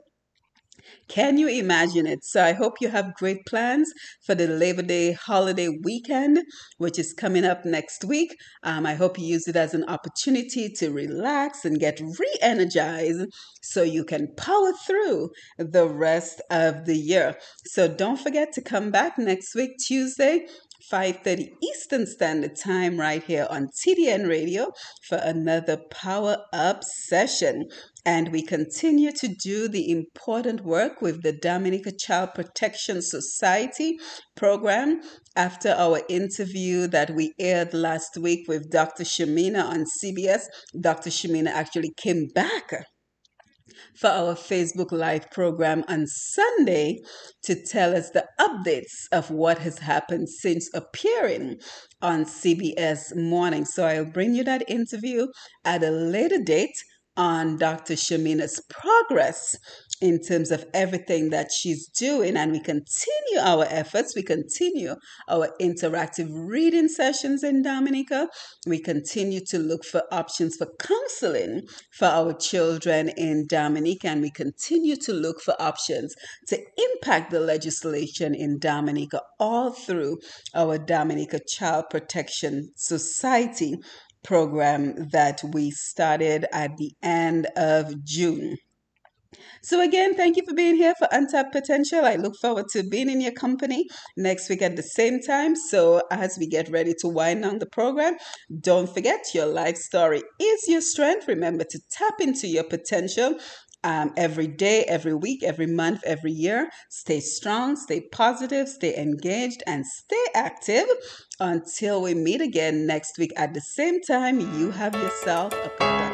Can 1.08 1.38
you 1.38 1.47
imagine 1.47 2.08
it? 2.08 2.24
So 2.24 2.43
I 2.43 2.53
hope 2.53 2.82
you 2.82 2.89
have 2.89 3.14
great 3.16 3.45
plans 3.45 3.91
for 4.22 4.34
the 4.34 4.47
Labor 4.47 4.82
Day 4.82 5.12
holiday 5.12 5.70
weekend, 5.84 6.39
which 6.78 6.97
is 6.97 7.14
coming 7.14 7.45
up 7.45 7.64
next 7.64 8.03
week. 8.03 8.36
Um, 8.64 8.86
I 8.86 8.95
hope 8.95 9.20
you 9.20 9.26
use 9.26 9.47
it 9.47 9.56
as 9.56 9.76
an 9.76 9.86
opportunity 9.88 10.70
to 10.78 10.89
relax 10.89 11.64
and 11.64 11.80
get 11.80 11.99
re 11.99 12.38
energized 12.41 13.28
so 13.62 13.84
you 13.84 14.03
can 14.03 14.34
power 14.36 14.74
through 14.86 15.30
the 15.60 15.88
rest 15.88 16.41
of 16.49 16.86
the 16.86 16.97
year. 16.97 17.36
So 17.66 17.88
don't 17.88 18.20
forget 18.20 18.51
to 18.53 18.62
come 18.62 18.89
back 18.89 19.18
next 19.18 19.53
week, 19.53 19.78
Tuesday. 19.78 20.47
5:30 20.91 21.51
Eastern 21.61 22.05
Standard 22.05 22.55
Time 22.55 22.99
right 22.99 23.23
here 23.23 23.47
on 23.49 23.69
TDN 23.69 24.28
Radio 24.28 24.71
for 25.07 25.17
another 25.17 25.78
Power 25.89 26.45
Up 26.53 26.84
session. 26.84 27.69
And 28.05 28.32
we 28.32 28.43
continue 28.43 29.11
to 29.13 29.28
do 29.28 29.67
the 29.67 29.89
important 29.89 30.61
work 30.61 31.01
with 31.01 31.23
the 31.23 31.34
Dominica 31.34 31.91
Child 31.91 32.36
Protection 32.36 33.01
Society 33.01 33.97
program 34.36 35.01
after 35.36 35.69
our 35.69 36.01
interview 36.07 36.88
that 36.88 37.11
we 37.11 37.34
aired 37.39 37.73
last 37.73 38.17
week 38.17 38.47
with 38.47 38.69
Dr. 38.69 39.03
Shamina 39.03 39.63
on 39.63 39.86
CBS. 39.86 40.43
Dr. 40.80 41.09
Shamina 41.09 41.49
actually 41.49 41.93
came 41.97 42.28
back 42.28 42.71
for 43.95 44.09
our 44.09 44.36
Facebook 44.36 44.91
Live 44.91 45.30
program 45.32 45.84
on 45.88 46.05
Sunday 46.07 46.99
to 47.43 47.55
tell 47.55 47.95
us 47.95 48.11
the 48.11 48.26
updates 48.39 49.07
of 49.11 49.32
what 49.32 49.57
has 49.59 49.80
happened 49.80 50.30
since 50.30 50.70
appearing 50.74 51.57
on 52.01 52.26
CBS 52.26 53.16
Morning. 53.16 53.66
So 53.66 53.86
I'll 53.86 54.05
bring 54.05 54.36
you 54.36 54.43
that 54.43 54.70
interview 54.70 55.28
at 55.63 55.84
a 55.84 55.91
later 55.91 56.41
date 56.41 56.76
on 57.18 57.57
Dr. 57.57 57.93
Shamina's 57.93 58.61
progress 58.70 59.55
in 60.01 60.20
terms 60.22 60.51
of 60.51 60.66
everything 60.74 61.30
that 61.30 61.49
she's 61.51 61.88
doing. 61.88 62.36
And 62.36 62.51
we 62.51 62.59
continue 62.59 63.39
our 63.39 63.66
efforts. 63.70 64.13
We 64.16 64.24
continue 64.24 64.95
our 65.30 65.49
interactive 65.61 66.28
reading 66.30 66.89
sessions 66.89 67.43
in 67.43 67.61
Dominica. 67.61 68.28
We 68.68 68.82
continue 68.82 69.39
to 69.47 69.57
look 69.57 69.86
for 69.86 70.03
options 70.11 70.57
for 70.57 70.68
counseling 70.80 71.61
for 71.93 72.07
our 72.07 72.34
children 72.34 73.09
in 73.09 73.47
Dominica. 73.47 74.09
And 74.09 74.22
we 74.22 74.32
continue 74.32 74.97
to 74.97 75.13
look 75.13 75.41
for 75.41 75.59
options 75.61 76.13
to 76.47 76.59
impact 76.78 77.32
the 77.32 77.39
legislation 77.39 78.36
in 78.36 78.59
Dominica 78.59 79.22
all 79.39 79.72
through 79.72 80.18
our 80.53 80.78
Dominica 80.78 81.39
Child 81.47 81.86
Protection 81.89 82.72
Society 82.76 83.76
program 84.26 85.07
that 85.11 85.41
we 85.53 85.71
started 85.71 86.45
at 86.51 86.76
the 86.78 86.91
end 87.01 87.47
of 87.55 88.03
June. 88.03 88.57
So, 89.61 89.82
again, 89.82 90.13
thank 90.15 90.38
you 90.38 90.43
for 90.47 90.53
being 90.53 90.76
here 90.76 90.93
for 90.99 91.07
Untapped 91.11 91.51
Potential. 91.51 92.05
I 92.05 92.15
look 92.17 92.36
forward 92.39 92.67
to 92.73 92.84
being 92.84 93.09
in 93.09 93.19
your 93.19 93.32
company 93.32 93.88
next 94.15 94.47
week 94.47 94.61
at 94.61 94.76
the 94.76 94.84
same 94.84 95.19
time. 95.19 95.55
So, 95.55 96.03
as 96.11 96.38
we 96.39 96.47
get 96.47 96.69
ready 96.69 96.93
to 96.99 97.07
wind 97.07 97.43
down 97.43 97.59
the 97.59 97.65
program, 97.65 98.15
don't 98.61 98.93
forget 98.93 99.34
your 99.34 99.47
life 99.47 99.78
story 99.78 100.21
is 100.39 100.67
your 100.67 100.82
strength. 100.82 101.28
Remember 101.28 101.63
to 101.63 101.80
tap 101.91 102.13
into 102.19 102.47
your 102.47 102.63
potential 102.63 103.39
um, 103.86 104.12
every 104.18 104.48
day, 104.48 104.84
every 104.86 105.14
week, 105.14 105.44
every 105.44 105.68
month, 105.68 106.02
every 106.06 106.32
year. 106.32 106.70
Stay 106.90 107.20
strong, 107.20 107.76
stay 107.76 108.02
positive, 108.02 108.68
stay 108.68 108.98
engaged, 108.98 109.62
and 109.68 109.86
stay 109.86 110.26
active 110.34 110.88
until 111.40 112.02
we 112.02 112.16
meet 112.16 112.42
again 112.42 112.88
next 112.88 113.18
week 113.20 113.32
at 113.38 113.54
the 113.54 113.62
same 113.62 114.02
time. 114.02 114.40
You 114.40 114.72
have 114.72 114.96
yourself 114.96 115.54
a 115.54 115.70
productive 115.70 116.05